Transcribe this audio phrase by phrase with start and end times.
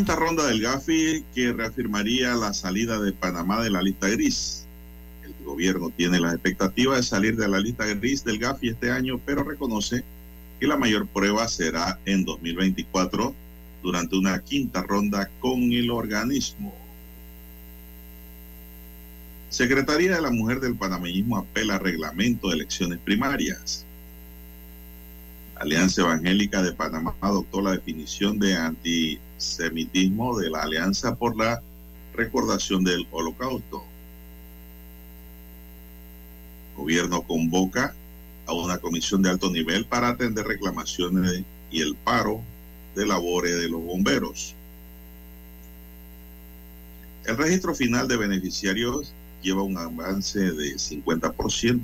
[0.00, 4.64] Quinta ronda del GAFI que reafirmaría la salida de Panamá de la lista gris.
[5.22, 9.20] El gobierno tiene la expectativa de salir de la lista gris del GAFI este año,
[9.26, 10.02] pero reconoce
[10.58, 13.34] que la mayor prueba será en 2024
[13.82, 16.74] durante una quinta ronda con el organismo.
[19.50, 23.84] Secretaría de la Mujer del Panameñismo apela a reglamento de elecciones primarias.
[25.56, 28.56] Alianza Evangélica de Panamá adoptó la definición de
[29.40, 31.62] antisemitismo de la Alianza por la
[32.14, 33.84] recordación del Holocausto.
[36.76, 37.94] gobierno convoca
[38.46, 42.40] a una comisión de alto nivel para atender reclamaciones y el paro
[42.94, 44.54] de labores de los bomberos.
[47.26, 51.82] El registro final de beneficiarios lleva un avance de 50%.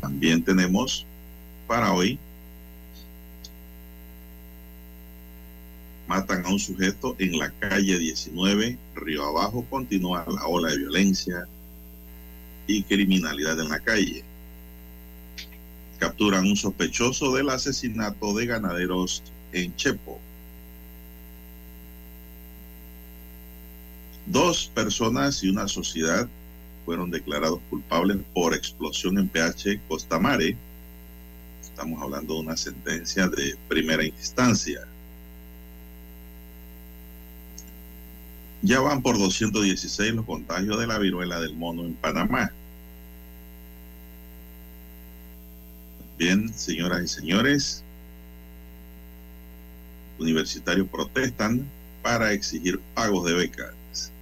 [0.00, 1.04] También tenemos
[1.66, 2.18] para hoy.
[6.10, 9.64] Matan a un sujeto en la calle 19, Río Abajo.
[9.70, 11.46] Continúa la ola de violencia
[12.66, 14.24] y criminalidad en la calle.
[16.00, 20.18] Capturan un sospechoso del asesinato de ganaderos en Chepo.
[24.26, 26.28] Dos personas y una sociedad
[26.84, 30.56] fueron declarados culpables por explosión en PH Costamare
[31.62, 34.88] estamos hablando de una sentencia de primera instancia.
[38.62, 42.52] Ya van por 216 los contagios de la viruela del mono en Panamá.
[46.18, 47.82] Bien, señoras y señores,
[50.18, 51.66] universitarios protestan
[52.02, 54.12] para exigir pagos de becas.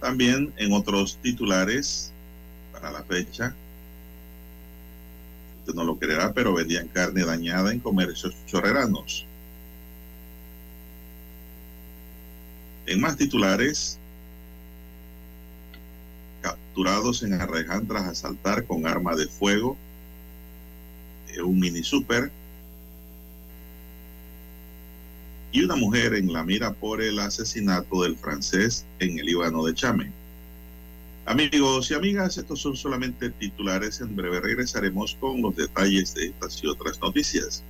[0.00, 2.12] También en otros titulares
[2.72, 3.54] para la fecha,
[5.60, 9.26] usted no lo creerá, pero vendían carne dañada en comercios chorreranos.
[12.86, 13.98] En más titulares,
[16.42, 19.76] capturados en Arreján tras asaltar con arma de fuego
[21.40, 22.30] un mini super
[25.50, 29.74] y una mujer en la mira por el asesinato del francés en el Líbano de
[29.74, 30.10] Chame.
[31.26, 34.00] Amigos y amigas, estos son solamente titulares.
[34.00, 37.62] En breve regresaremos con los detalles de estas y otras noticias.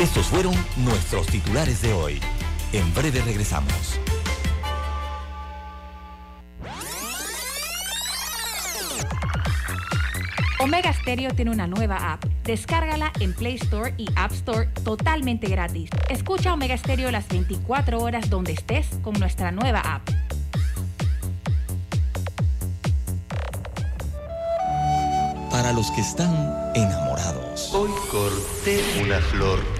[0.00, 2.20] Estos fueron nuestros titulares de hoy.
[2.72, 4.00] En breve regresamos.
[10.58, 12.24] Omega Stereo tiene una nueva app.
[12.44, 15.90] Descárgala en Play Store y App Store totalmente gratis.
[16.08, 20.08] Escucha Omega Stereo las 24 horas donde estés con nuestra nueva app.
[25.50, 27.74] Para los que están enamorados.
[27.74, 29.79] Hoy corté una flor.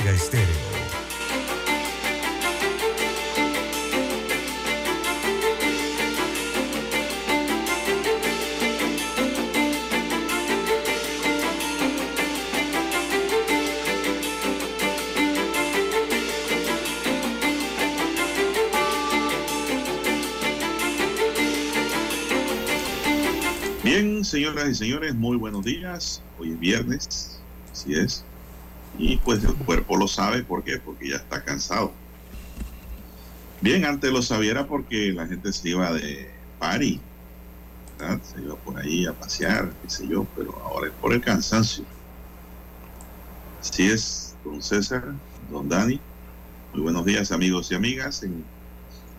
[0.00, 0.46] Estéreo.
[23.84, 26.22] Bien, señoras y señores, muy buenos días.
[26.38, 27.40] Hoy es viernes,
[27.70, 28.24] así es.
[28.98, 30.42] Y pues el cuerpo lo sabe.
[30.42, 31.92] Porque ya está cansado.
[33.60, 36.28] Bien, antes lo sabiera porque la gente se iba de
[36.58, 37.00] party.
[38.24, 41.84] Se iba por ahí a pasear, qué sé yo, pero ahora es por el cansancio.
[43.60, 45.04] Así es, don César,
[45.52, 46.00] don Dani.
[46.72, 48.24] Muy buenos días, amigos y amigas.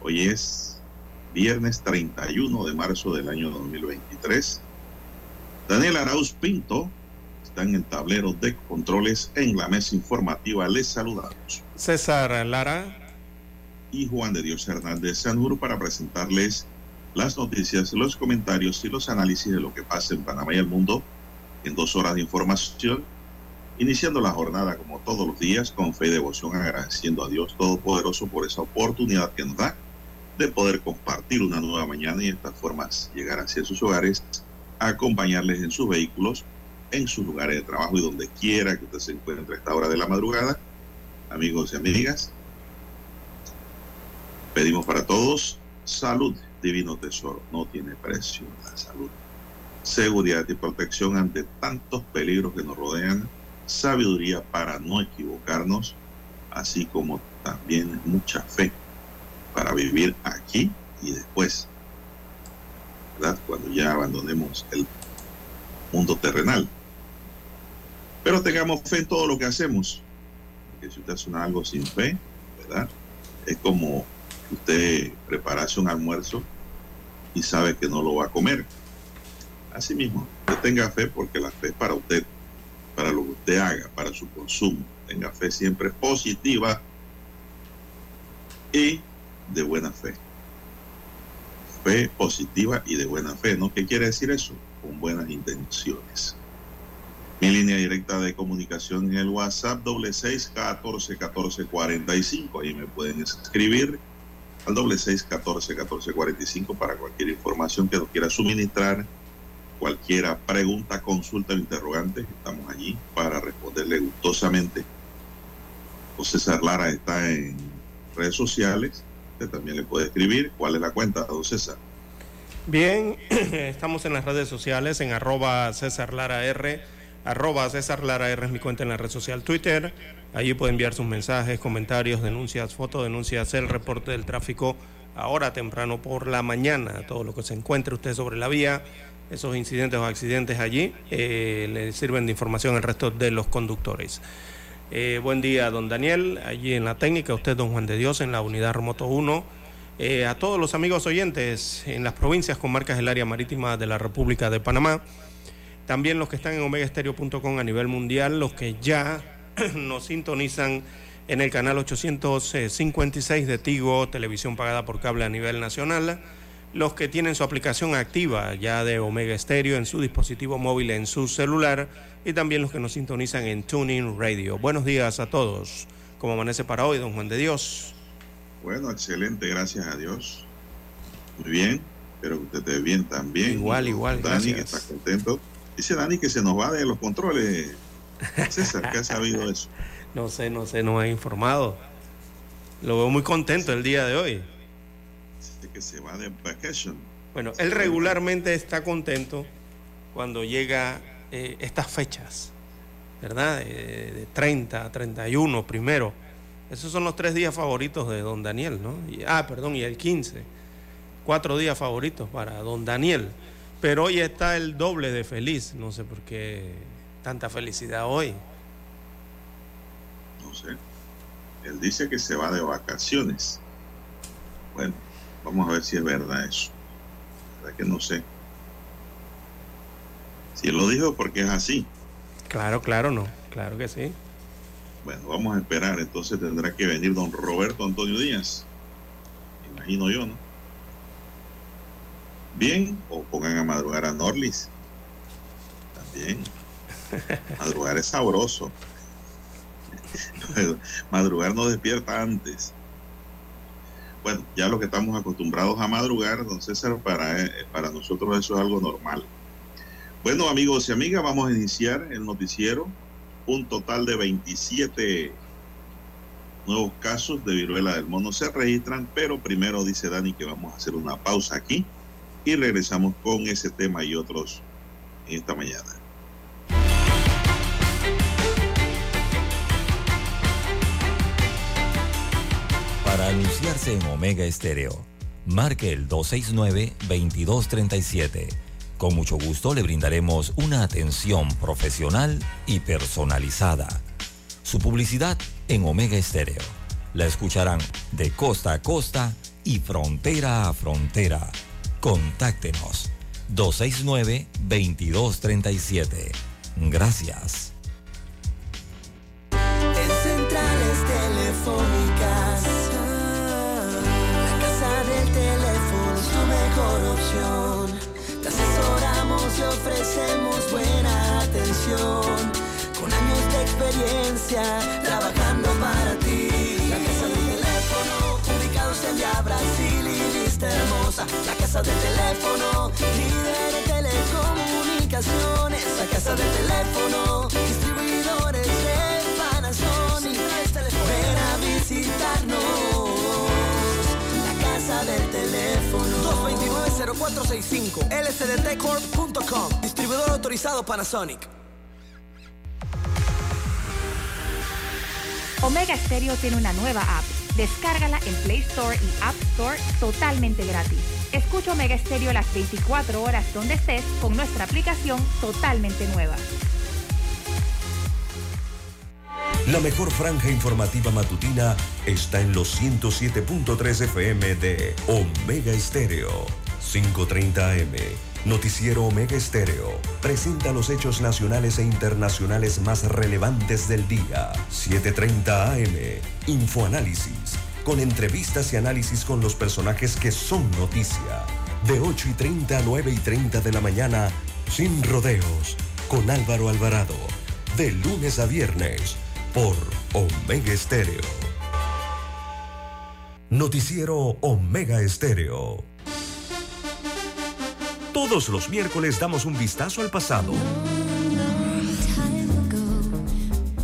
[0.02, 0.82] Hoy es
[1.34, 4.60] viernes 31 de marzo del año 2023.
[5.70, 6.90] Daniel Arauz Pinto
[7.54, 10.68] está en el tablero de controles en la mesa informativa.
[10.68, 11.62] Les saludamos.
[11.76, 12.84] César Lara,
[13.92, 16.66] Y Juan de Dios Hernández Sanur para presentarles
[17.14, 20.66] las noticias, los comentarios y los análisis de lo que pasa en Panamá y el
[20.66, 21.04] mundo
[21.64, 23.04] en dos horas de información.
[23.78, 28.26] Iniciando la jornada como todos los días con fe y devoción, agradeciendo a Dios Todopoderoso
[28.26, 29.76] por esa oportunidad que nos da
[30.40, 34.24] de poder compartir una nueva mañana y de estas formas llegar hacia sus hogares,
[34.80, 36.44] acompañarles en sus vehículos,
[36.94, 39.90] en sus lugares de trabajo y donde quiera que usted se encuentre a esta hora
[39.90, 40.60] de la madrugada.
[41.30, 42.32] Amigos y amigas,
[44.54, 49.10] pedimos para todos salud, divino tesoro, no tiene precio la salud.
[49.82, 53.28] Seguridad y protección ante tantos peligros que nos rodean,
[53.66, 55.96] sabiduría para no equivocarnos,
[56.52, 58.72] así como también mucha fe
[59.56, 61.68] para vivir aquí y después,
[63.20, 63.40] ¿verdad?
[63.48, 64.86] Cuando ya abandonemos el
[65.92, 66.68] mundo terrenal.
[68.24, 70.02] Pero tengamos fe en todo lo que hacemos,
[70.72, 72.18] porque si usted hace algo sin fe,
[72.60, 72.88] ¿verdad?
[73.46, 74.06] Es como
[74.52, 76.42] usted preparase un almuerzo
[77.34, 78.66] y sabe que no lo va a comer.
[79.74, 82.24] Así mismo, usted tenga fe porque la fe es para usted,
[82.96, 84.86] para lo que usted haga, para su consumo.
[85.08, 86.80] Tenga fe siempre positiva
[88.72, 89.02] y
[89.54, 90.14] de buena fe.
[91.84, 93.74] Fe positiva y de buena fe, ¿no?
[93.74, 94.54] ¿Qué quiere decir eso?
[94.82, 96.38] Con buenas intenciones.
[97.44, 102.62] Mi línea directa de comunicación en el WhatsApp doble seis catorce catorce cuarenta y cinco.
[102.62, 104.00] Ahí me pueden escribir
[104.66, 109.06] al doble seis catorce catorce cuarenta y cinco para cualquier información que nos quiera suministrar,
[109.78, 112.22] cualquier pregunta, consulta o interrogante.
[112.22, 114.86] Estamos allí para responderle gustosamente.
[116.24, 117.58] César Lara está en
[118.16, 119.04] redes sociales.
[119.34, 120.54] Usted también le puede escribir.
[120.58, 121.76] ¿Cuál es la cuenta, don César?
[122.68, 126.82] bien, estamos en las redes sociales en arroba César Lara R,
[127.26, 129.94] arroba César Lara R es mi cuenta en la red social Twitter,
[130.34, 134.76] allí puede enviar sus mensajes, comentarios, denuncias, fotodenuncias, el reporte del tráfico
[135.16, 138.84] ahora temprano por la mañana, todo lo que se encuentre usted sobre la vía,
[139.30, 144.22] esos incidentes o accidentes allí, eh, le sirven de información al resto de los conductores.
[144.92, 148.32] Eh, buen día, don Daniel, allí en la técnica, usted, don Juan de Dios, en
[148.32, 149.44] la unidad remoto 1.
[150.00, 153.86] Eh, a todos los amigos oyentes en las provincias con marcas del área marítima de
[153.86, 155.02] la República de Panamá,
[155.86, 159.22] también los que están en omegaestereo.com a nivel mundial, los que ya
[159.76, 160.84] nos sintonizan
[161.28, 166.20] en el canal 856 de Tigo, televisión pagada por cable a nivel nacional,
[166.74, 171.06] los que tienen su aplicación activa ya de Omega Stereo en su dispositivo móvil, en
[171.06, 171.88] su celular,
[172.26, 174.58] y también los que nos sintonizan en Tuning Radio.
[174.58, 175.88] Buenos días a todos.
[176.18, 177.94] ¿Cómo amanece para hoy, don Juan de Dios?
[178.64, 180.46] Bueno, excelente, gracias a Dios.
[181.38, 181.82] Muy bien,
[182.16, 183.52] espero que usted esté bien también.
[183.52, 184.56] Igual, igual, Dani, gracias.
[184.56, 185.40] que está contento.
[185.78, 187.72] Dice Dani que se nos va de los controles.
[188.50, 189.68] César, ¿qué ha sabido eso?
[190.14, 191.76] No sé, no sé, no he informado.
[192.82, 194.42] Lo veo muy contento el día de hoy.
[195.40, 196.96] Dice que se va de vacation.
[197.34, 199.46] Bueno, él regularmente está contento
[200.14, 201.02] cuando llega
[201.32, 202.52] eh, estas fechas,
[203.22, 203.62] ¿verdad?
[203.66, 206.14] Eh, de 30, 31, primero.
[206.70, 208.94] Esos son los tres días favoritos de don Daniel, ¿no?
[209.12, 210.44] Y- ah, perdón, y el 15.
[211.26, 213.30] Cuatro días favoritos para don Daniel.
[213.84, 215.74] Pero hoy está el doble de feliz.
[215.76, 216.74] No sé por qué
[217.22, 218.34] tanta felicidad hoy.
[220.42, 220.78] No sé.
[221.66, 223.60] Él dice que se va de vacaciones.
[224.74, 224.94] Bueno,
[225.44, 226.72] vamos a ver si es verdad eso.
[227.58, 228.24] La verdad que no sé.
[230.54, 231.86] Si él lo dijo porque es así.
[232.48, 233.28] Claro, claro, no.
[233.50, 234.14] Claro que sí.
[235.04, 236.00] Bueno, vamos a esperar.
[236.00, 238.66] Entonces tendrá que venir don Roberto Antonio Díaz.
[239.76, 240.43] Imagino yo, ¿no?
[242.56, 244.70] Bien, o pongan a madrugar a Norlis.
[245.96, 246.44] También.
[247.60, 248.72] Madrugar es sabroso.
[251.12, 252.74] madrugar nos despierta antes.
[254.22, 258.56] Bueno, ya lo que estamos acostumbrados a madrugar, don César, para, eh, para nosotros eso
[258.56, 259.24] es algo normal.
[260.24, 262.88] Bueno, amigos y amigas, vamos a iniciar el noticiero.
[263.46, 265.34] Un total de 27
[266.66, 270.78] nuevos casos de viruela del mono se registran, pero primero dice Dani que vamos a
[270.78, 271.86] hacer una pausa aquí
[272.46, 274.62] y regresamos con ese tema y otros
[275.28, 275.96] en esta mañana.
[283.06, 285.06] Para anunciarse en Omega Estéreo,
[285.46, 288.50] marque el 269-2237.
[288.98, 293.88] Con mucho gusto le brindaremos una atención profesional y personalizada.
[294.64, 296.62] Su publicidad en Omega Estéreo.
[297.14, 297.80] La escucharán
[298.14, 301.52] de costa a costa y frontera a frontera.
[302.04, 303.10] Contáctenos
[303.56, 306.32] 269-2237.
[306.76, 307.72] Gracias.
[309.52, 312.64] En centrales telefónicas,
[314.36, 317.88] la casa del teléfono es tu mejor opción.
[318.42, 322.52] Te asesoramos y ofrecemos buena atención.
[323.00, 324.64] Con años de experiencia,
[325.06, 326.50] trabajando para ti.
[326.90, 331.26] La casa del teléfono, ubicados en Via Brasil y Vista Hermosa.
[331.46, 335.84] La casa del teléfono, líder en telecomunicaciones.
[335.98, 338.98] La casa del teléfono, distribuidores de
[339.40, 340.38] Panasonic.
[341.08, 342.60] Ven a visitarnos.
[344.46, 346.14] La casa del teléfono.
[347.02, 351.50] 229-0465 lsdtcorp.com Distribuidor autorizado Panasonic.
[355.64, 357.24] Omega Stereo tiene una nueva app.
[357.56, 361.23] Descárgala en Play Store y App Store totalmente gratis.
[361.34, 366.36] Escucha Omega Stereo las 24 horas donde estés con nuestra aplicación totalmente nueva.
[369.72, 371.76] La mejor franja informativa matutina
[372.06, 376.46] está en los 107.3 FM de Omega Estéreo.
[376.84, 377.96] 5.30 AM.
[378.46, 380.00] Noticiero Omega Estéreo.
[380.22, 384.52] Presenta los hechos nacionales e internacionales más relevantes del día.
[384.70, 386.22] 7.30 AM.
[386.46, 387.58] Infoanálisis.
[387.84, 391.44] Con entrevistas y análisis con los personajes que son noticia.
[391.86, 394.30] De 8 y 30 a 9 y 30 de la mañana.
[394.72, 395.76] Sin rodeos.
[396.08, 397.16] Con Álvaro Alvarado.
[397.76, 399.18] De lunes a viernes
[399.54, 399.76] por
[400.14, 401.22] Omega Estéreo.
[403.50, 405.84] Noticiero Omega Estéreo.
[408.14, 410.54] Todos los miércoles damos un vistazo al pasado.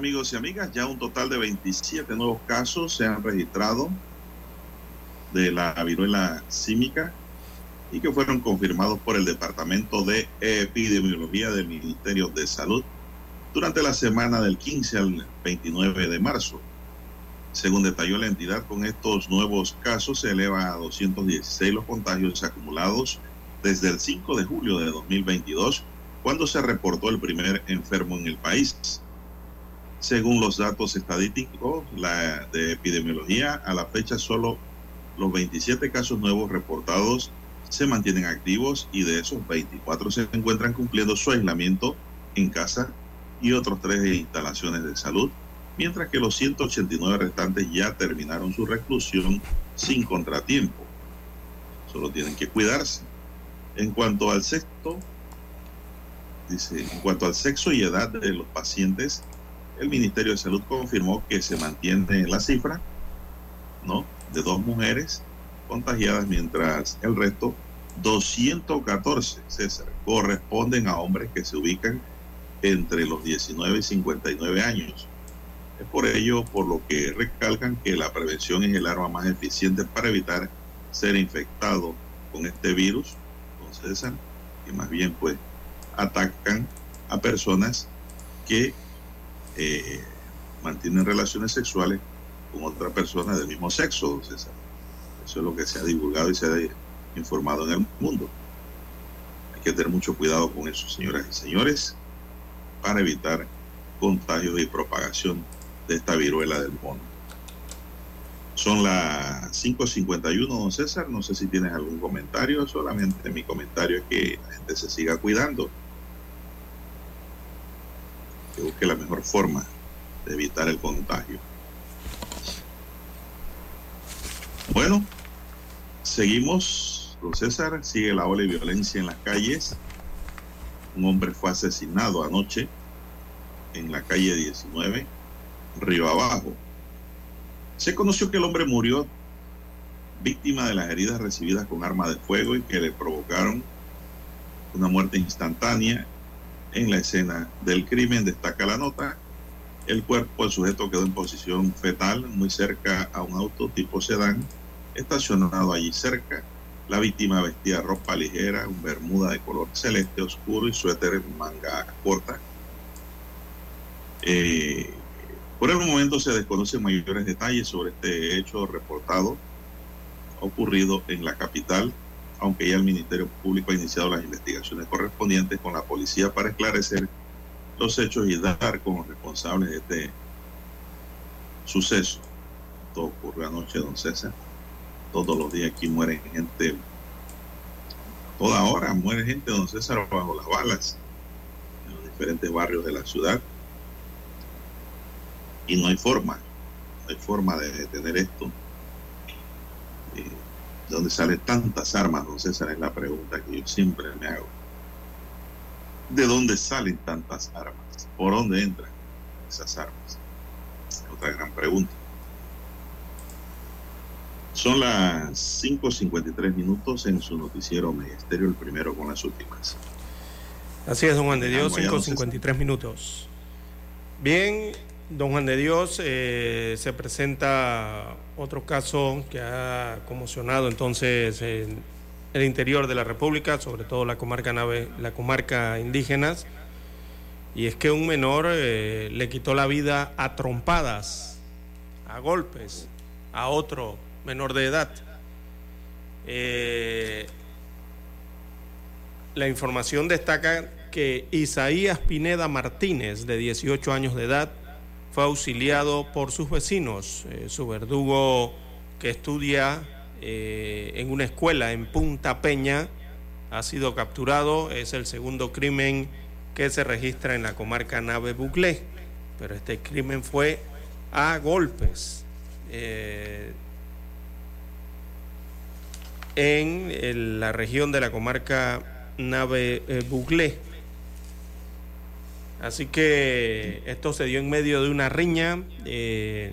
[0.00, 3.90] Amigos y amigas, ya un total de 27 nuevos casos se han registrado
[5.30, 7.14] de la viruela símica
[7.92, 12.82] y que fueron confirmados por el Departamento de Epidemiología del Ministerio de Salud
[13.52, 16.62] durante la semana del 15 al 29 de marzo.
[17.52, 23.20] Según detalló la entidad, con estos nuevos casos se eleva a 216 los contagios acumulados
[23.62, 25.84] desde el 5 de julio de 2022,
[26.22, 28.78] cuando se reportó el primer enfermo en el país.
[30.00, 31.84] Según los datos estadísticos
[32.52, 34.58] de epidemiología, a la fecha solo
[35.18, 37.30] los 27 casos nuevos reportados
[37.68, 41.94] se mantienen activos y de esos 24 se encuentran cumpliendo su aislamiento
[42.34, 42.90] en casa
[43.42, 45.30] y otros tres en instalaciones de salud,
[45.76, 49.40] mientras que los 189 restantes ya terminaron su reclusión
[49.76, 50.82] sin contratiempo.
[51.92, 53.02] Solo tienen que cuidarse.
[53.76, 54.98] En cuanto al sexto,
[56.48, 59.22] dice, en cuanto al sexo y edad de los pacientes,
[59.80, 62.80] el Ministerio de Salud confirmó que se mantiene la cifra,
[63.84, 64.04] ¿no?
[64.32, 65.22] De dos mujeres
[65.68, 67.54] contagiadas, mientras el resto,
[68.02, 72.00] 214, César, corresponden a hombres que se ubican
[72.62, 75.08] entre los 19 y 59 años.
[75.80, 79.84] Es por ello por lo que recalcan que la prevención es el arma más eficiente
[79.84, 80.50] para evitar
[80.90, 81.94] ser infectado
[82.32, 83.16] con este virus,
[83.72, 84.12] César,
[84.66, 85.36] que más bien pues
[85.96, 86.66] atacan
[87.08, 87.88] a personas
[88.46, 88.74] que
[89.56, 90.00] eh,
[90.62, 92.00] mantienen relaciones sexuales
[92.52, 94.52] con otra persona del mismo sexo, don César.
[95.24, 98.28] Eso es lo que se ha divulgado y se ha informado en el mundo.
[99.54, 101.94] Hay que tener mucho cuidado con eso, señoras y señores,
[102.82, 103.46] para evitar
[103.98, 105.44] contagios y propagación
[105.86, 107.00] de esta viruela del mono.
[108.54, 111.08] Son las 5.51, don César.
[111.08, 112.66] No sé si tienes algún comentario.
[112.66, 115.70] Solamente mi comentario es que la gente se siga cuidando.
[118.60, 119.64] Que busque la mejor forma
[120.26, 121.38] de evitar el contagio.
[124.74, 125.02] Bueno,
[126.02, 127.16] seguimos.
[127.22, 129.76] Don César sigue la ola de violencia en las calles.
[130.94, 132.68] Un hombre fue asesinado anoche
[133.72, 135.06] en la calle 19,
[135.80, 136.52] Río Abajo.
[137.78, 139.06] Se conoció que el hombre murió
[140.22, 143.64] víctima de las heridas recibidas con arma de fuego y que le provocaron
[144.74, 146.06] una muerte instantánea
[146.72, 148.24] en la escena del crimen.
[148.24, 149.16] Destaca la nota.
[149.86, 154.46] El cuerpo del sujeto quedó en posición fetal muy cerca a un auto tipo sedán
[154.94, 156.42] estacionado allí cerca.
[156.88, 162.38] La víctima vestía ropa ligera, un bermuda de color celeste oscuro y suéter manga corta.
[164.22, 164.90] Eh,
[165.58, 169.36] por el momento se desconocen mayores detalles sobre este hecho reportado
[170.40, 171.92] ocurrido en la capital,
[172.40, 177.06] aunque ya el Ministerio Público ha iniciado las investigaciones correspondientes con la policía para esclarecer
[177.78, 180.10] los hechos y dar con los responsables de este
[181.66, 182.20] suceso.
[182.94, 184.32] Todo ocurrió anoche, don César.
[185.12, 186.74] Todos los días aquí mueren gente,
[188.38, 190.96] toda hora muere gente, don César, bajo las balas,
[191.86, 193.40] en los diferentes barrios de la ciudad.
[195.66, 196.38] Y no hay forma,
[197.04, 198.50] no hay forma de detener esto.
[200.90, 202.72] ¿De dónde salen tantas armas, don César?
[202.72, 204.48] Es la pregunta que yo siempre me hago.
[206.08, 208.08] ¿De dónde salen tantas armas?
[208.16, 208.90] ¿Por dónde entran
[209.48, 210.18] esas armas?
[210.88, 211.92] Es otra gran pregunta.
[214.52, 219.76] Son las 5.53 minutos en su noticiero Ministerio, el primero con las últimas.
[220.88, 223.28] Así es, don Juan de Dios, 5.53 minutos.
[224.20, 224.72] Bien,
[225.10, 231.78] don Juan de Dios, eh, se presenta otro caso que ha conmocionado entonces el,
[232.32, 236.46] el interior de la República, sobre todo la comarca nave, la comarca indígenas,
[237.54, 241.38] y es que un menor eh, le quitó la vida a trompadas,
[242.08, 242.86] a golpes,
[243.32, 244.90] a otro menor de edad.
[246.26, 247.26] Eh,
[249.34, 254.50] la información destaca que Isaías Pineda Martínez, de 18 años de edad,
[255.12, 257.24] fue auxiliado por sus vecinos.
[257.30, 258.54] Eh, su verdugo
[258.98, 259.82] que estudia
[260.20, 262.88] eh, en una escuela en Punta Peña
[263.50, 264.70] ha sido capturado.
[264.70, 266.08] Es el segundo crimen
[266.54, 268.82] que se registra en la comarca Nave Buclé.
[269.38, 270.60] Pero este crimen fue
[271.12, 272.24] a golpes.
[272.70, 273.52] Eh,
[276.36, 280.58] en, en la región de la comarca Nave Buglé.
[282.60, 286.52] Así que esto se dio en medio de una riña eh,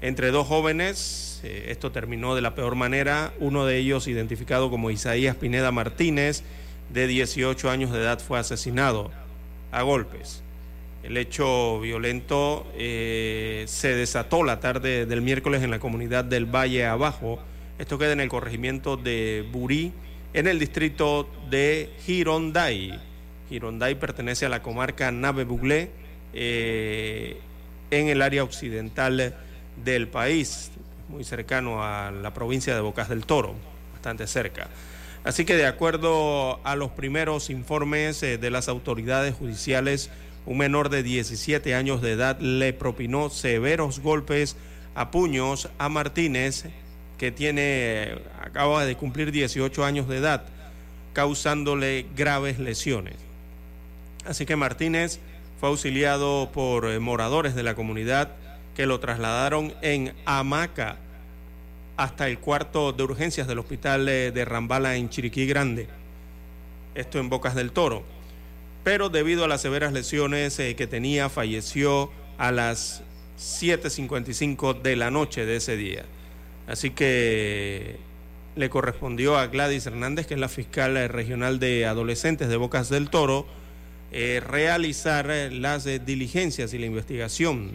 [0.00, 1.40] entre dos jóvenes.
[1.42, 3.32] Eh, esto terminó de la peor manera.
[3.40, 6.44] Uno de ellos, identificado como Isaías Pineda Martínez,
[6.90, 9.10] de 18 años de edad, fue asesinado
[9.72, 10.42] a golpes.
[11.02, 16.86] El hecho violento eh, se desató la tarde del miércoles en la comunidad del Valle
[16.86, 17.40] Abajo.
[17.78, 19.92] Esto queda en el corregimiento de Burí,
[20.32, 22.98] en el distrito de Gironday.
[23.48, 25.90] Gironday pertenece a la comarca Nave Buglé,
[26.32, 27.38] eh,
[27.90, 29.34] en el área occidental
[29.82, 30.70] del país,
[31.08, 33.54] muy cercano a la provincia de Bocas del Toro,
[33.92, 34.68] bastante cerca.
[35.24, 40.10] Así que de acuerdo a los primeros informes eh, de las autoridades judiciales,
[40.46, 44.56] un menor de 17 años de edad le propinó severos golpes
[44.94, 46.66] a puños a Martínez,
[47.16, 50.44] que tiene, acaba de cumplir 18 años de edad,
[51.14, 53.14] causándole graves lesiones.
[54.24, 55.20] Así que Martínez
[55.60, 58.32] fue auxiliado por eh, moradores de la comunidad
[58.74, 60.96] que lo trasladaron en hamaca
[61.96, 65.88] hasta el cuarto de urgencias del hospital eh, de Rambala en Chiriquí Grande,
[66.94, 68.02] esto en Bocas del Toro.
[68.82, 73.02] Pero debido a las severas lesiones eh, que tenía, falleció a las
[73.38, 76.04] 7.55 de la noche de ese día.
[76.66, 77.98] Así que
[78.56, 83.10] le correspondió a Gladys Hernández, que es la fiscal regional de adolescentes de Bocas del
[83.10, 83.46] Toro,
[84.16, 87.72] eh, realizar eh, las eh, diligencias y la investigación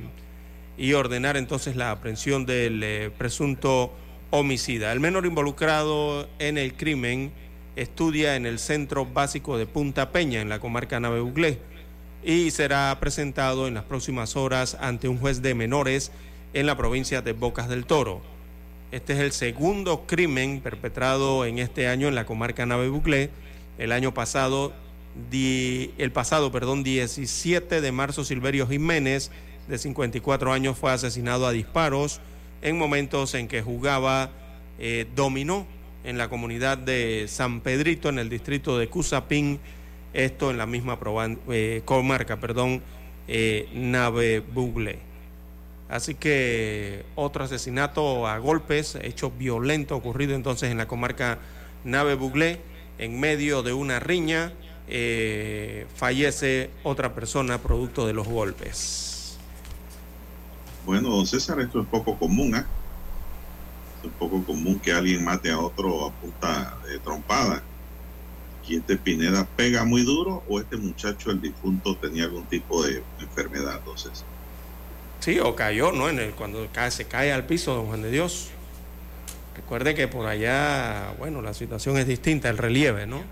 [0.78, 3.94] y ordenar entonces la aprehensión del presunto
[4.30, 4.94] homicida.
[4.94, 7.34] El menor involucrado en el crimen
[7.76, 11.60] estudia en el Centro Básico de Punta Peña, en la comarca Nave Buglé,
[12.24, 16.14] y será presentado en las próximas horas ante un juez de menores
[16.54, 18.22] en la provincia de Bocas del Toro.
[18.94, 23.30] Este es el segundo crimen perpetrado en este año en la comarca Nave Buglé.
[23.78, 24.72] El año pasado,
[25.32, 29.32] el pasado, perdón, 17 de marzo, Silverio Jiménez,
[29.68, 32.22] de 54 años, fue asesinado a disparos
[32.62, 34.32] en momentos en que jugaba
[34.80, 35.68] eh, dominó
[36.04, 39.60] en la comunidad de San Pedrito, en el distrito de Cusapín,
[40.14, 40.98] esto en la misma
[41.50, 42.82] eh, comarca, perdón,
[43.28, 45.00] eh, Nave Bugle.
[45.90, 51.40] Así que otro asesinato a golpes, hecho violento ocurrido entonces en la comarca
[51.84, 52.60] Nave Buglé,
[52.98, 54.54] en medio de una riña,
[54.90, 59.38] eh, fallece otra persona producto de los golpes.
[60.86, 62.66] Bueno, don César, esto es poco común, ¿eh?
[64.04, 67.62] Es poco común que alguien mate a otro a punta de trompada.
[68.68, 73.04] ¿Y este Pineda pega muy duro o este muchacho, el difunto, tenía algún tipo de
[73.20, 73.78] enfermedad?
[73.80, 74.24] Entonces.
[75.20, 76.08] Sí, o cayó, ¿no?
[76.08, 78.50] En el, cuando cae, se cae al piso, don Juan de Dios.
[79.56, 83.24] Recuerde que por allá, bueno, la situación es distinta, el relieve, ¿no?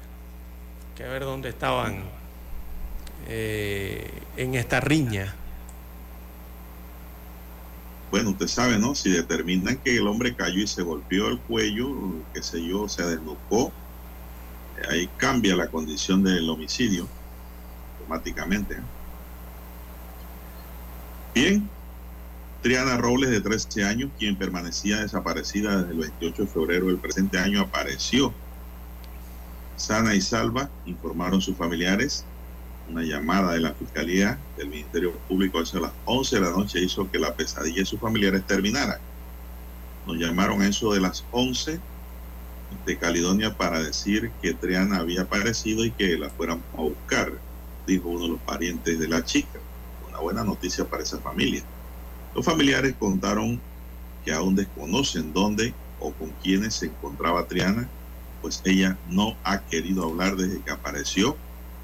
[0.98, 2.04] Que ver dónde estaban
[3.28, 5.36] eh, en esta riña.
[8.10, 8.96] Bueno, usted sabe, ¿no?
[8.96, 11.88] Si determinan que el hombre cayó y se golpeó el cuello,
[12.34, 13.72] qué sé yo, se desnucó,
[14.90, 17.08] ahí cambia la condición del homicidio
[18.00, 18.78] automáticamente.
[21.36, 21.70] Bien,
[22.64, 27.38] Triana Robles, de 13 años, quien permanecía desaparecida desde el 28 de febrero del presente
[27.38, 28.34] año, apareció
[29.78, 32.26] sana y salva, informaron sus familiares.
[32.90, 37.10] Una llamada de la Fiscalía del Ministerio Público hacia las 11 de la noche hizo
[37.10, 39.00] que la pesadilla de sus familiares terminara.
[40.06, 41.80] Nos llamaron a eso de las 11
[42.86, 47.32] de Caledonia para decir que Triana había aparecido y que la fueran a buscar,
[47.86, 49.60] dijo uno de los parientes de la chica.
[50.08, 51.64] Una buena noticia para esa familia.
[52.34, 53.62] Los familiares contaron
[54.24, 57.90] que aún desconocen dónde o con quiénes se encontraba Triana,
[58.42, 61.38] pues ella no ha querido hablar desde que apareció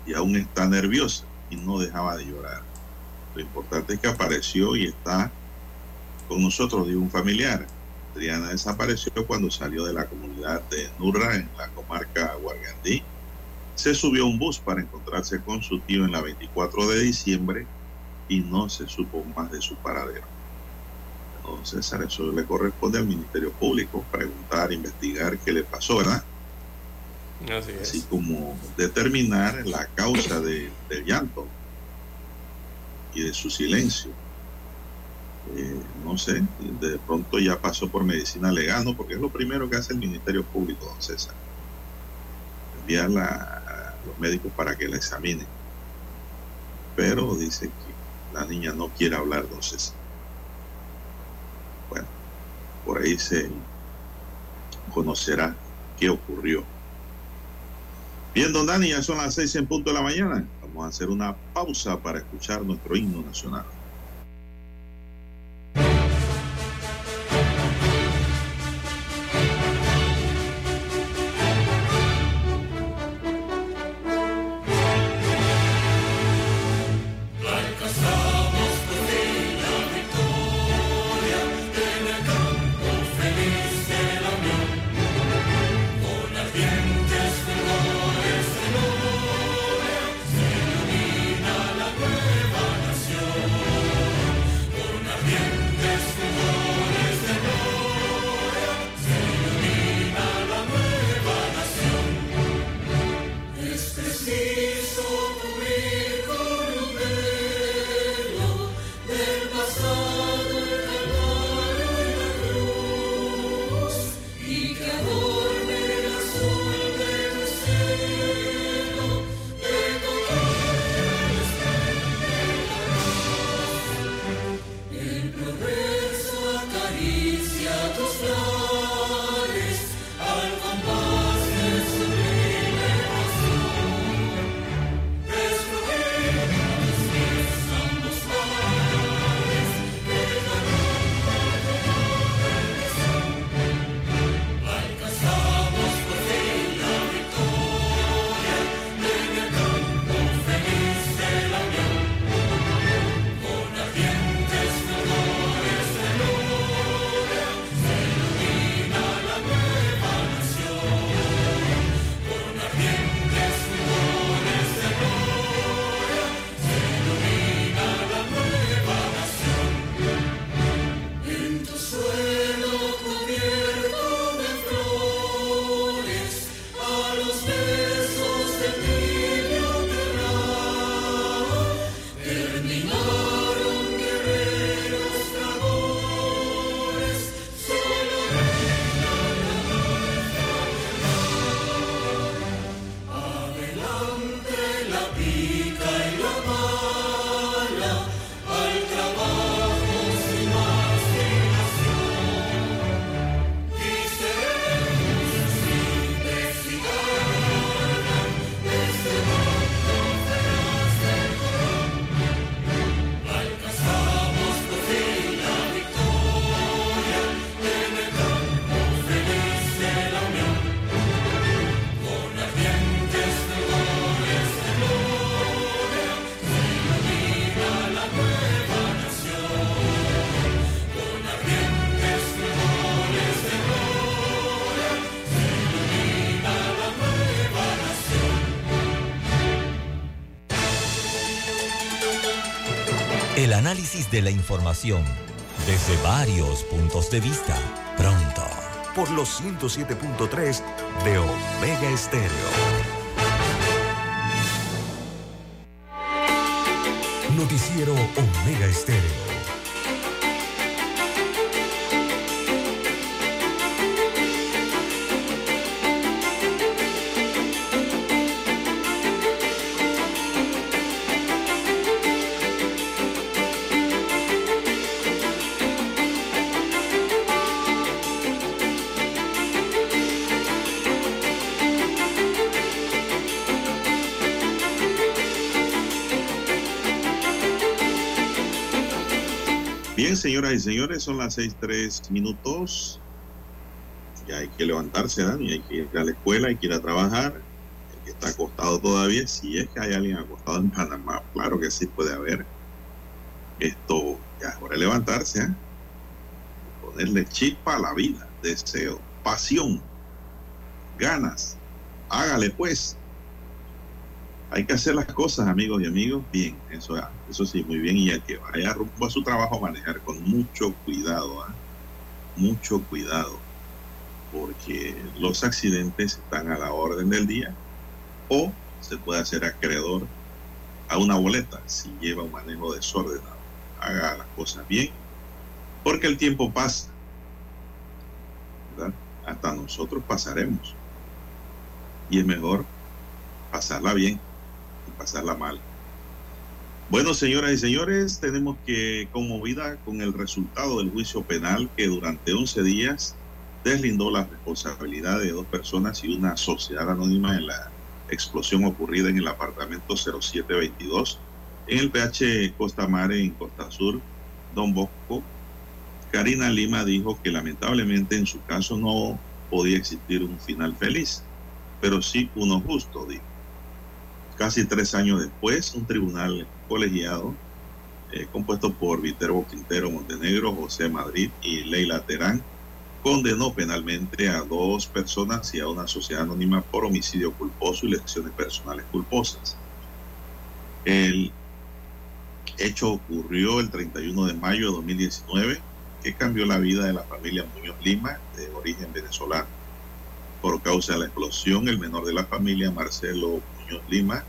[0.06, 2.62] y aún está nerviosa y no dejaba de llorar.
[3.36, 5.32] Lo importante es que apareció y está
[6.28, 7.66] con nosotros, dijo un familiar.
[8.14, 13.02] Triana desapareció cuando salió de la comunidad de Nurra en la comarca Guargandí.
[13.76, 17.68] Se subió a un bus para encontrarse con su tío en la 24 de diciembre
[18.28, 20.28] y no se supo más de su paradero.
[21.38, 26.24] Entonces, a eso le corresponde al Ministerio Público preguntar, investigar qué le pasó, ¿verdad?
[27.82, 30.72] Así, como determinar la causa del
[31.06, 31.48] llanto
[33.14, 34.12] y de su silencio.
[35.56, 36.42] Eh, no sé,
[36.80, 38.96] de pronto ya pasó por medicina legal, ¿no?
[38.96, 41.36] Porque es lo primero que hace el Ministerio Público, don César.
[42.82, 45.48] Enviarla a los médicos para que la examinen.
[46.96, 50.04] Pero dice que la niña no quiere hablar, don César
[52.86, 53.50] por ahí se
[54.94, 55.56] conocerá
[55.98, 56.64] qué ocurrió.
[58.36, 60.52] Bien, don Dani, ya son las seis en punto de la mañana.
[60.60, 63.73] Vamos a hacer una pausa para escuchar nuestro himno nacional.
[243.64, 245.06] Análisis de la información
[245.66, 247.58] desde varios puntos de vista.
[247.96, 248.42] Pronto.
[248.94, 250.62] Por los 107.3
[251.06, 252.30] de Omega Estéreo.
[257.38, 259.23] Noticiero Omega Estéreo.
[290.54, 293.00] Y señores, son las seis tres minutos.
[294.28, 296.82] Ya hay que levantarse, Dani, hay que ir a la escuela, hay que ir a
[296.82, 297.44] trabajar.
[297.94, 301.70] El que está acostado todavía, si es que hay alguien acostado en Panamá, claro que
[301.72, 302.46] sí puede haber.
[303.60, 305.56] Esto ya es hora de levantarse, ¿eh?
[306.82, 309.82] ponerle chispa a la vida, deseo, pasión,
[310.98, 311.58] ganas.
[312.10, 312.98] Hágale pues.
[314.50, 316.62] Hay que hacer las cosas, amigos y amigos, bien.
[316.70, 316.96] Eso,
[317.28, 317.98] eso sí, muy bien.
[317.98, 321.54] Y el que vaya rumbo a su trabajo, manejar con mucho cuidado, ¿ah?
[322.36, 323.38] mucho cuidado,
[324.32, 327.54] porque los accidentes están a la orden del día
[328.30, 330.08] o se puede hacer acreedor
[330.90, 333.38] a una boleta si lleva un manejo desordenado.
[333.80, 334.92] Haga las cosas bien,
[335.84, 336.90] porque el tiempo pasa.
[338.76, 338.94] ¿verdad?
[339.26, 340.76] Hasta nosotros pasaremos.
[342.10, 342.66] Y es mejor
[343.52, 344.20] pasarla bien
[344.98, 345.60] pasarla mal.
[346.94, 352.34] Bueno, señoras y señores, tenemos que conmovida con el resultado del juicio penal que durante
[352.34, 353.16] 11 días
[353.64, 357.72] deslindó la responsabilidad de dos personas y una sociedad anónima en la
[358.10, 361.20] explosión ocurrida en el apartamento 0722
[361.66, 364.00] en el PH Costa Mare en Costa Sur,
[364.54, 365.24] Don Bosco.
[366.12, 371.24] Karina Lima dijo que lamentablemente en su caso no podía existir un final feliz,
[371.82, 373.24] pero sí uno justo, dijo.
[374.38, 377.34] Casi tres años después, un tribunal colegiado
[378.16, 382.44] eh, compuesto por Viterbo Quintero Montenegro, José Madrid y Leila Terán
[383.02, 388.32] condenó penalmente a dos personas y a una sociedad anónima por homicidio culposo y lesiones
[388.34, 389.58] personales culposas.
[390.86, 391.32] El
[392.60, 395.62] hecho ocurrió el 31 de mayo de 2019,
[396.04, 399.48] que cambió la vida de la familia Muñoz Lima, de origen venezolano.
[400.40, 404.24] Por causa de la explosión, el menor de la familia, Marcelo Muñoz Lima,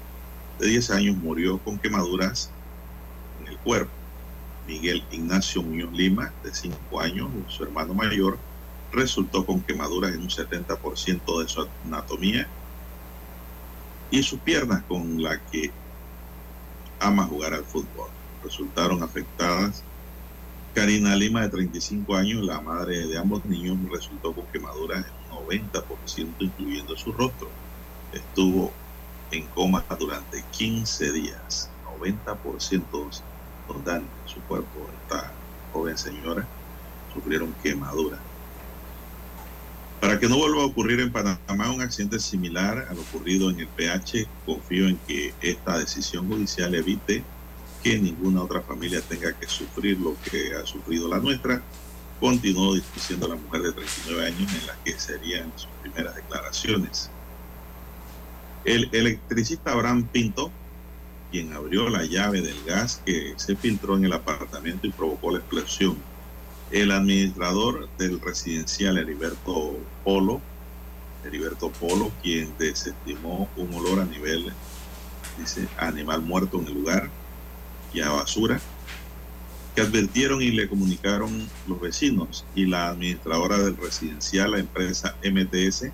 [0.59, 2.51] de 10 años, murió con quemaduras
[3.41, 3.93] en el cuerpo.
[4.67, 8.39] Miguel Ignacio Muñoz Lima, de 5 años, su hermano mayor,
[8.93, 12.49] resultó con quemaduras en un 70% de su anatomía
[14.11, 15.73] y sus piernas con la que
[17.01, 18.09] ama jugar al fútbol.
[18.43, 19.85] Resultaron afectadas.
[20.73, 25.47] Karina Lima, de 35 años, la madre de ambos niños, resultó con quemaduras en un
[25.47, 27.49] 90%, incluyendo su rostro.
[28.13, 28.73] Estuvo
[29.31, 31.71] en coma durante 15 días.
[31.99, 32.83] 90%
[33.69, 34.89] nos dan su cuerpo.
[35.03, 35.33] Esta
[35.73, 36.47] joven señora
[37.13, 38.21] sufrieron quemaduras.
[40.01, 43.61] Para que no vuelva a ocurrir en Panamá un accidente similar a lo ocurrido en
[43.61, 47.25] el PH, confío en que esta decisión judicial evite
[47.83, 51.63] que ninguna otra familia tenga que sufrir lo que ha sufrido la nuestra,
[52.21, 57.11] continuó diciendo la mujer de 39 años en la que serían sus primeras declaraciones.
[58.65, 60.51] El electricista Abraham Pinto,
[61.31, 65.39] quien abrió la llave del gas que se filtró en el apartamento y provocó la
[65.39, 65.97] explosión.
[66.71, 70.41] El administrador del residencial Heriberto Polo,
[71.25, 74.51] Heriberto Polo, quien desestimó un olor a nivel,
[75.39, 77.11] dice, animal muerto en el lugar
[77.93, 78.61] y a basura,
[79.75, 85.91] que advirtieron y le comunicaron los vecinos y la administradora del residencial, la empresa MTS,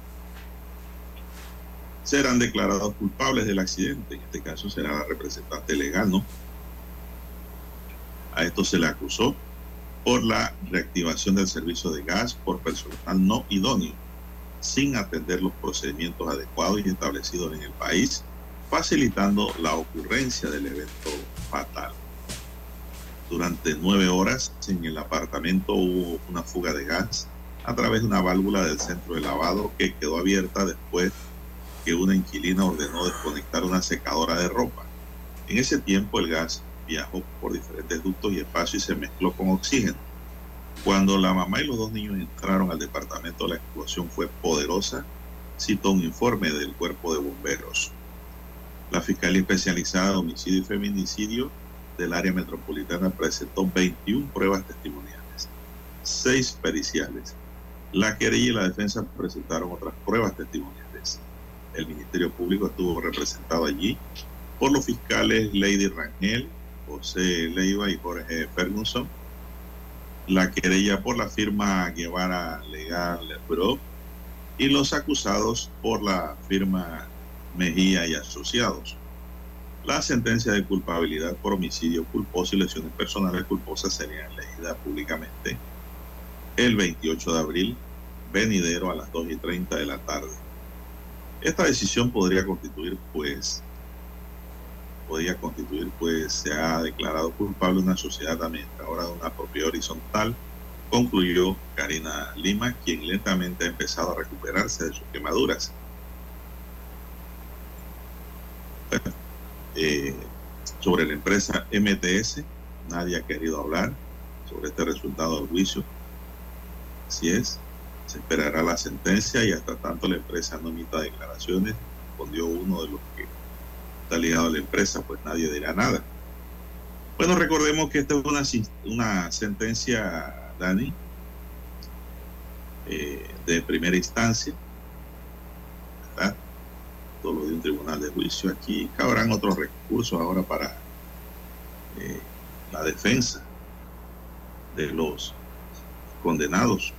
[2.11, 4.17] serán declarados culpables del accidente.
[4.17, 6.11] En este caso será la representante legal.
[8.35, 9.37] A esto se le acusó
[10.05, 13.93] por la reactivación del servicio de gas por personal no idóneo,
[14.59, 18.25] sin atender los procedimientos adecuados y establecidos en el país,
[18.69, 21.11] facilitando la ocurrencia del evento
[21.49, 21.93] fatal.
[23.31, 27.29] Durante nueve horas en el apartamento hubo una fuga de gas
[27.63, 31.13] a través de una válvula del centro de lavado que quedó abierta después
[31.91, 34.85] que una inquilina ordenó desconectar una secadora de ropa.
[35.49, 39.51] En ese tiempo el gas viajó por diferentes ductos y espacios y se mezcló con
[39.51, 39.97] oxígeno.
[40.85, 45.05] Cuando la mamá y los dos niños entraron al departamento, la explosión fue poderosa,
[45.59, 47.91] citó un informe del cuerpo de bomberos.
[48.93, 51.51] La Fiscalía Especializada de Homicidio y Feminicidio
[51.99, 55.49] del área metropolitana presentó 21 pruebas testimoniales,
[56.05, 57.35] 6 periciales.
[57.93, 61.19] La querella y la defensa presentaron otras pruebas testimoniales.
[61.75, 63.99] El Ministerio Público estuvo representado allí
[64.59, 66.49] por los fiscales Lady Rangel,
[66.87, 69.09] José Leiva y Jorge Ferguson.
[70.27, 73.79] La querella por la firma Guevara Legal Pro
[74.59, 77.09] y los acusados por la firma
[77.57, 78.97] Mejía y Asociados.
[79.85, 85.59] La sentencia de culpabilidad por homicidio culposo y lesiones personales culposas sería leída públicamente
[86.57, 87.77] el 28 de abril,
[88.33, 90.40] venidero a las 2 y 30 de la tarde.
[91.41, 93.67] Esta decisión podría constituir, pues,
[95.07, 100.39] podría constituir, pues, se ha declarado culpable una sociedad administradora de una propiedad horizontal,
[100.89, 105.77] concluyó Karina Lima, quien lentamente ha empezado a recuperarse de sus quemaduras.
[109.75, 110.33] Eh,
[110.81, 112.49] sobre la empresa MTS,
[112.83, 113.99] nadie ha querido hablar
[114.45, 115.89] sobre este resultado del juicio.
[117.09, 117.63] Así es,
[118.11, 121.75] se esperará la sentencia y hasta tanto la empresa no emita declaraciones,
[122.09, 123.25] respondió uno de los que
[124.03, 126.03] está ligado a la empresa, pues nadie dirá nada.
[127.17, 128.43] Bueno, recordemos que esta es una,
[128.85, 130.93] una sentencia, Dani,
[132.89, 134.53] eh, de primera instancia,
[136.17, 136.35] ¿verdad?
[137.23, 138.51] todo lo de un tribunal de juicio.
[138.51, 140.77] Aquí cabrán otros recursos ahora para
[142.01, 142.21] eh,
[142.73, 143.43] la defensa
[144.75, 145.33] de los
[146.23, 146.93] condenados.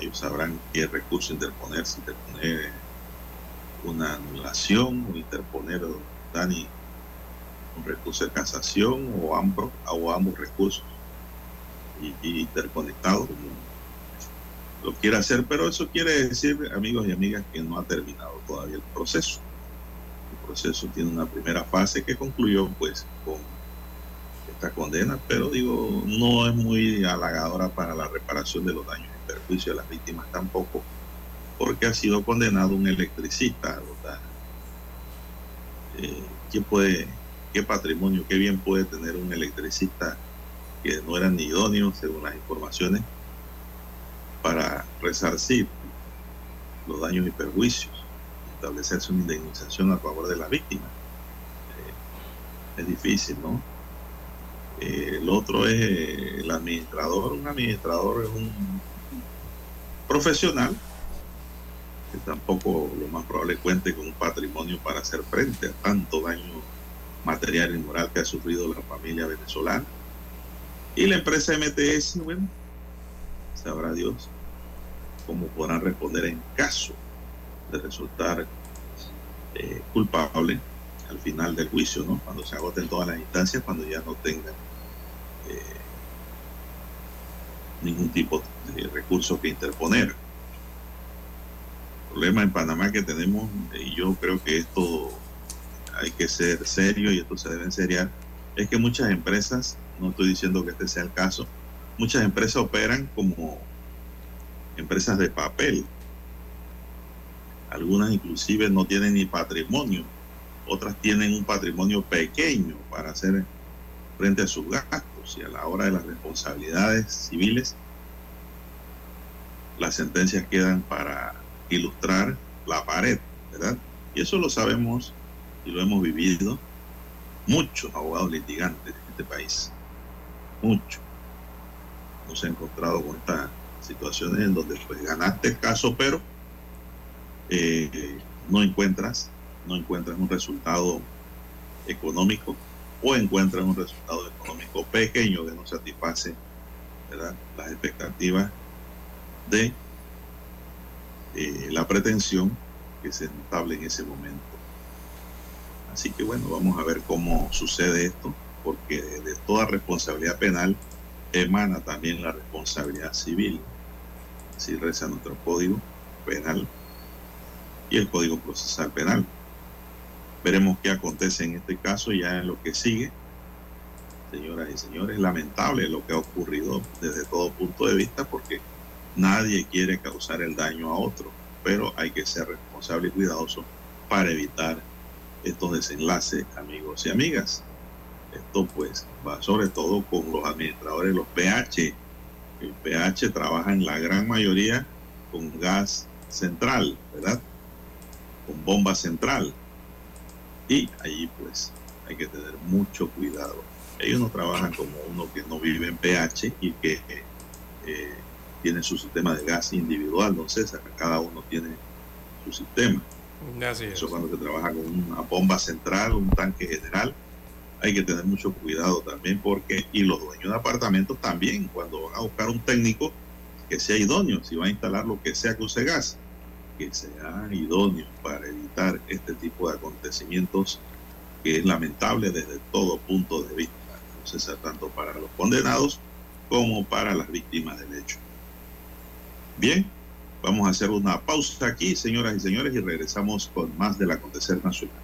[0.00, 2.72] Ellos sabrán qué recurso interponer, si interponer
[3.82, 5.82] una anulación o interponer,
[6.32, 6.68] Dani,
[7.76, 10.84] un recurso de casación o ambos, o ambos recursos
[12.00, 13.28] y, y interconectados
[14.84, 18.76] lo quiere hacer, pero eso quiere decir, amigos y amigas, que no ha terminado todavía
[18.76, 19.40] el proceso.
[20.30, 23.40] El proceso tiene una primera fase que concluyó pues con
[24.46, 29.32] esta condena, pero digo, no es muy halagadora para la reparación de los daños y
[29.32, 30.82] perjuicios de las víctimas tampoco,
[31.58, 33.80] porque ha sido condenado un electricista.
[35.96, 37.08] Eh, ¿Qué puede,
[37.52, 40.16] qué patrimonio, qué bien puede tener un electricista
[40.82, 43.02] que no era ni idóneo según las informaciones
[44.42, 45.66] para resarcir
[46.86, 48.04] los daños y perjuicios,
[48.56, 50.84] establecerse una indemnización a favor de la víctima.
[51.70, 53.62] Eh, es difícil, ¿no?
[54.80, 57.32] Eh, el otro es el administrador.
[57.32, 58.82] Un administrador es un
[60.08, 60.74] profesional
[62.14, 66.62] que tampoco lo más probable cuente con un patrimonio para hacer frente a tanto daño
[67.24, 69.84] material y moral que ha sufrido la familia venezolana.
[70.94, 72.46] Y la empresa MTS, bueno,
[73.54, 74.28] sabrá Dios
[75.26, 76.94] cómo podrán responder en caso
[77.72, 78.46] de resultar
[79.54, 80.60] eh, culpable
[81.08, 82.20] al final del juicio, ¿no?
[82.24, 84.54] Cuando se agoten todas las instancias, cuando ya no tengan
[85.48, 85.60] eh,
[87.84, 88.42] ningún tipo
[88.74, 90.08] de recurso que interponer.
[92.08, 95.10] El problema en Panamá que tenemos, y yo creo que esto
[96.00, 98.10] hay que ser serio y esto se debe enseriar,
[98.56, 101.46] es que muchas empresas, no estoy diciendo que este sea el caso,
[101.98, 103.58] muchas empresas operan como
[104.76, 105.84] empresas de papel.
[107.70, 110.04] Algunas inclusive no tienen ni patrimonio,
[110.66, 113.44] otras tienen un patrimonio pequeño para hacer
[114.16, 117.74] frente a sus gastos y a la hora de las responsabilidades civiles,
[119.78, 121.34] las sentencias quedan para
[121.68, 123.18] ilustrar la pared,
[123.50, 123.76] ¿verdad?
[124.14, 125.12] Y eso lo sabemos
[125.64, 126.58] y lo hemos vivido
[127.46, 129.72] muchos abogados litigantes en este país,
[130.62, 131.00] muchos.
[132.28, 133.50] Nos ha encontrado con esta
[133.84, 136.20] situaciones en donde pues ganaste el caso, pero
[137.50, 138.18] eh,
[138.48, 139.30] no encuentras,
[139.66, 141.00] no encuentras un resultado
[141.86, 142.56] económico
[143.04, 146.34] o encuentras un resultado económico pequeño que no satisface
[147.56, 148.50] las expectativas
[149.50, 149.72] de
[151.34, 152.56] eh, la pretensión
[153.02, 154.40] que se notable en ese momento.
[155.92, 158.34] Así que bueno, vamos a ver cómo sucede esto,
[158.64, 160.74] porque de toda responsabilidad penal
[161.32, 163.60] emana también la responsabilidad civil
[164.56, 165.78] si reza nuestro código
[166.24, 166.66] penal
[167.90, 169.26] y el código procesal penal.
[170.44, 173.10] Veremos qué acontece en este caso ya en lo que sigue.
[174.30, 178.60] Señoras y señores, lamentable lo que ha ocurrido desde todo punto de vista porque
[179.16, 181.30] nadie quiere causar el daño a otro,
[181.62, 183.64] pero hay que ser responsable y cuidadoso
[184.08, 184.82] para evitar
[185.44, 187.62] estos desenlaces, amigos y amigas.
[188.34, 191.94] Esto pues va sobre todo con los administradores, los PH,
[192.60, 194.86] el PH trabaja en la gran mayoría
[195.32, 197.40] con gas central, ¿verdad?
[198.46, 199.54] Con bomba central.
[200.68, 201.72] Y allí pues
[202.08, 203.62] hay que tener mucho cuidado.
[203.98, 207.00] Ellos no trabajan como uno que no vive en PH y que
[207.86, 208.14] eh,
[208.62, 210.80] tiene su sistema de gas individual, don César.
[210.96, 211.70] Cada uno tiene
[212.44, 213.02] su sistema.
[213.92, 217.14] Eso cuando se trabaja con una bomba central, un tanque general,
[217.82, 222.16] hay que tener mucho cuidado también porque, y los dueños de apartamentos también, cuando van
[222.16, 223.12] a buscar un técnico
[223.68, 226.16] que sea idóneo, si va a instalar lo que sea que use gas,
[226.78, 230.80] que sea idóneo para evitar este tipo de acontecimientos
[231.42, 233.74] que es lamentable desde todo punto de vista,
[234.16, 236.00] entonces tanto para los condenados
[236.48, 238.16] como para las víctimas del hecho.
[239.58, 239.86] Bien,
[240.42, 244.64] vamos a hacer una pausa aquí, señoras y señores, y regresamos con más del acontecer
[244.64, 245.03] nacional.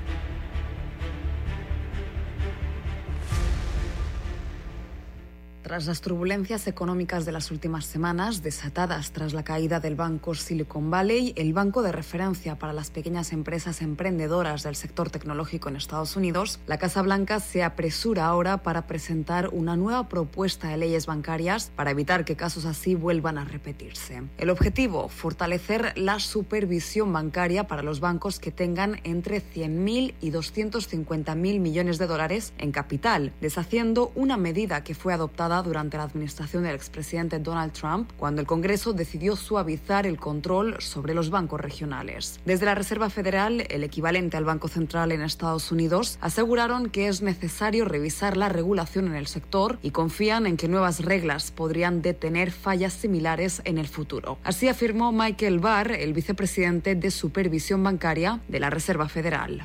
[5.71, 10.91] Tras las turbulencias económicas de las últimas semanas, desatadas tras la caída del banco Silicon
[10.91, 16.17] Valley, el banco de referencia para las pequeñas empresas emprendedoras del sector tecnológico en Estados
[16.17, 21.71] Unidos, la Casa Blanca se apresura ahora para presentar una nueva propuesta de leyes bancarias
[21.73, 24.23] para evitar que casos así vuelvan a repetirse.
[24.39, 31.59] El objetivo, fortalecer la supervisión bancaria para los bancos que tengan entre 100.000 y 250.000
[31.61, 36.75] millones de dólares en capital, deshaciendo una medida que fue adoptada durante la administración del
[36.75, 42.39] expresidente Donald Trump, cuando el Congreso decidió suavizar el control sobre los bancos regionales.
[42.45, 47.21] Desde la Reserva Federal, el equivalente al Banco Central en Estados Unidos, aseguraron que es
[47.21, 52.51] necesario revisar la regulación en el sector y confían en que nuevas reglas podrían detener
[52.51, 54.37] fallas similares en el futuro.
[54.43, 59.63] Así afirmó Michael Barr, el vicepresidente de Supervisión Bancaria de la Reserva Federal.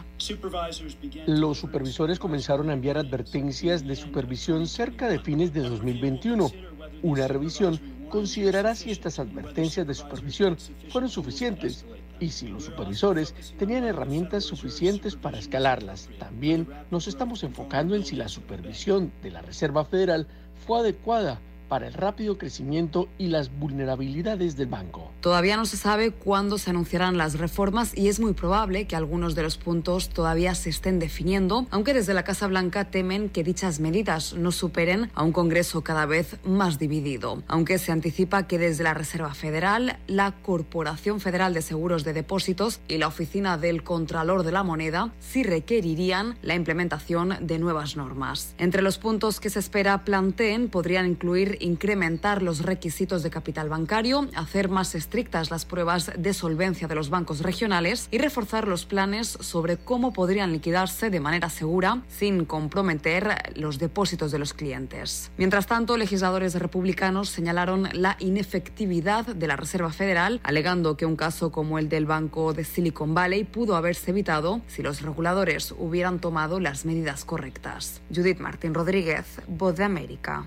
[1.27, 6.51] Los supervisores comenzaron a enviar advertencias de supervisión cerca de fines de 2021.
[7.03, 7.81] Una revisión
[8.11, 10.57] considerará si estas advertencias de supervisión
[10.91, 11.85] fueron suficientes
[12.19, 16.09] y si los supervisores tenían herramientas suficientes para escalarlas.
[16.19, 20.27] También nos estamos enfocando en si la supervisión de la Reserva Federal
[20.67, 25.11] fue adecuada para el rápido crecimiento y las vulnerabilidades del banco.
[25.21, 29.35] Todavía no se sabe cuándo se anunciarán las reformas y es muy probable que algunos
[29.35, 33.81] de los puntos todavía se estén definiendo, aunque desde la Casa Blanca temen que dichas
[33.81, 37.43] medidas no superen a un Congreso cada vez más dividido.
[37.49, 42.81] Aunque se anticipa que desde la Reserva Federal, la Corporación Federal de Seguros de Depósitos
[42.89, 48.55] y la Oficina del Contralor de la Moneda sí requerirían la implementación de nuevas normas.
[48.59, 54.29] Entre los puntos que se espera planteen podrían incluir incrementar los requisitos de capital bancario,
[54.35, 59.37] hacer más estrictas las pruebas de solvencia de los bancos regionales y reforzar los planes
[59.41, 65.31] sobre cómo podrían liquidarse de manera segura sin comprometer los depósitos de los clientes.
[65.37, 71.53] Mientras tanto, legisladores republicanos señalaron la inefectividad de la Reserva Federal, alegando que un caso
[71.53, 76.61] como el del banco de Silicon Valley pudo haberse evitado si los reguladores hubieran tomado
[76.61, 78.01] las medidas correctas.
[78.15, 80.47] Judith Martín Rodríguez, Voz de América.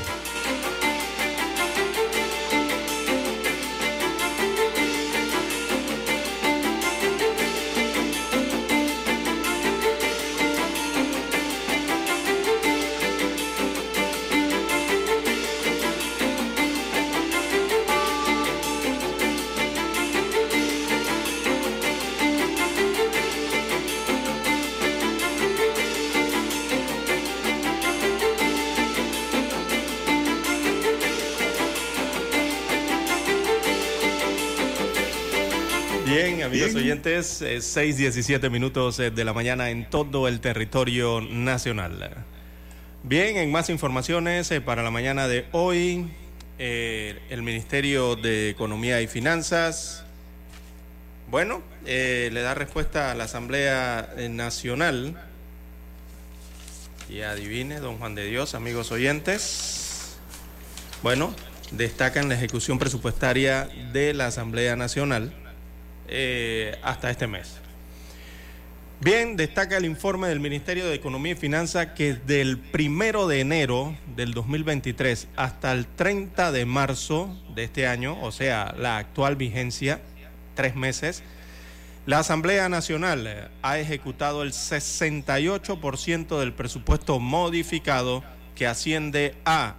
[37.05, 42.25] Oyentes, eh, 6:17 minutos eh, de la mañana en todo el territorio nacional.
[43.03, 46.07] Bien, en más informaciones eh, para la mañana de hoy,
[46.59, 50.03] eh, el Ministerio de Economía y Finanzas,
[51.29, 55.19] bueno, eh, le da respuesta a la Asamblea eh, Nacional.
[57.09, 60.17] Y adivine, don Juan de Dios, amigos oyentes.
[61.01, 61.33] Bueno,
[61.71, 65.33] destacan la ejecución presupuestaria de la Asamblea Nacional
[66.11, 67.61] eh, hasta este mes.
[68.99, 73.97] Bien, destaca el informe del Ministerio de Economía y Finanzas que del primero de enero
[74.15, 80.01] del 2023 hasta el 30 de marzo de este año, o sea, la actual vigencia,
[80.53, 81.23] tres meses,
[82.05, 89.75] la Asamblea Nacional ha ejecutado el 68% del presupuesto modificado que asciende a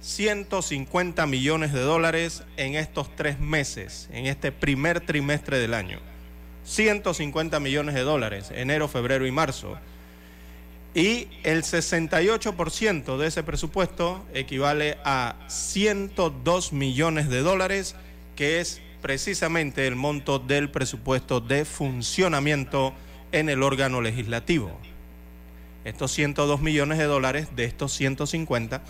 [0.00, 5.98] 150 millones de dólares en estos tres meses, en este primer trimestre del año.
[6.64, 9.78] 150 millones de dólares, enero, febrero y marzo.
[10.94, 17.94] Y el 68% de ese presupuesto equivale a 102 millones de dólares,
[18.36, 22.94] que es precisamente el monto del presupuesto de funcionamiento
[23.32, 24.76] en el órgano legislativo.
[25.84, 28.82] Estos 102 millones de dólares de estos 150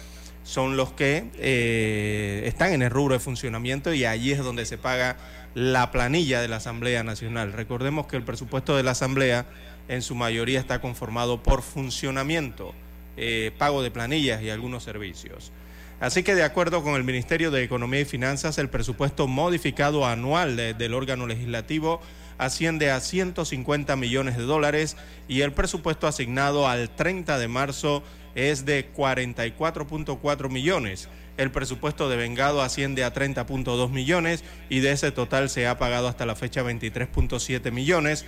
[0.44, 4.78] son los que eh, están en el rubro de funcionamiento y allí es donde se
[4.78, 5.16] paga
[5.54, 7.52] la planilla de la Asamblea Nacional.
[7.52, 9.46] Recordemos que el presupuesto de la Asamblea
[9.88, 12.74] en su mayoría está conformado por funcionamiento,
[13.16, 15.52] eh, pago de planillas y algunos servicios.
[16.00, 20.56] Así que de acuerdo con el Ministerio de Economía y Finanzas, el presupuesto modificado anual
[20.56, 22.00] de- del órgano legislativo
[22.38, 28.04] asciende a 150 millones de dólares y el presupuesto asignado al 30 de marzo
[28.38, 31.08] es de 44.4 millones.
[31.36, 36.06] El presupuesto de vengado asciende a 30.2 millones y de ese total se ha pagado
[36.06, 38.26] hasta la fecha 23.7 millones.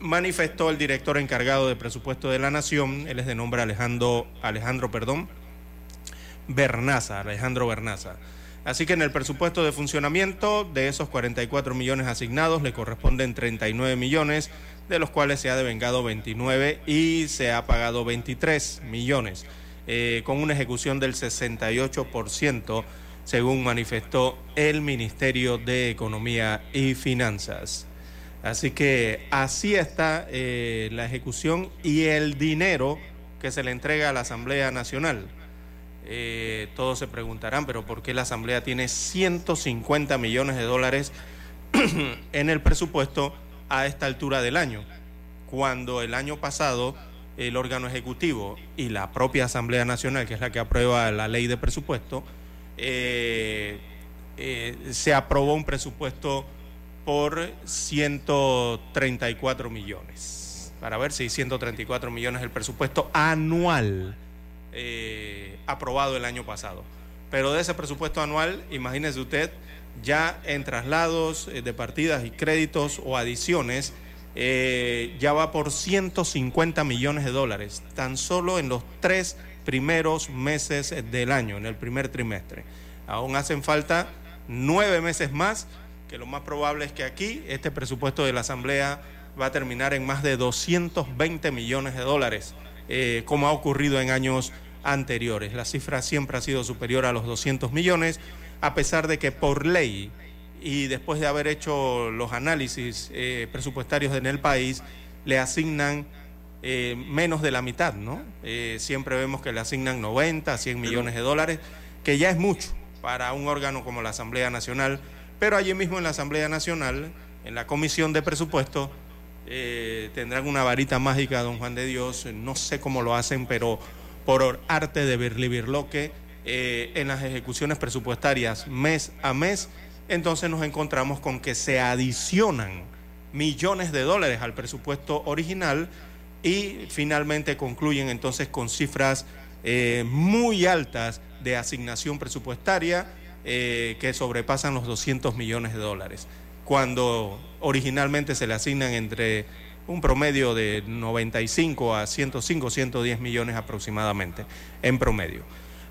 [0.00, 4.90] Manifestó el director encargado de presupuesto de la Nación, él es de nombre Alejandro, Alejandro,
[4.90, 5.28] perdón,
[6.48, 8.16] Alejandro Bernaza.
[8.64, 13.96] Así que en el presupuesto de funcionamiento de esos 44 millones asignados le corresponden 39
[13.96, 14.50] millones,
[14.88, 19.46] de los cuales se ha devengado 29 y se ha pagado 23 millones,
[19.86, 22.84] eh, con una ejecución del 68%,
[23.24, 27.86] según manifestó el Ministerio de Economía y Finanzas.
[28.42, 32.98] Así que así está eh, la ejecución y el dinero
[33.40, 35.26] que se le entrega a la Asamblea Nacional.
[36.06, 41.12] Eh, todos se preguntarán, pero ¿por qué la Asamblea tiene 150 millones de dólares
[42.32, 43.34] en el presupuesto
[43.68, 44.84] a esta altura del año?
[45.50, 46.94] Cuando el año pasado
[47.38, 51.46] el órgano ejecutivo y la propia Asamblea Nacional, que es la que aprueba la ley
[51.46, 52.24] de presupuesto,
[52.76, 53.78] eh,
[54.36, 56.44] eh, se aprobó un presupuesto
[57.04, 60.72] por 134 millones.
[60.80, 64.16] Para ver si 134 millones es el presupuesto anual
[64.72, 66.82] eh, aprobado el año pasado.
[67.30, 69.52] Pero de ese presupuesto anual, imagínese usted,
[70.02, 73.92] ya en traslados eh, de partidas y créditos o adiciones,
[74.34, 80.94] eh, ya va por 150 millones de dólares, tan solo en los tres primeros meses
[81.10, 82.64] del año, en el primer trimestre.
[83.06, 84.08] Aún hacen falta
[84.48, 85.66] nueve meses más,
[86.08, 89.02] que lo más probable es que aquí este presupuesto de la Asamblea
[89.40, 92.54] va a terminar en más de 220 millones de dólares,
[92.88, 95.52] eh, como ha ocurrido en años anteriores.
[95.52, 98.20] La cifra siempre ha sido superior a los 200 millones,
[98.60, 100.10] a pesar de que por ley
[100.60, 104.82] y después de haber hecho los análisis eh, presupuestarios en el país,
[105.24, 106.06] le asignan
[106.62, 108.20] eh, menos de la mitad, ¿no?
[108.42, 111.60] Eh, siempre vemos que le asignan 90, 100 millones de dólares,
[112.02, 115.00] que ya es mucho para un órgano como la Asamblea Nacional,
[115.38, 117.12] pero allí mismo en la Asamblea Nacional,
[117.44, 118.90] en la Comisión de Presupuesto,
[119.46, 123.78] eh, tendrán una varita mágica, don Juan de Dios, no sé cómo lo hacen, pero
[124.26, 126.10] por arte de birlibirloque,
[126.50, 129.68] eh, en las ejecuciones presupuestarias mes a mes,
[130.08, 132.84] entonces nos encontramos con que se adicionan
[133.34, 135.90] millones de dólares al presupuesto original
[136.42, 139.26] y finalmente concluyen entonces con cifras
[139.62, 143.06] eh, muy altas de asignación presupuestaria
[143.44, 146.28] eh, que sobrepasan los 200 millones de dólares,
[146.64, 149.44] cuando originalmente se le asignan entre
[149.86, 154.46] un promedio de 95 a 105, 110 millones aproximadamente
[154.80, 155.44] en promedio.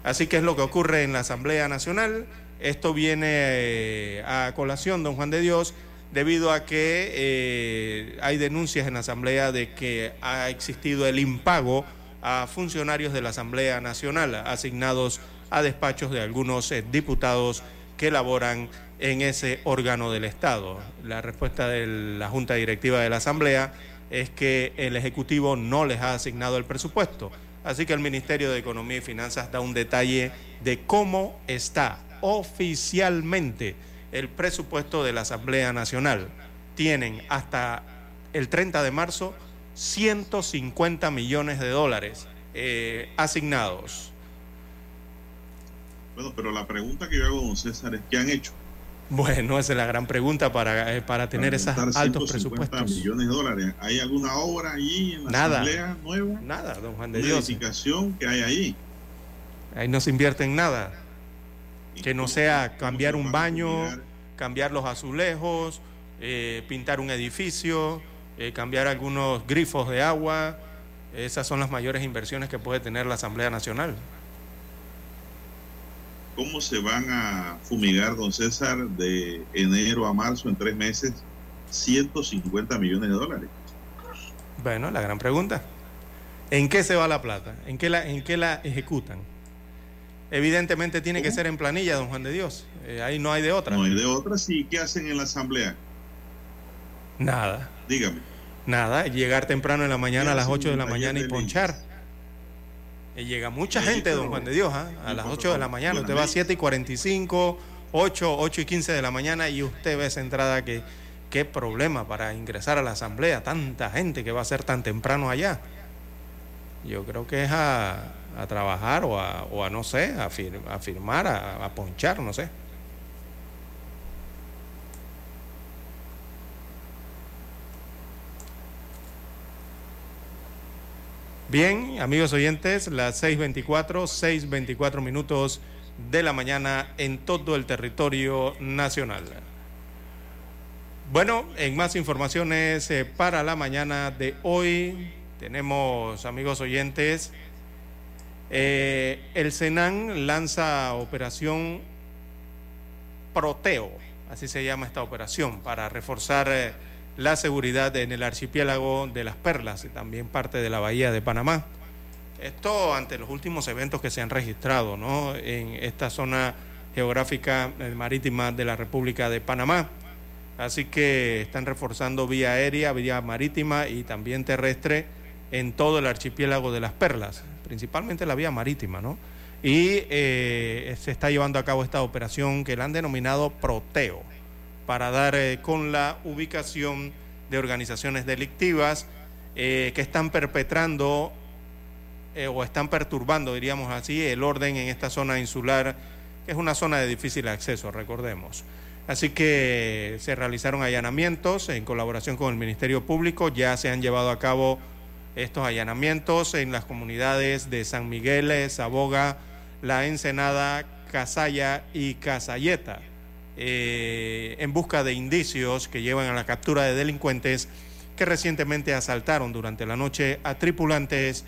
[0.07, 2.27] Así que es lo que ocurre en la Asamblea Nacional.
[2.61, 5.73] Esto viene eh, a colación, don Juan de Dios,
[6.13, 11.83] debido a que eh, hay denuncias en la Asamblea de que ha existido el impago
[12.21, 17.61] a funcionarios de la Asamblea Nacional asignados a despachos de algunos eh, diputados
[17.97, 20.79] que laboran en ese órgano del Estado.
[21.03, 21.85] La respuesta de
[22.17, 23.73] la Junta Directiva de la Asamblea
[24.09, 27.29] es que el Ejecutivo no les ha asignado el presupuesto.
[27.67, 30.31] Así que el Ministerio de Economía y Finanzas da un detalle
[30.63, 33.75] de cómo está oficialmente
[34.13, 36.29] el presupuesto de la Asamblea Nacional.
[36.75, 37.83] Tienen hasta
[38.31, 39.35] el 30 de marzo
[39.75, 44.13] 150 millones de dólares eh, asignados.
[46.15, 48.53] Bueno, pero la pregunta que yo hago, don César, es ¿qué han hecho?
[49.09, 52.91] Bueno, esa es la gran pregunta para, eh, para tener esos altos 150 presupuestos.
[52.97, 53.73] millones de dólares.
[53.79, 55.61] ¿Hay alguna obra allí en la Nada.
[55.61, 56.39] asamblea nueva?
[56.41, 57.47] Nada, don Juan de Dios.
[57.47, 58.75] edificación que hay ahí.
[59.75, 60.91] Ahí no se invierte en nada.
[62.03, 63.85] Que no sea cambiar un baño,
[64.35, 65.79] cambiar los azulejos,
[66.19, 68.01] eh, pintar un edificio,
[68.37, 70.57] eh, cambiar algunos grifos de agua.
[71.15, 73.95] Esas son las mayores inversiones que puede tener la Asamblea Nacional.
[76.37, 81.13] ¿Cómo se van a fumigar, don César, de enero a marzo en tres meses
[81.71, 83.49] 150 millones de dólares?
[84.63, 85.63] Bueno, la gran pregunta.
[86.51, 87.55] ¿En qué se va la plata?
[87.65, 89.17] ¿En qué la, en qué la ejecutan?
[90.29, 92.67] Evidentemente tiene que ser en planilla, don Juan de Dios.
[92.85, 93.75] Eh, ahí no hay de otra.
[93.75, 94.37] No hay de otra.
[94.37, 95.75] Sí, ¿qué hacen en la asamblea?
[97.17, 97.67] Nada.
[97.89, 98.19] Dígame.
[98.67, 101.86] Nada, llegar temprano en la mañana a las hacen 8 de la mañana y ponchar.
[103.17, 104.89] Y llega mucha gente, don Juan de Dios, ¿ah?
[105.05, 105.99] a las pero 8 de la mañana.
[105.99, 106.33] Usted va a ley.
[106.33, 107.59] 7 y 45,
[107.91, 110.83] 8, 8 y 15 de la mañana y usted ve esa entrada que
[111.31, 113.43] qué problema para ingresar a la asamblea.
[113.43, 115.59] Tanta gente que va a ser tan temprano allá.
[116.85, 120.61] Yo creo que es a, a trabajar o a, o a, no sé, a, fir-
[120.69, 122.49] a firmar, a ponchar, no sé.
[131.49, 135.61] Bien, amigos oyentes, las 6.24, 6.24 minutos
[136.11, 139.23] de la mañana en todo el territorio nacional.
[141.09, 147.31] Bueno, en más informaciones eh, para la mañana de hoy tenemos, amigos oyentes,
[148.49, 151.79] eh, el Senan lanza operación
[153.33, 153.89] Proteo,
[154.29, 156.73] así se llama esta operación, para reforzar eh,
[157.17, 161.21] la seguridad en el archipiélago de las Perlas y también parte de la bahía de
[161.21, 161.65] Panamá.
[162.41, 165.35] Esto ante los últimos eventos que se han registrado ¿no?
[165.35, 166.53] en esta zona
[166.93, 169.89] geográfica eh, marítima de la República de Panamá.
[170.59, 175.05] Así que están reforzando vía aérea, vía marítima y también terrestre
[175.51, 179.17] en todo el archipiélago de las Perlas, principalmente la vía marítima, ¿no?
[179.63, 184.23] Y eh, se está llevando a cabo esta operación que la han denominado Proteo,
[184.87, 187.11] para dar eh, con la ubicación
[187.51, 189.05] de organizaciones delictivas
[189.55, 191.31] eh, que están perpetrando
[192.35, 195.95] eh, o están perturbando, diríamos así, el orden en esta zona insular,
[196.45, 198.63] que es una zona de difícil acceso, recordemos.
[199.07, 204.31] Así que se realizaron allanamientos en colaboración con el Ministerio Público, ya se han llevado
[204.31, 204.79] a cabo
[205.35, 209.37] estos allanamientos en las comunidades de San Miguel, Saboga,
[209.81, 212.99] La Ensenada, Casaya y Casayeta,
[213.57, 217.67] eh, en busca de indicios que llevan a la captura de delincuentes
[218.15, 221.45] que recientemente asaltaron durante la noche a tripulantes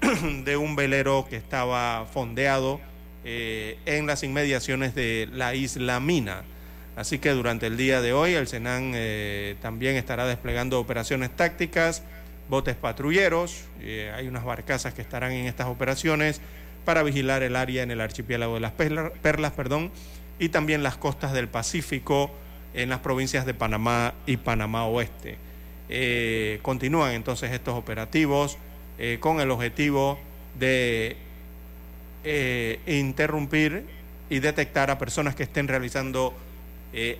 [0.44, 2.80] de un velero que estaba fondeado
[3.24, 6.42] eh, en las inmediaciones de la isla Mina.
[6.96, 12.02] Así que durante el día de hoy el Senan eh, también estará desplegando operaciones tácticas,
[12.48, 13.64] botes patrulleros,
[14.14, 16.40] hay unas barcazas que estarán en estas operaciones
[16.84, 19.90] para vigilar el área en el archipiélago de las Perla- Perlas, perdón,
[20.38, 22.30] y también las costas del Pacífico
[22.74, 25.38] en las provincias de Panamá y Panamá Oeste.
[25.88, 28.58] Eh, continúan entonces estos operativos
[28.98, 30.18] eh, con el objetivo
[30.58, 31.16] de
[32.24, 33.86] eh, interrumpir
[34.28, 36.34] y detectar a personas que estén realizando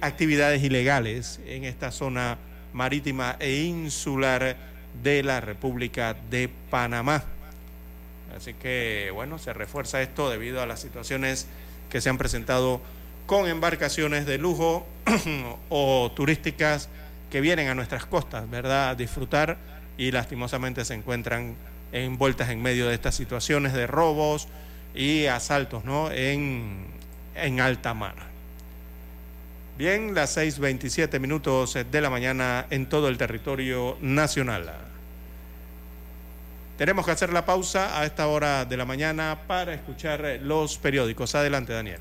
[0.00, 2.38] actividades ilegales en esta zona
[2.72, 4.56] marítima e insular
[5.02, 7.22] de la República de Panamá.
[8.34, 11.46] Así que, bueno, se refuerza esto debido a las situaciones
[11.90, 12.80] que se han presentado
[13.26, 14.86] con embarcaciones de lujo
[15.68, 16.88] o turísticas
[17.30, 19.58] que vienen a nuestras costas, ¿verdad?, a disfrutar
[19.98, 21.56] y lastimosamente se encuentran
[21.92, 24.48] envueltas en medio de estas situaciones de robos
[24.94, 26.86] y asaltos, ¿no?, en,
[27.34, 28.14] en alta mar.
[29.76, 34.72] Bien, las 6.27 minutos de la mañana en todo el territorio nacional.
[36.78, 41.34] Tenemos que hacer la pausa a esta hora de la mañana para escuchar los periódicos.
[41.34, 42.00] Adelante, Daniel.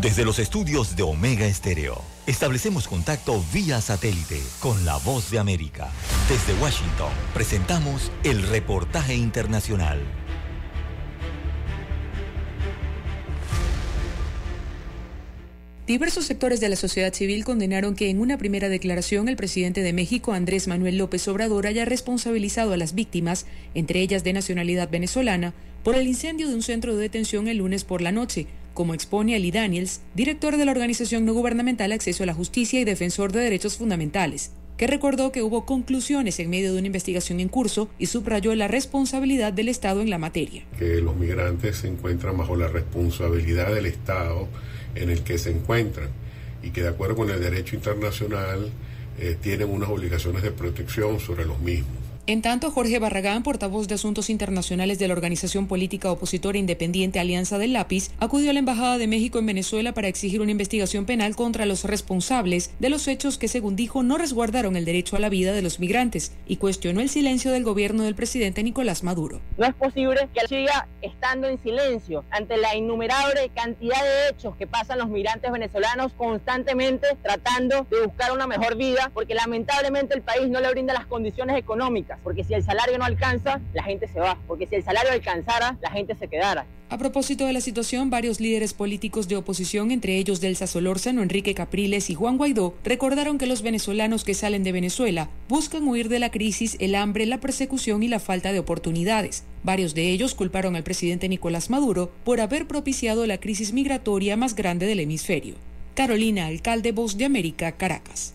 [0.00, 5.90] Desde los estudios de Omega Estéreo, establecemos contacto vía satélite con la voz de América.
[6.26, 10.00] Desde Washington, presentamos el reportaje internacional.
[15.86, 19.92] Diversos sectores de la sociedad civil condenaron que en una primera declaración el presidente de
[19.92, 23.44] México, Andrés Manuel López Obrador, haya responsabilizado a las víctimas,
[23.74, 27.84] entre ellas de nacionalidad venezolana, por el incendio de un centro de detención el lunes
[27.84, 28.46] por la noche,
[28.80, 32.84] como expone Ali Daniels, director de la organización no gubernamental Acceso a la Justicia y
[32.84, 37.50] defensor de derechos fundamentales, que recordó que hubo conclusiones en medio de una investigación en
[37.50, 40.64] curso y subrayó la responsabilidad del Estado en la materia.
[40.78, 44.48] Que los migrantes se encuentran bajo la responsabilidad del Estado
[44.94, 46.08] en el que se encuentran
[46.62, 48.70] y que de acuerdo con el derecho internacional
[49.18, 51.99] eh, tienen unas obligaciones de protección sobre los mismos.
[52.30, 57.58] En tanto, Jorge Barragán, portavoz de Asuntos Internacionales de la organización política opositora independiente Alianza
[57.58, 61.34] del Lápiz, acudió a la Embajada de México en Venezuela para exigir una investigación penal
[61.34, 65.28] contra los responsables de los hechos que, según dijo, no resguardaron el derecho a la
[65.28, 69.40] vida de los migrantes y cuestionó el silencio del gobierno del presidente Nicolás Maduro.
[69.58, 74.68] No es posible que siga estando en silencio ante la innumerable cantidad de hechos que
[74.68, 80.48] pasan los migrantes venezolanos constantemente tratando de buscar una mejor vida, porque lamentablemente el país
[80.48, 84.20] no le brinda las condiciones económicas porque si el salario no alcanza, la gente se
[84.20, 86.66] va, porque si el salario alcanzara, la gente se quedara.
[86.88, 91.54] A propósito de la situación, varios líderes políticos de oposición, entre ellos Delsa Solórzano, Enrique
[91.54, 96.18] Capriles y Juan Guaidó, recordaron que los venezolanos que salen de Venezuela buscan huir de
[96.18, 99.44] la crisis, el hambre, la persecución y la falta de oportunidades.
[99.62, 104.56] Varios de ellos culparon al presidente Nicolás Maduro por haber propiciado la crisis migratoria más
[104.56, 105.54] grande del hemisferio.
[105.94, 108.34] Carolina, alcalde Voz de América, Caracas.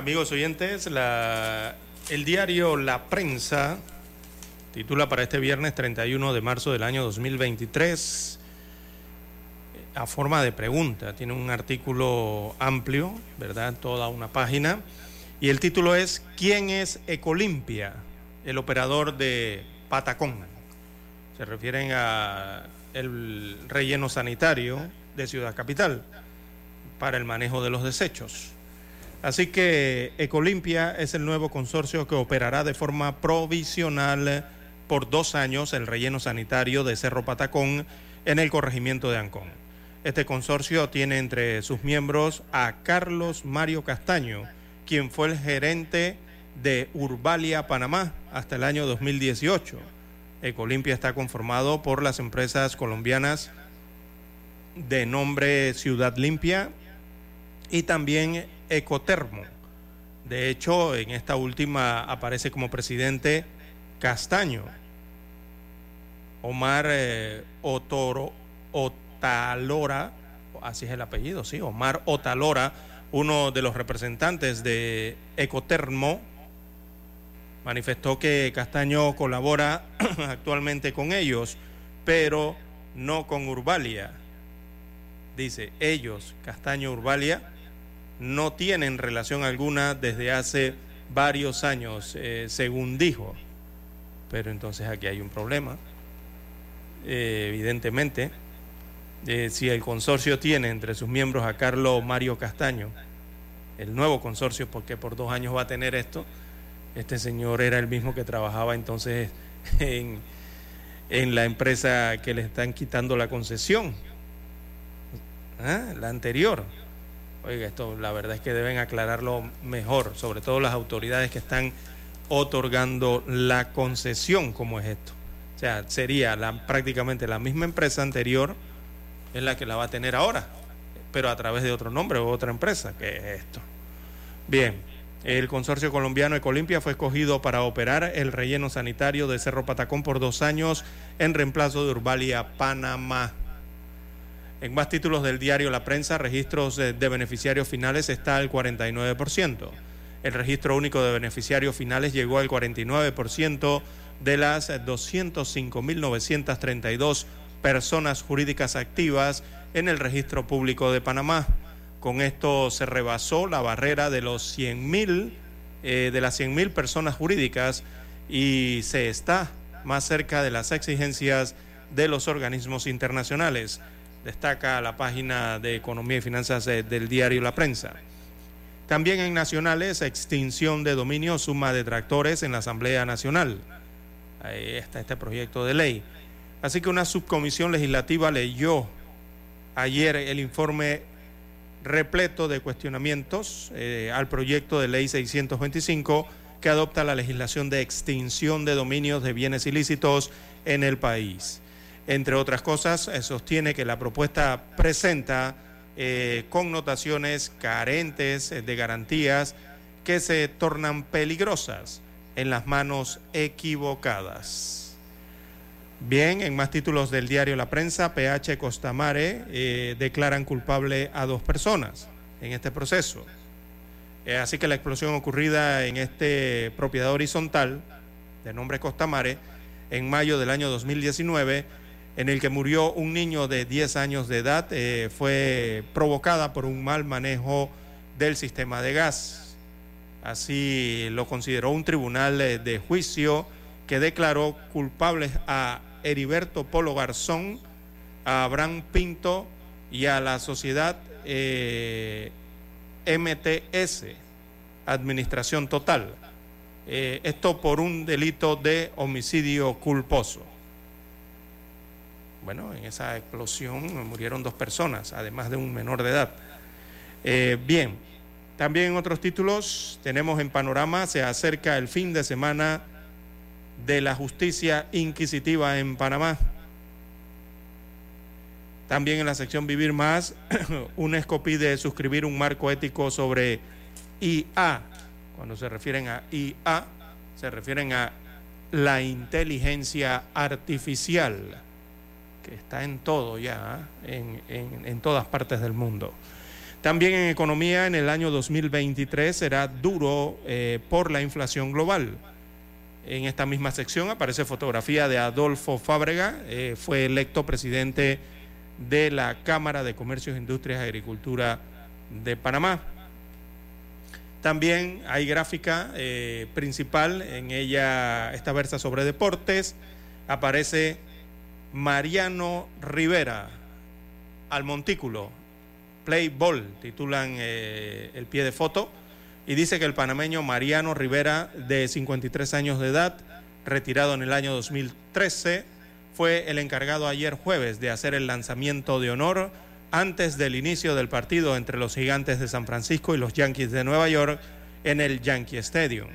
[0.00, 1.74] Amigos oyentes, la,
[2.08, 3.76] el diario La Prensa
[4.72, 8.38] titula para este viernes 31 de marzo del año 2023
[9.94, 11.14] a forma de pregunta.
[11.14, 13.74] Tiene un artículo amplio, ¿verdad?
[13.78, 14.80] Toda una página.
[15.38, 17.92] Y el título es ¿Quién es Ecolimpia?
[18.46, 20.46] El operador de Patacón.
[21.36, 22.62] Se refieren a
[22.94, 24.80] el relleno sanitario
[25.14, 26.02] de Ciudad Capital
[26.98, 28.52] para el manejo de los desechos.
[29.22, 34.46] Así que Ecolimpia es el nuevo consorcio que operará de forma provisional
[34.88, 37.86] por dos años el relleno sanitario de Cerro Patacón
[38.24, 39.48] en el corregimiento de Ancón.
[40.04, 44.44] Este consorcio tiene entre sus miembros a Carlos Mario Castaño,
[44.86, 46.16] quien fue el gerente
[46.62, 49.78] de Urbalia Panamá hasta el año 2018.
[50.40, 53.50] Ecolimpia está conformado por las empresas colombianas
[54.74, 56.70] de nombre Ciudad Limpia
[57.70, 59.42] y también Ecotermo.
[60.28, 63.44] De hecho, en esta última aparece como presidente
[63.98, 64.62] Castaño,
[66.42, 68.32] Omar eh, Otoro,
[68.72, 70.12] Otalora,
[70.62, 72.72] así es el apellido, sí, Omar Otalora,
[73.12, 76.20] uno de los representantes de Ecotermo,
[77.64, 79.82] manifestó que Castaño colabora
[80.28, 81.56] actualmente con ellos,
[82.04, 82.56] pero
[82.94, 84.12] no con Urbalia.
[85.36, 87.42] Dice, ellos, Castaño Urbalia,
[88.20, 90.74] no tienen relación alguna desde hace
[91.12, 93.34] varios años, eh, según dijo.
[94.30, 95.76] Pero entonces aquí hay un problema.
[97.06, 98.30] Eh, evidentemente,
[99.26, 102.90] eh, si el consorcio tiene entre sus miembros a Carlos Mario Castaño,
[103.78, 106.26] el nuevo consorcio, porque por dos años va a tener esto,
[106.94, 109.30] este señor era el mismo que trabajaba entonces
[109.78, 110.18] en,
[111.08, 113.94] en la empresa que le están quitando la concesión,
[115.58, 116.64] la anterior.
[117.44, 121.72] Oiga, esto la verdad es que deben aclararlo mejor, sobre todo las autoridades que están
[122.28, 125.12] otorgando la concesión, como es esto.
[125.56, 126.36] O sea, sería
[126.66, 128.54] prácticamente la misma empresa anterior,
[129.34, 130.46] es la que la va a tener ahora,
[131.12, 133.60] pero a través de otro nombre o otra empresa, que es esto.
[134.48, 134.74] Bien,
[135.24, 140.18] el consorcio colombiano Ecolimpia fue escogido para operar el relleno sanitario de Cerro Patacón por
[140.18, 140.84] dos años
[141.18, 143.32] en reemplazo de Urbalia, Panamá.
[144.60, 149.70] En más títulos del diario La Prensa, registros de, beneficiarios finales está al 49%.
[150.22, 153.80] El registro único de beneficiarios finales llegó al 49%
[154.22, 157.24] de las 205.932
[157.62, 159.42] personas jurídicas activas
[159.72, 161.46] en el registro público de Panamá.
[162.00, 165.30] Con esto se rebasó la barrera de los 100.000
[165.82, 167.82] eh, de las 100.000 personas jurídicas
[168.28, 169.50] y se está
[169.84, 171.54] más cerca de las exigencias
[171.94, 173.80] de los organismos internacionales.
[174.24, 177.94] Destaca la página de Economía y Finanzas de, del diario La Prensa.
[178.86, 183.58] También en nacionales, extinción de dominio, suma de tractores en la Asamblea Nacional.
[184.42, 186.02] Ahí está este proyecto de ley.
[186.62, 188.86] Así que una subcomisión legislativa leyó
[189.74, 191.02] ayer el informe
[191.84, 196.26] repleto de cuestionamientos eh, al proyecto de ley 625
[196.60, 200.30] que adopta la legislación de extinción de dominios de bienes ilícitos
[200.64, 201.60] en el país.
[202.10, 205.54] Entre otras cosas, eh, sostiene que la propuesta presenta
[205.96, 209.54] eh, connotaciones carentes de garantías
[210.02, 212.00] que se tornan peligrosas
[212.34, 214.96] en las manos equivocadas.
[216.00, 221.40] Bien, en más títulos del diario La Prensa, PH Costamare eh, declaran culpable a dos
[221.42, 222.08] personas
[222.40, 223.24] en este proceso.
[224.26, 227.82] Eh, así que la explosión ocurrida en este propiedad horizontal
[228.42, 229.38] de nombre Costamare
[229.92, 231.64] en mayo del año 2019,
[232.20, 236.66] en el que murió un niño de 10 años de edad, eh, fue provocada por
[236.66, 237.70] un mal manejo
[238.18, 239.56] del sistema de gas.
[240.22, 243.46] Así lo consideró un tribunal de juicio
[243.86, 247.58] que declaró culpables a Heriberto Polo Garzón,
[248.26, 249.46] a Abraham Pinto
[249.90, 252.32] y a la sociedad eh,
[253.06, 254.04] MTS,
[254.84, 256.14] Administración Total.
[256.86, 260.49] Eh, esto por un delito de homicidio culposo.
[262.44, 266.30] Bueno, en esa explosión murieron dos personas, además de un menor de edad.
[267.22, 267.96] Eh, bien,
[268.56, 272.80] también en otros títulos tenemos en panorama, se acerca el fin de semana
[273.86, 276.38] de la justicia inquisitiva en Panamá.
[278.88, 280.34] También en la sección Vivir Más,
[280.96, 283.60] UNESCO pide suscribir un marco ético sobre
[284.20, 284.80] IA.
[285.36, 286.84] Cuando se refieren a IA,
[287.40, 288.12] se refieren a
[288.72, 291.60] la inteligencia artificial,
[292.50, 296.12] está en todo ya, en, en, en todas partes del mundo.
[296.82, 302.16] También en economía, en el año 2023 será duro eh, por la inflación global.
[303.06, 308.18] En esta misma sección aparece fotografía de Adolfo Fábrega, eh, fue electo presidente
[308.88, 311.58] de la Cámara de Comercios, Industrias y Agricultura
[312.24, 312.80] de Panamá.
[314.40, 319.74] También hay gráfica eh, principal, en ella esta versa sobre deportes,
[320.28, 320.96] aparece
[321.72, 323.48] Mariano Rivera
[324.48, 325.30] al montículo,
[326.04, 328.90] Play Ball, titulan eh, el pie de foto
[329.46, 333.16] y dice que el panameño Mariano Rivera, de 53 años de edad,
[333.64, 335.64] retirado en el año 2013,
[336.16, 339.50] fue el encargado ayer jueves de hacer el lanzamiento de honor
[339.92, 343.84] antes del inicio del partido entre los gigantes de San Francisco y los Yankees de
[343.84, 344.40] Nueva York
[344.84, 346.08] en el Yankee Stadium.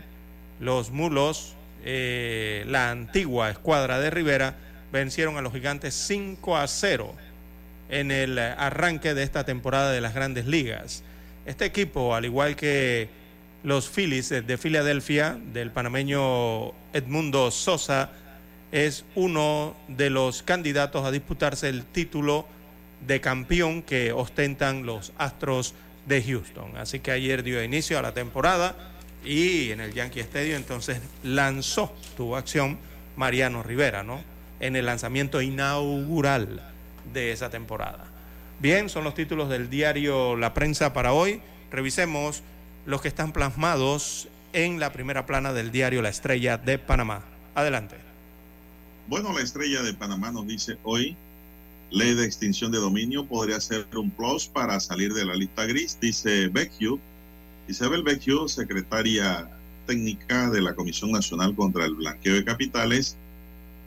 [0.60, 4.56] Los mulos, eh, la antigua escuadra de Rivera,
[4.92, 7.14] vencieron a los gigantes 5 a 0
[7.90, 11.04] en el arranque de esta temporada de las grandes ligas.
[11.46, 13.10] Este equipo, al igual que
[13.64, 18.12] los Phillies de Filadelfia, del panameño Edmundo Sosa,
[18.72, 22.48] es uno de los candidatos a disputarse el título
[23.06, 25.74] de campeón que ostentan los Astros
[26.08, 26.78] de Houston.
[26.78, 28.76] Así que ayer dio inicio a la temporada
[29.24, 32.78] y en el Yankee Stadium entonces lanzó, tuvo acción
[33.16, 34.22] Mariano Rivera, ¿no?
[34.60, 36.62] En el lanzamiento inaugural
[37.14, 38.06] de esa temporada.
[38.60, 41.42] Bien, son los títulos del diario La Prensa para hoy.
[41.72, 42.42] Revisemos
[42.86, 47.24] los que están plasmados en la primera plana del diario La Estrella de Panamá.
[47.54, 47.98] Adelante.
[49.08, 51.16] Bueno, la estrella de Panamá nos dice hoy,
[51.92, 55.98] ley de extinción de dominio podría ser un plus para salir de la lista gris,
[56.02, 57.00] dice Becchio.
[57.68, 59.50] Isabel Becchio, secretaria
[59.86, 63.16] técnica de la Comisión Nacional contra el Blanqueo de Capitales,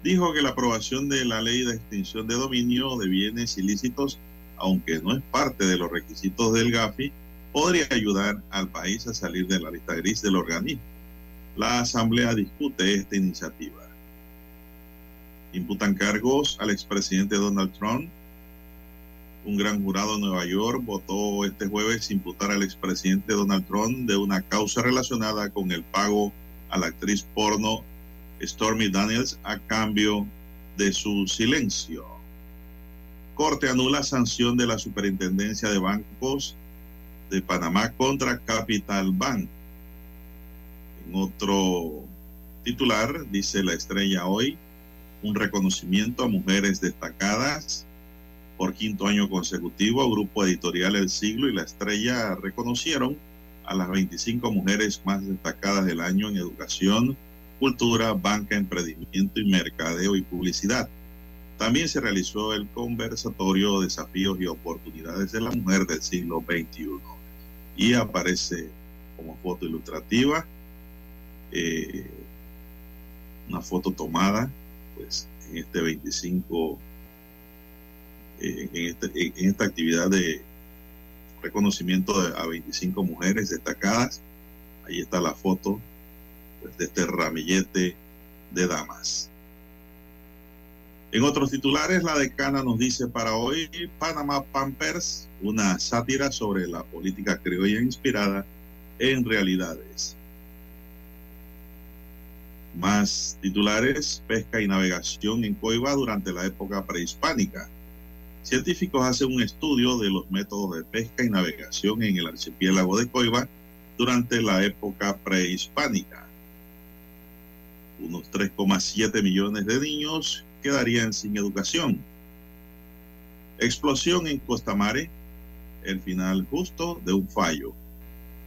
[0.09, 4.18] dijo que la aprobación de la ley de extinción de dominio de bienes ilícitos,
[4.56, 7.12] aunque no es parte de los requisitos del GAFI,
[7.52, 10.80] podría ayudar al país a salir de la lista gris del organismo.
[11.59, 13.82] La Asamblea discute esta iniciativa.
[15.52, 18.09] Imputan cargos al expresidente Donald Trump.
[19.44, 24.16] Un gran jurado de Nueva York votó este jueves imputar al expresidente Donald Trump de
[24.16, 26.32] una causa relacionada con el pago
[26.70, 27.84] a la actriz porno
[28.43, 30.26] Stormy Daniels a cambio
[30.76, 32.05] de su silencio.
[33.34, 36.57] Corte anula sanción de la Superintendencia de Bancos
[37.30, 39.49] de Panamá contra Capital Bank.
[41.07, 42.05] En otro
[42.64, 44.57] titular, dice la estrella hoy,
[45.22, 47.84] un reconocimiento a mujeres destacadas
[48.57, 50.11] por quinto año consecutivo.
[50.11, 53.16] Grupo Editorial El Siglo y La Estrella reconocieron
[53.64, 57.16] a las 25 mujeres más destacadas del año en educación,
[57.59, 60.88] cultura, banca, emprendimiento y mercadeo y publicidad.
[61.59, 67.00] También se realizó el conversatorio Desafíos y Oportunidades de la Mujer del siglo XXI.
[67.76, 68.68] Y aparece
[69.16, 70.46] como foto ilustrativa
[71.50, 72.06] eh,
[73.48, 74.50] una foto tomada
[74.94, 76.78] pues, en este 25,
[78.40, 80.42] eh, este, en, esta actividad de
[81.42, 84.20] reconocimiento a 25 mujeres destacadas.
[84.86, 85.80] Ahí está la foto
[86.78, 87.96] de este ramillete
[88.50, 89.28] de damas.
[91.11, 96.82] En otros titulares, la decana nos dice para hoy Panama Pampers, una sátira sobre la
[96.82, 98.44] política criolla inspirada
[98.98, 100.14] en realidades.
[102.76, 107.70] Más titulares, pesca y navegación en Coiba durante la época prehispánica.
[108.42, 113.09] Científicos hacen un estudio de los métodos de pesca y navegación en el archipiélago de
[113.09, 113.48] Coiba
[113.96, 116.28] durante la época prehispánica.
[118.01, 121.99] Unos 3,7 millones de niños quedarían sin educación.
[123.59, 125.11] Explosión en Costamare,
[125.84, 127.72] el final justo de un fallo.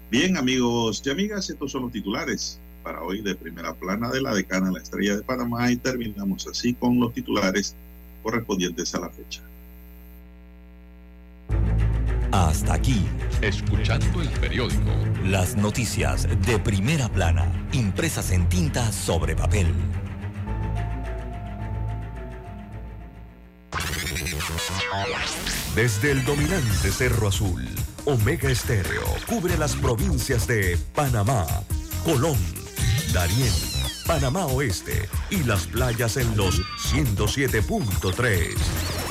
[0.10, 4.34] Bien, amigos y amigas, estos son los titulares para hoy de primera plana de la
[4.34, 7.76] decana La Estrella de Panamá y terminamos así con los titulares
[8.24, 9.42] correspondientes a la fecha.
[12.32, 13.06] Hasta aquí,
[13.42, 14.92] escuchando el periódico.
[15.26, 19.68] Las noticias de primera plana, impresas en tinta sobre papel.
[25.76, 27.68] Desde el dominante Cerro Azul,
[28.06, 31.46] Omega Estéreo cubre las provincias de Panamá,
[32.06, 32.38] Colón,
[33.14, 33.52] Darién,
[34.08, 36.62] Panamá Oeste y las playas en los
[36.94, 39.11] 107.3.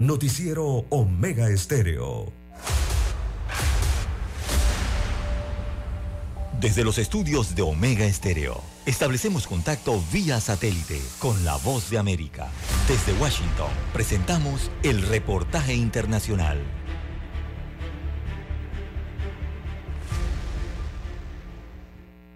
[0.00, 2.32] Noticiero Omega Estéreo.
[6.60, 12.46] Desde los estudios de Omega Estéreo, establecemos contacto vía satélite con la voz de América.
[12.86, 16.58] Desde Washington, presentamos el reportaje internacional.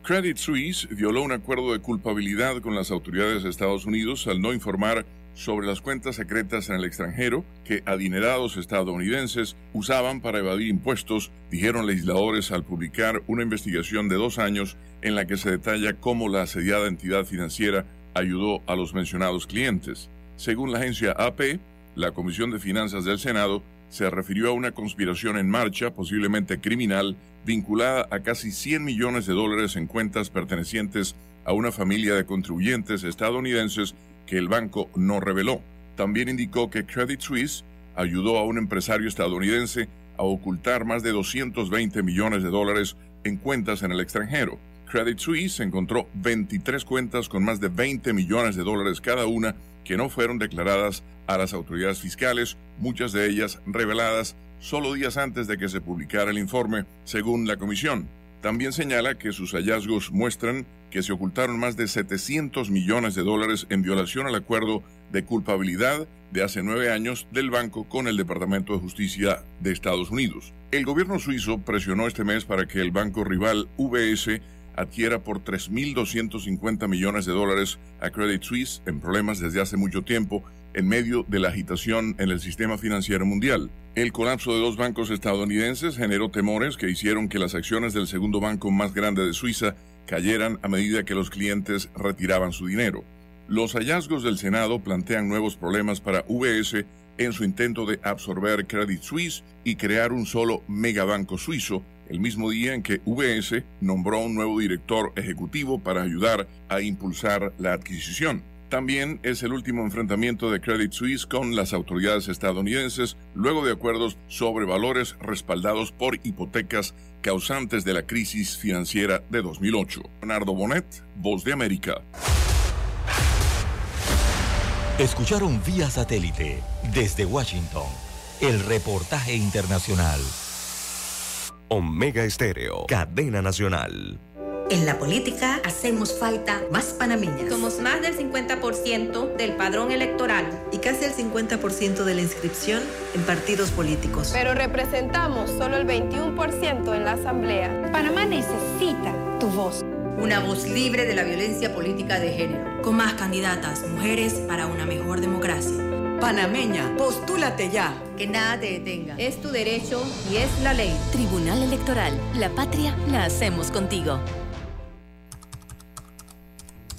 [0.02, 4.52] Credit Suisse violó un acuerdo de culpabilidad con las autoridades de Estados Unidos al no
[4.52, 11.30] informar sobre las cuentas secretas en el extranjero que adinerados estadounidenses usaban para evadir impuestos,
[11.50, 16.28] dijeron legisladores al publicar una investigación de dos años en la que se detalla cómo
[16.28, 20.08] la asediada entidad financiera ayudó a los mencionados clientes.
[20.36, 21.60] Según la agencia AP,
[21.94, 27.16] la Comisión de Finanzas del Senado se refirió a una conspiración en marcha, posiblemente criminal,
[27.44, 31.14] vinculada a casi 100 millones de dólares en cuentas pertenecientes
[31.44, 33.94] a una familia de contribuyentes estadounidenses
[34.26, 35.60] que el banco no reveló.
[35.96, 37.64] También indicó que Credit Suisse
[37.94, 43.82] ayudó a un empresario estadounidense a ocultar más de 220 millones de dólares en cuentas
[43.82, 44.58] en el extranjero.
[44.90, 49.54] Credit Suisse encontró 23 cuentas con más de 20 millones de dólares cada una
[49.84, 55.46] que no fueron declaradas a las autoridades fiscales, muchas de ellas reveladas solo días antes
[55.46, 58.06] de que se publicara el informe, según la comisión.
[58.42, 63.68] También señala que sus hallazgos muestran que se ocultaron más de 700 millones de dólares
[63.70, 64.82] en violación al acuerdo
[65.12, 70.10] de culpabilidad de hace nueve años del banco con el Departamento de Justicia de Estados
[70.10, 70.52] Unidos.
[70.72, 74.40] El gobierno suizo presionó este mes para que el banco rival UBS
[74.74, 80.42] adquiera por 3.250 millones de dólares a Credit Suisse en problemas desde hace mucho tiempo
[80.74, 83.70] en medio de la agitación en el sistema financiero mundial.
[83.94, 88.40] El colapso de dos bancos estadounidenses generó temores que hicieron que las acciones del segundo
[88.40, 89.74] banco más grande de Suiza
[90.06, 93.04] cayeran a medida que los clientes retiraban su dinero.
[93.48, 96.84] Los hallazgos del Senado plantean nuevos problemas para VS
[97.18, 102.50] en su intento de absorber Credit Suisse y crear un solo megabanco suizo, el mismo
[102.50, 108.42] día en que VS nombró un nuevo director ejecutivo para ayudar a impulsar la adquisición.
[108.72, 114.16] También es el último enfrentamiento de Credit Suisse con las autoridades estadounidenses luego de acuerdos
[114.28, 120.00] sobre valores respaldados por hipotecas causantes de la crisis financiera de 2008.
[120.22, 122.00] Leonardo Bonet, Voz de América.
[124.98, 126.62] Escucharon vía satélite
[126.94, 127.84] desde Washington
[128.40, 130.18] el reportaje internacional.
[131.68, 134.18] Omega Estéreo, cadena nacional.
[134.72, 137.50] En la política hacemos falta más panameñas.
[137.50, 140.46] Somos más del 50% del padrón electoral.
[140.72, 142.80] Y casi el 50% de la inscripción
[143.14, 144.30] en partidos políticos.
[144.32, 147.90] Pero representamos solo el 21% en la Asamblea.
[147.92, 149.84] Panamá necesita tu voz.
[150.16, 152.80] Una voz libre de la violencia política de género.
[152.80, 155.84] Con más candidatas mujeres para una mejor democracia.
[156.18, 157.92] Panameña, postúlate ya.
[158.16, 159.16] Que nada te detenga.
[159.18, 160.96] Es tu derecho y es la ley.
[161.10, 162.18] Tribunal Electoral.
[162.36, 164.18] La patria la hacemos contigo.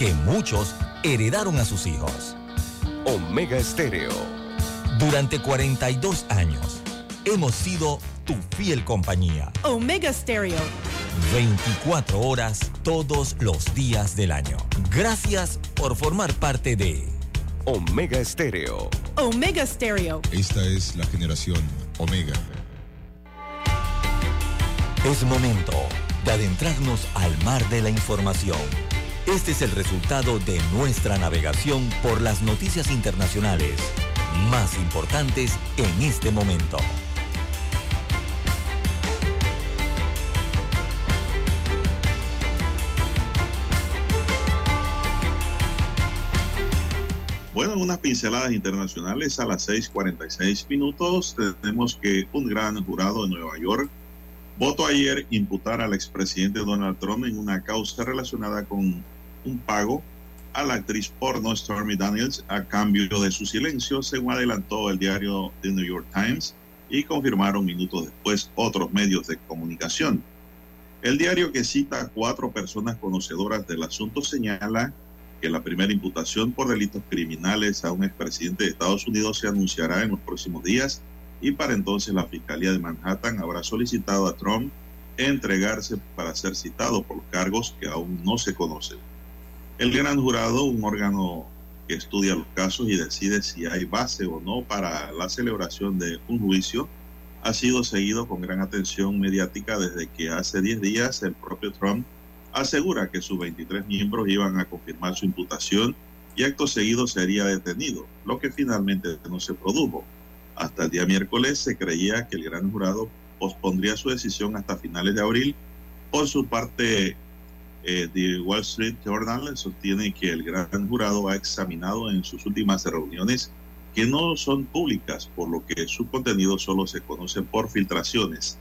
[0.00, 2.34] que muchos heredaron a sus hijos.
[3.04, 4.10] Omega Estéreo.
[4.98, 6.80] Durante 42 años
[7.26, 9.52] hemos sido tu fiel compañía.
[9.62, 10.56] Omega Stereo.
[11.34, 14.56] 24 horas todos los días del año.
[14.90, 17.06] Gracias por formar parte de
[17.66, 18.88] Omega Estéreo.
[19.16, 20.22] Omega Stereo.
[20.32, 21.60] Esta es la generación
[21.98, 22.32] Omega.
[25.04, 25.74] Es momento
[26.24, 28.89] de adentrarnos al mar de la información.
[29.26, 33.78] Este es el resultado de nuestra navegación por las noticias internacionales
[34.50, 36.78] más importantes en este momento.
[47.52, 53.28] Bueno, en unas pinceladas internacionales a las 6:46 minutos tenemos que un gran jurado de
[53.28, 53.90] Nueva York
[54.60, 59.02] votó ayer imputar al expresidente Donald Trump en una causa relacionada con
[59.46, 60.02] un pago
[60.52, 65.50] a la actriz porno Stormy Daniels a cambio de su silencio, según adelantó el diario
[65.62, 66.54] The New York Times
[66.90, 70.22] y confirmaron minutos después otros medios de comunicación.
[71.00, 74.92] El diario que cita a cuatro personas conocedoras del asunto señala
[75.40, 80.02] que la primera imputación por delitos criminales a un expresidente de Estados Unidos se anunciará
[80.02, 81.00] en los próximos días
[81.40, 84.72] y para entonces la Fiscalía de Manhattan habrá solicitado a Trump
[85.16, 88.98] entregarse para ser citado por cargos que aún no se conocen.
[89.78, 91.46] El gran jurado, un órgano
[91.88, 96.18] que estudia los casos y decide si hay base o no para la celebración de
[96.28, 96.88] un juicio,
[97.42, 102.06] ha sido seguido con gran atención mediática desde que hace 10 días el propio Trump
[102.52, 105.94] asegura que sus 23 miembros iban a confirmar su imputación
[106.36, 110.04] y acto seguido sería detenido, lo que finalmente no se produjo.
[110.60, 113.08] Hasta el día miércoles se creía que el gran jurado
[113.38, 115.54] pospondría su decisión hasta finales de abril.
[116.10, 117.16] Por su parte,
[117.82, 122.84] eh, The Wall Street Journal sostiene que el gran jurado ha examinado en sus últimas
[122.84, 123.50] reuniones
[123.94, 128.58] que no son públicas, por lo que su contenido solo se conoce por filtraciones.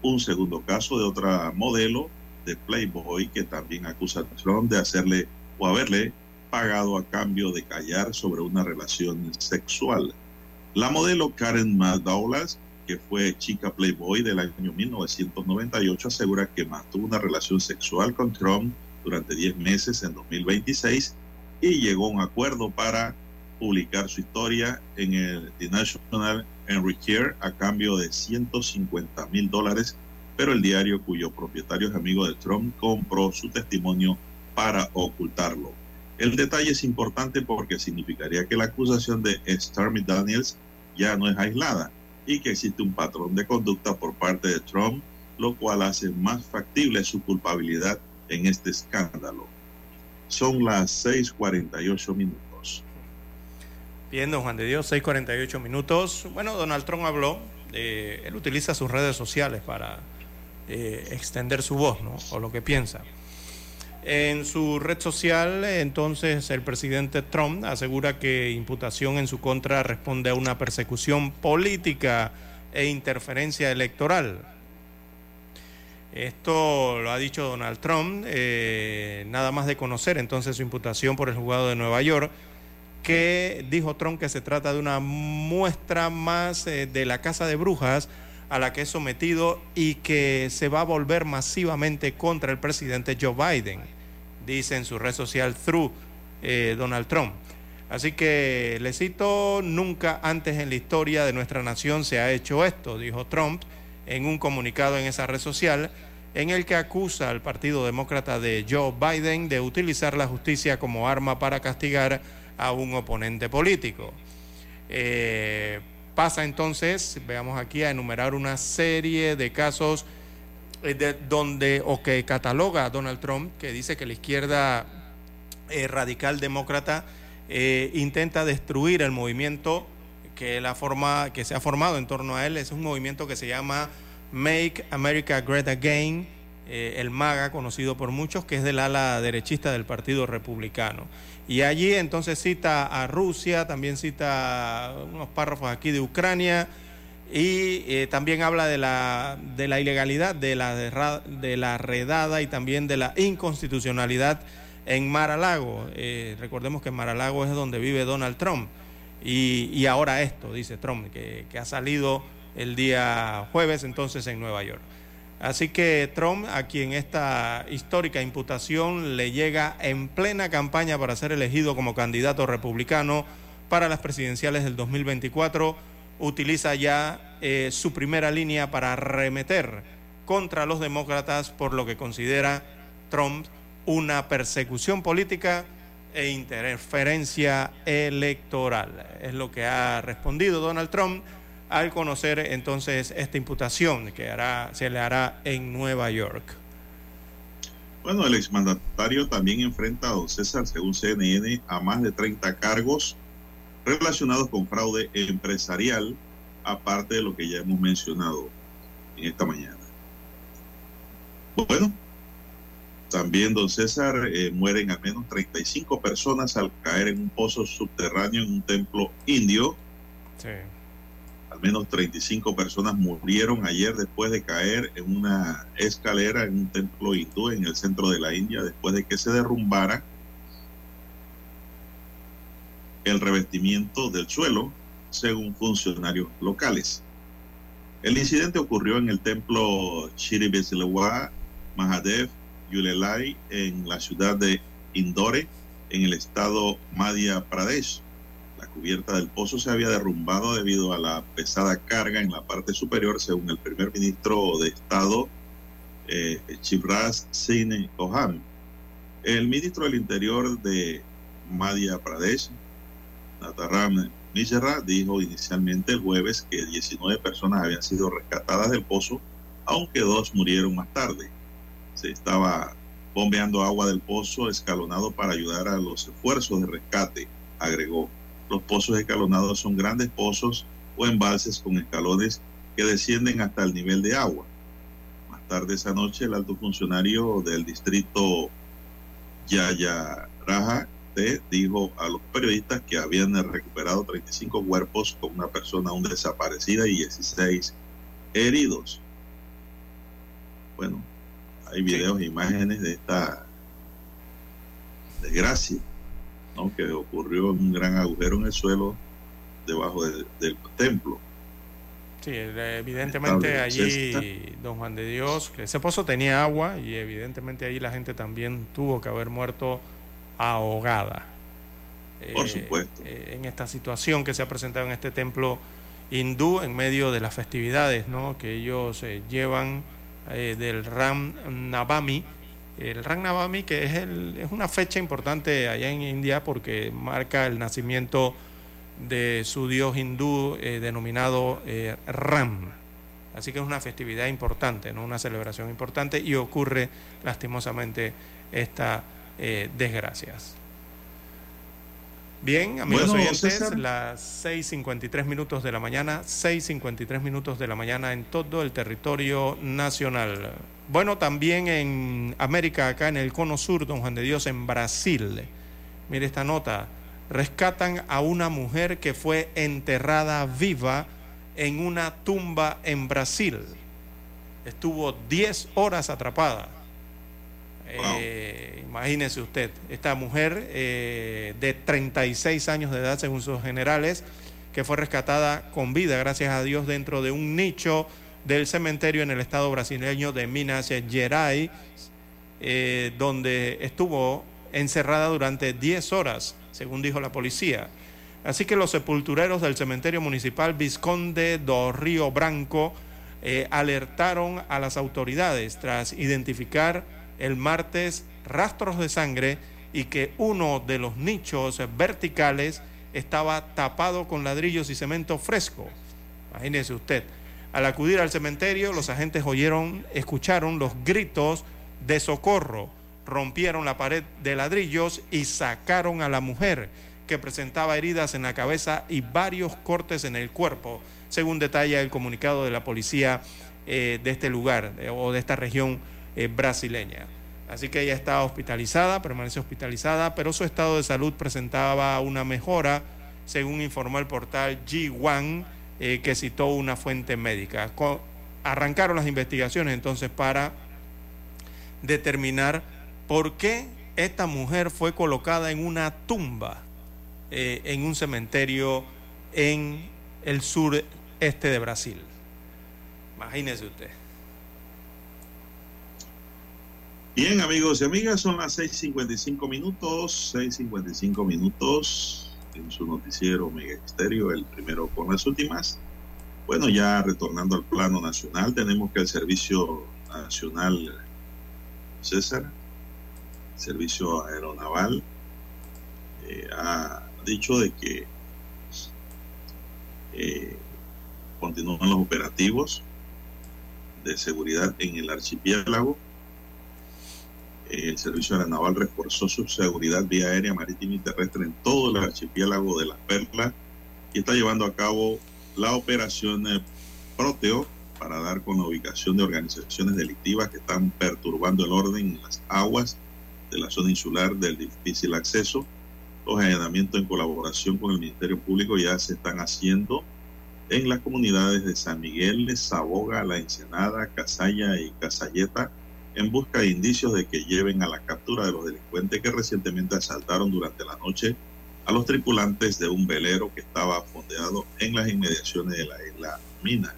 [0.00, 2.08] Un segundo caso de otra modelo
[2.46, 6.10] de Playboy que también acusa a Trump de hacerle o haberle
[6.48, 10.14] pagado a cambio de callar sobre una relación sexual.
[10.74, 12.48] La modelo Karen McDowell,
[12.88, 18.74] que fue chica Playboy del año 1998, asegura que mantuvo una relación sexual con Trump
[19.04, 21.14] durante 10 meses en 2026
[21.60, 23.14] y llegó a un acuerdo para
[23.60, 29.96] publicar su historia en el The National Enriquer a cambio de 150 mil dólares,
[30.36, 34.18] pero el diario cuyo propietario es amigo de Trump compró su testimonio
[34.56, 35.83] para ocultarlo.
[36.18, 40.56] El detalle es importante porque significaría que la acusación de Stormy Daniels
[40.96, 41.90] ya no es aislada
[42.26, 45.02] y que existe un patrón de conducta por parte de Trump,
[45.38, 49.46] lo cual hace más factible su culpabilidad en este escándalo.
[50.28, 52.82] Son las 6:48 minutos.
[54.10, 56.26] Bien, don Juan de Dios, 6:48 minutos.
[56.32, 57.40] Bueno, Donald Trump habló,
[57.72, 59.98] él utiliza sus redes sociales para
[60.68, 62.16] eh, extender su voz, ¿no?
[62.30, 63.02] O lo que piensa.
[64.04, 70.28] En su red social, entonces, el presidente Trump asegura que imputación en su contra responde
[70.28, 72.32] a una persecución política
[72.74, 74.40] e interferencia electoral.
[76.12, 81.28] Esto lo ha dicho Donald Trump, eh, nada más de conocer entonces su imputación por
[81.28, 82.30] el juzgado de Nueva York,
[83.02, 87.56] que dijo Trump que se trata de una muestra más eh, de la casa de
[87.56, 88.08] brujas
[88.48, 93.16] a la que es sometido y que se va a volver masivamente contra el presidente
[93.20, 93.80] Joe Biden,
[94.46, 95.92] dice en su red social Through
[96.42, 97.32] eh, Donald Trump.
[97.90, 102.64] Así que le cito, nunca antes en la historia de nuestra nación se ha hecho
[102.64, 103.62] esto, dijo Trump
[104.06, 105.90] en un comunicado en esa red social
[106.34, 111.08] en el que acusa al Partido Demócrata de Joe Biden de utilizar la justicia como
[111.08, 112.20] arma para castigar
[112.58, 114.12] a un oponente político.
[114.88, 115.80] Eh,
[116.14, 120.04] pasa entonces, veamos aquí, a enumerar una serie de casos
[120.92, 124.86] de, donde, o que cataloga a Donald Trump, que dice que la izquierda
[125.70, 127.04] eh, radical demócrata
[127.48, 129.86] eh, intenta destruir el movimiento
[130.34, 130.62] que,
[131.32, 132.56] que se ha formado en torno a él.
[132.58, 133.88] Es un movimiento que se llama
[134.32, 136.28] Make America Great Again,
[136.66, 141.06] el MAGA, conocido por muchos, que es del ala derechista del Partido Republicano.
[141.46, 146.68] Y allí entonces cita a Rusia, también cita unos párrafos aquí de Ucrania
[147.32, 152.46] y eh, también habla de la, de la ilegalidad, de la, de la redada y
[152.46, 154.40] también de la inconstitucionalidad
[154.86, 155.86] en Mar-a-Lago.
[155.94, 158.68] Eh, recordemos que Mar-a-Lago es donde vive Donald Trump.
[159.24, 162.22] Y, y ahora esto, dice Trump, que, que ha salido
[162.56, 164.82] el día jueves entonces en Nueva York.
[165.40, 171.32] Así que Trump, a quien esta histórica imputación le llega en plena campaña para ser
[171.32, 173.26] elegido como candidato republicano
[173.68, 175.76] para las presidenciales del 2024,
[176.18, 179.82] utiliza ya eh, su primera línea para arremeter
[180.24, 182.62] contra los demócratas por lo que considera
[183.10, 183.46] Trump
[183.86, 185.64] una persecución política
[186.14, 189.06] e interferencia electoral.
[189.20, 191.22] Es lo que ha respondido Donald Trump
[191.68, 196.44] al conocer entonces esta imputación que hará, se le hará en Nueva York.
[198.04, 203.16] Bueno, el exmandatario también enfrenta a don César, según CNN, a más de 30 cargos
[203.84, 206.16] relacionados con fraude empresarial,
[206.62, 208.48] aparte de lo que ya hemos mencionado
[209.16, 209.76] en esta mañana.
[211.56, 211.92] Bueno,
[213.10, 218.42] también, don César, eh, mueren al menos 35 personas al caer en un pozo subterráneo
[218.42, 219.76] en un templo indio.
[220.38, 220.48] Sí.
[221.50, 227.14] Al menos 35 personas murieron ayer después de caer en una escalera en un templo
[227.14, 230.02] hindú en el centro de la India, después de que se derrumbara
[233.04, 234.72] el revestimiento del suelo,
[235.10, 237.02] según funcionarios locales.
[238.02, 241.30] El incidente ocurrió en el templo Shiribeslewa
[241.76, 242.28] Mahadev
[242.70, 244.60] Yulelai en la ciudad de
[244.92, 245.46] Indore,
[245.90, 248.02] en el estado Madhya Pradesh
[248.74, 253.20] cubierta del pozo se había derrumbado debido a la pesada carga en la parte superior,
[253.20, 255.28] según el primer ministro de Estado,
[256.08, 258.42] eh, Singh Kohan.
[259.22, 261.02] El ministro del Interior de
[261.50, 262.50] Madhya Pradesh,
[263.44, 269.20] Nataram Mishra, dijo inicialmente el jueves que 19 personas habían sido rescatadas del pozo,
[269.64, 271.30] aunque dos murieron más tarde.
[271.94, 272.72] Se estaba
[273.14, 278.08] bombeando agua del pozo escalonado para ayudar a los esfuerzos de rescate, agregó.
[278.50, 280.66] Los pozos escalonados son grandes pozos
[280.96, 282.40] o embalses con escalones
[282.76, 284.44] que descienden hasta el nivel de agua.
[285.30, 288.50] Más tarde esa noche, el alto funcionario del distrito
[289.46, 290.28] Yaya
[291.50, 296.96] Dijo a los periodistas que habían recuperado 35 cuerpos con una persona aún desaparecida y
[296.96, 297.72] 16
[298.32, 299.00] heridos.
[300.76, 301.00] Bueno,
[301.72, 303.46] hay videos e imágenes de esta
[305.22, 305.78] desgracia,
[306.56, 306.74] ¿no?
[306.74, 308.96] que ocurrió un gran agujero en el suelo
[309.66, 311.18] debajo del templo.
[312.22, 317.90] Sí, evidentemente allí, don Juan de Dios, ese pozo tenía agua y evidentemente allí la
[317.90, 319.78] gente también tuvo que haber muerto
[320.38, 321.26] ahogada.
[322.32, 323.02] Por eh, supuesto.
[323.04, 325.58] Eh, en esta situación que se ha presentado en este templo
[326.10, 328.36] hindú en medio de las festividades ¿no?
[328.38, 329.82] que ellos eh, llevan
[330.26, 331.34] del Ram
[331.70, 332.24] Navami.
[332.78, 337.44] El Ram Navami que es, el, es una fecha importante allá en India porque marca
[337.44, 338.34] el nacimiento
[339.06, 341.60] de su dios hindú denominado
[342.06, 342.70] Ram.
[343.36, 345.04] Así que es una festividad importante, ¿no?
[345.04, 346.88] una celebración importante y ocurre
[347.22, 348.14] lastimosamente
[348.50, 349.02] esta
[349.38, 350.54] eh, desgracias.
[352.42, 358.24] Bien, amigos oyentes, las 6.53 minutos de la mañana, 6.53 minutos de la mañana en
[358.24, 360.52] todo el territorio nacional.
[360.88, 365.42] Bueno, también en América, acá en el Cono Sur, don Juan de Dios, en Brasil.
[366.10, 366.86] Mire esta nota
[367.30, 371.06] rescatan a una mujer que fue enterrada viva
[371.56, 373.58] en una tumba en Brasil.
[374.64, 376.68] Estuvo 10 horas atrapada.
[377.88, 384.22] Eh, imagínese usted, esta mujer eh, de 36 años de edad, según sus generales,
[384.72, 388.06] que fue rescatada con vida, gracias a Dios, dentro de un nicho
[388.44, 391.70] del cementerio en el estado brasileño de Minas Gerais,
[392.60, 397.88] eh, donde estuvo encerrada durante 10 horas según dijo la policía.
[398.44, 402.92] Así que los sepultureros del cementerio municipal Visconde do Río Branco
[403.42, 407.04] eh, alertaron a las autoridades tras identificar
[407.38, 409.58] el martes rastros de sangre
[409.92, 415.88] y que uno de los nichos verticales estaba tapado con ladrillos y cemento fresco.
[416.50, 417.24] Imagínese usted.
[417.72, 421.64] Al acudir al cementerio, los agentes oyeron, escucharon los gritos
[422.06, 422.90] de socorro
[423.26, 426.88] rompieron la pared de ladrillos y sacaron a la mujer
[427.26, 431.00] que presentaba heridas en la cabeza y varios cortes en el cuerpo,
[431.30, 433.42] según detalla el comunicado de la policía
[433.86, 436.00] eh, de este lugar eh, o de esta región
[436.36, 437.26] eh, brasileña.
[437.68, 443.02] Así que ella está hospitalizada, permanece hospitalizada, pero su estado de salud presentaba una mejora,
[443.46, 445.64] según informó el portal G1,
[445.98, 447.90] que citó una fuente médica.
[448.62, 450.72] arrancaron las investigaciones entonces para
[452.02, 452.82] determinar
[453.26, 453.86] ¿Por qué
[454.16, 456.82] esta mujer fue colocada en una tumba
[457.50, 459.04] eh, en un cementerio
[459.52, 460.08] en
[460.44, 462.20] el sureste de Brasil?
[463.36, 464.10] Imagínese usted.
[467.36, 474.52] Bien, amigos y amigas, son las 6:55 minutos, 6:55 minutos en su noticiero Mega Estéreo,
[474.52, 475.98] el primero con las últimas.
[476.68, 481.12] Bueno, ya retornando al plano nacional, tenemos que el Servicio Nacional
[482.20, 482.70] César
[483.76, 485.20] Servicio Aeronaval
[486.46, 488.26] eh, ha dicho de que
[490.34, 490.76] eh,
[491.58, 493.02] continúan los operativos
[494.22, 496.16] de seguridad en el archipiélago.
[497.94, 502.98] El Servicio Aeronaval reforzó su seguridad vía aérea, marítima y terrestre en todo el archipiélago
[502.98, 503.72] de las Perlas
[504.32, 505.38] y está llevando a cabo
[505.76, 506.82] la operación eh,
[507.36, 507.86] Proteo
[508.18, 512.62] para dar con la ubicación de organizaciones delictivas que están perturbando el orden en las
[512.68, 513.16] aguas
[513.70, 515.86] de la zona insular del difícil acceso.
[516.46, 520.22] Los allanamientos en colaboración con el Ministerio Público ya se están haciendo
[520.90, 525.90] en las comunidades de San Miguel, de Saboga, La Ensenada, Casalla y Casalleta
[526.34, 530.16] en busca de indicios de que lleven a la captura de los delincuentes que recientemente
[530.16, 531.56] asaltaron durante la noche
[532.06, 536.60] a los tripulantes de un velero que estaba fondeado en las inmediaciones de la isla
[536.82, 537.14] Mina.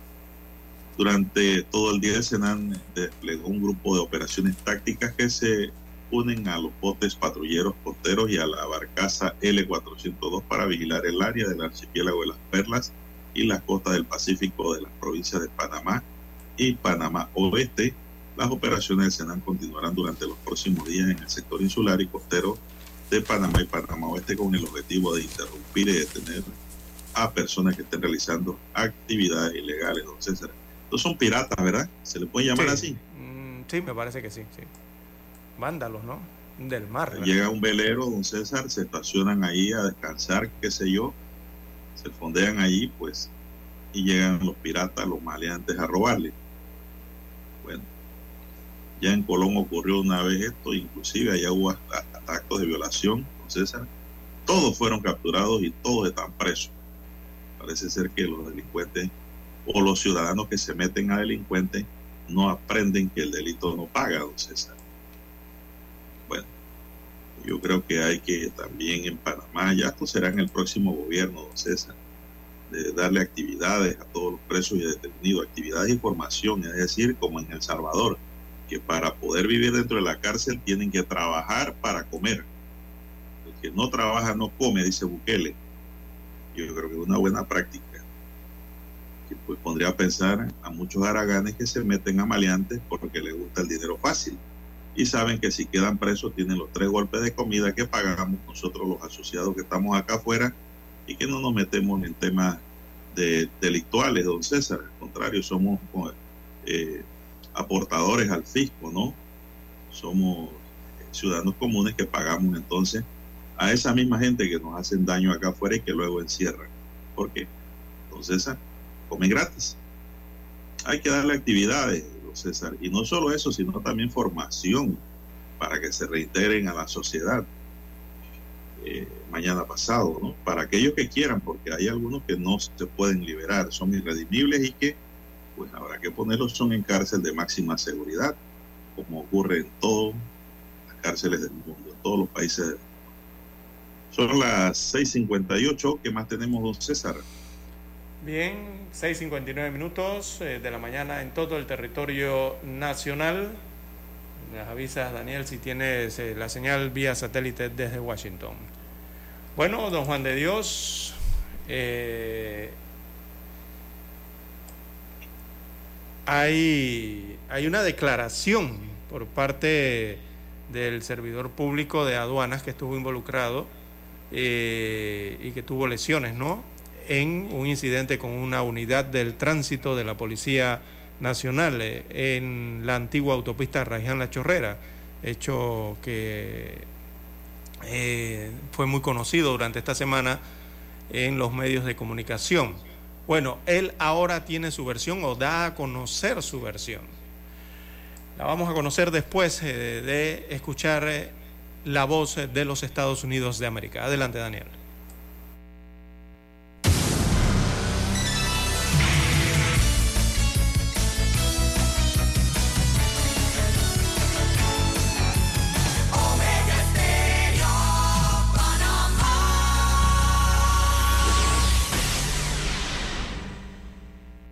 [0.97, 5.71] Durante todo el día el Senan desplegó un grupo de operaciones tácticas que se
[6.11, 11.49] unen a los botes patrulleros costeros y a la barcaza L402 para vigilar el área
[11.49, 12.93] del archipiélago de las Perlas
[13.35, 16.03] y las costas del Pacífico de las provincias de Panamá
[16.57, 17.95] y Panamá Oeste.
[18.37, 22.59] Las operaciones del Senan continuarán durante los próximos días en el sector insular y costero
[23.11, 26.43] de Panamá y Panamá Oeste con el objetivo de interrumpir y detener
[27.15, 30.51] a personas que estén realizando actividades ilegales, don César.
[30.85, 31.89] Estos son piratas, ¿verdad?
[32.03, 32.97] ¿Se le puede llamar así?
[33.19, 34.63] Mm, sí, me parece que sí, sí
[35.59, 36.19] vándalos, ¿no?
[36.59, 37.21] Del mar.
[37.23, 41.13] Llega un velero, don César, se estacionan ahí a descansar, qué sé yo,
[42.03, 43.29] se fondean ahí, pues,
[43.93, 46.33] y llegan los piratas, los maleantes a robarle.
[47.65, 47.83] Bueno,
[49.01, 51.71] ya en Colón ocurrió una vez esto, inclusive allá hubo
[52.27, 53.87] actos de violación, don César.
[54.47, 56.71] Todos fueron capturados y todos están presos.
[57.59, 59.11] Parece ser que los delincuentes
[59.67, 61.85] o los ciudadanos que se meten a delincuentes
[62.29, 64.77] no aprenden que el delito no paga, don César.
[66.29, 66.45] Bueno,
[67.45, 71.43] yo creo que hay que también en Panamá, ya esto será en el próximo gobierno,
[71.43, 71.95] don César,
[72.71, 77.41] de darle actividades a todos los presos y detenidos, actividades y formación, es decir, como
[77.41, 78.19] en El Salvador,
[78.69, 82.45] que para poder vivir dentro de la cárcel tienen que trabajar para comer.
[83.47, 85.55] El que no trabaja no come, dice Bukele.
[86.57, 87.85] Yo creo que es una buena práctica
[89.29, 93.37] que pues pondría a pensar a muchos haraganes que se meten a maleantes porque les
[93.37, 94.39] gusta el dinero fácil
[94.97, 98.89] y saben que si quedan presos tienen los tres golpes de comida que pagamos nosotros
[98.89, 100.55] los asociados que estamos acá afuera
[101.07, 102.59] y que no nos metemos en temas
[103.15, 104.81] de delictuales, don César.
[104.81, 105.79] Al contrario, somos
[106.65, 107.03] eh,
[107.57, 109.13] aportadores al fisco, ¿no?
[109.91, 110.51] Somos
[111.11, 113.03] ciudadanos comunes que pagamos entonces
[113.57, 116.69] a esa misma gente que nos hacen daño acá afuera y que luego encierran.
[117.15, 117.49] ¿Por qué?
[118.11, 118.59] Don César,
[119.09, 119.77] comen gratis.
[120.85, 122.05] Hay que darle actividades,
[122.35, 122.77] César.
[122.81, 124.99] Y no solo eso, sino también formación
[125.59, 127.45] para que se reintegren a la sociedad.
[128.85, 130.35] Eh, mañana pasado, ¿no?
[130.45, 134.73] Para aquellos que quieran, porque hay algunos que no se pueden liberar, son irredimibles y
[134.73, 134.97] que,
[135.57, 138.35] pues habrá que ponerlos son en cárcel de máxima seguridad,
[138.95, 140.15] como ocurre en todas
[140.89, 142.87] las cárceles del mundo, en todos los países del mundo.
[144.11, 147.17] Son las 6:58, ¿qué más tenemos, don César?
[148.25, 148.55] Bien,
[148.93, 153.51] 6.59 minutos eh, de la mañana en todo el territorio nacional.
[154.53, 158.55] Me avisas, Daniel, si tienes eh, la señal vía satélite desde Washington.
[159.55, 161.15] Bueno, don Juan de Dios,
[161.69, 162.73] eh,
[166.27, 168.79] hay, hay una declaración
[169.11, 170.19] por parte
[170.73, 173.67] del servidor público de aduanas que estuvo involucrado
[174.31, 176.63] y que tuvo lesiones, ¿no?
[177.09, 180.81] en un incidente con una unidad del tránsito de la Policía
[181.21, 182.05] Nacional eh,
[182.37, 184.79] en la antigua autopista Raján La Chorrera,
[185.23, 186.79] hecho que
[187.85, 190.41] eh, fue muy conocido durante esta semana
[191.11, 192.75] en los medios de comunicación.
[193.27, 197.03] Bueno, él ahora tiene su versión o da a conocer su versión.
[198.39, 199.67] La vamos a conocer después eh,
[200.03, 201.31] de escuchar
[201.85, 204.05] la voz de los Estados Unidos de América.
[204.05, 204.67] Adelante, Daniel.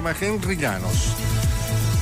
[0.00, 1.29] Informa Henry.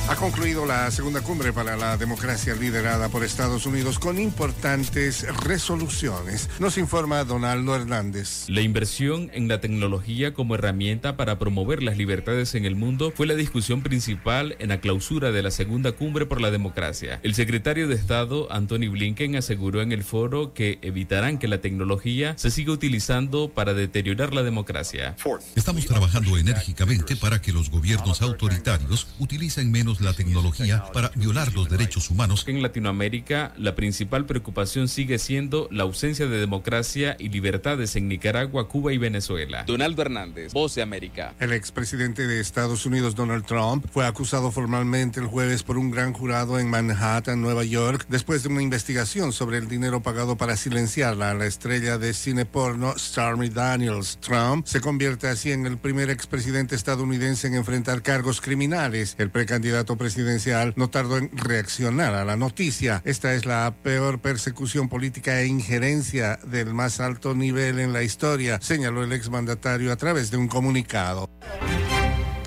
[0.09, 6.49] Ha concluido la segunda cumbre para la democracia liderada por Estados Unidos con importantes resoluciones.
[6.57, 8.45] Nos informa Donaldo Hernández.
[8.47, 13.27] La inversión en la tecnología como herramienta para promover las libertades en el mundo fue
[13.27, 17.19] la discusión principal en la clausura de la segunda cumbre por la democracia.
[17.21, 22.33] El secretario de Estado, Anthony Blinken, aseguró en el foro que evitarán que la tecnología
[22.35, 25.15] se siga utilizando para deteriorar la democracia.
[25.55, 31.69] Estamos trabajando enérgicamente para que los gobiernos autoritarios utilicen menos la tecnología para violar los
[31.69, 32.45] derechos humanos.
[32.47, 38.67] En Latinoamérica, la principal preocupación sigue siendo la ausencia de democracia y libertades en Nicaragua,
[38.67, 39.63] Cuba y Venezuela.
[39.63, 41.33] Donaldo Hernández, Voz de América.
[41.39, 46.13] El expresidente de Estados Unidos, Donald Trump, fue acusado formalmente el jueves por un gran
[46.13, 51.31] jurado en Manhattan, Nueva York, después de una investigación sobre el dinero pagado para silenciarla
[51.31, 54.17] a la estrella de cine porno Stormy Daniels.
[54.21, 59.15] Trump se convierte así en el primer expresidente estadounidense en enfrentar cargos criminales.
[59.17, 63.01] El precandidato presidencial no tardó en reaccionar a la noticia.
[63.05, 68.59] Esta es la peor persecución política e injerencia del más alto nivel en la historia,
[68.61, 71.29] señaló el exmandatario a través de un comunicado.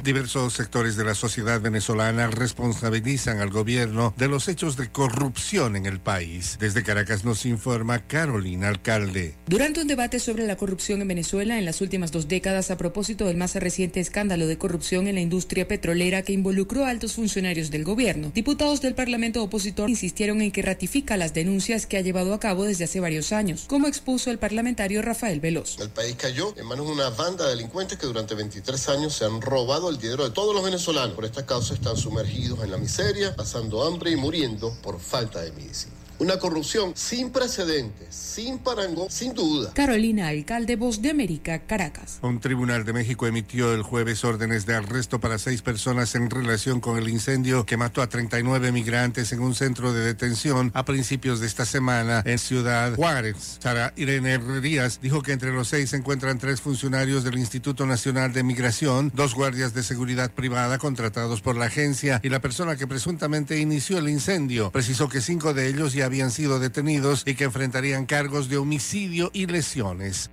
[0.02, 5.86] Diversos sectores de la sociedad venezolana responsabilizan al gobierno de los hechos de corrupción en
[5.86, 6.56] el país.
[6.58, 9.36] Desde Caracas nos informa Carolina Alcalde.
[9.46, 13.26] Durante un debate sobre la corrupción en Venezuela en las últimas dos décadas a propósito
[13.26, 17.70] del más reciente escándalo de corrupción en la industria petrolera que involucró a altos funcionarios
[17.70, 22.34] del gobierno, diputados del Parlamento opositor insistieron en que ratifica las denuncias que ha llevado
[22.34, 25.78] a cabo desde hace varios años, como expuso el parlamentario Rafael Veloz.
[25.78, 29.26] El país cayó en manos de una banda de delincuentes que durante 23 años se
[29.26, 31.14] han robado el dinero de todos los venezolanos.
[31.14, 35.52] Por esta causa están sumergidos en la miseria, pasando hambre y muriendo por falta de
[35.52, 36.01] medicina.
[36.22, 39.72] Una corrupción sin precedentes, sin parangón, sin duda.
[39.74, 42.20] Carolina Alcalde, Voz de América, Caracas.
[42.22, 46.78] Un tribunal de México emitió el jueves órdenes de arresto para seis personas en relación
[46.78, 51.40] con el incendio que mató a 39 migrantes en un centro de detención a principios
[51.40, 53.58] de esta semana en Ciudad Juárez.
[53.60, 58.32] Sara Irene Herrerías dijo que entre los seis se encuentran tres funcionarios del Instituto Nacional
[58.32, 62.86] de Migración, dos guardias de seguridad privada contratados por la agencia y la persona que
[62.86, 64.70] presuntamente inició el incendio.
[64.70, 69.30] Precisó que cinco de ellos ya habían sido detenidos y que enfrentarían cargos de homicidio
[69.32, 70.30] y lesiones.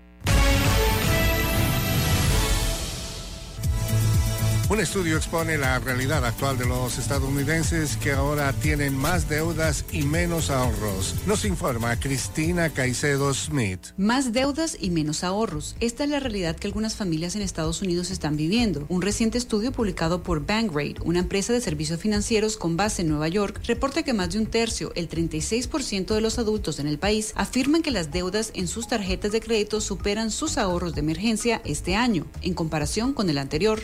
[4.69, 10.03] Un estudio expone la realidad actual de los estadounidenses que ahora tienen más deudas y
[10.03, 11.15] menos ahorros.
[11.25, 13.79] Nos informa Cristina Caicedo Smith.
[13.97, 15.75] Más deudas y menos ahorros.
[15.79, 18.85] Esta es la realidad que algunas familias en Estados Unidos están viviendo.
[18.89, 23.27] Un reciente estudio publicado por Bankrate, una empresa de servicios financieros con base en Nueva
[23.27, 27.33] York, reporta que más de un tercio, el 36% de los adultos en el país,
[27.33, 31.95] afirman que las deudas en sus tarjetas de crédito superan sus ahorros de emergencia este
[31.95, 33.81] año, en comparación con el anterior.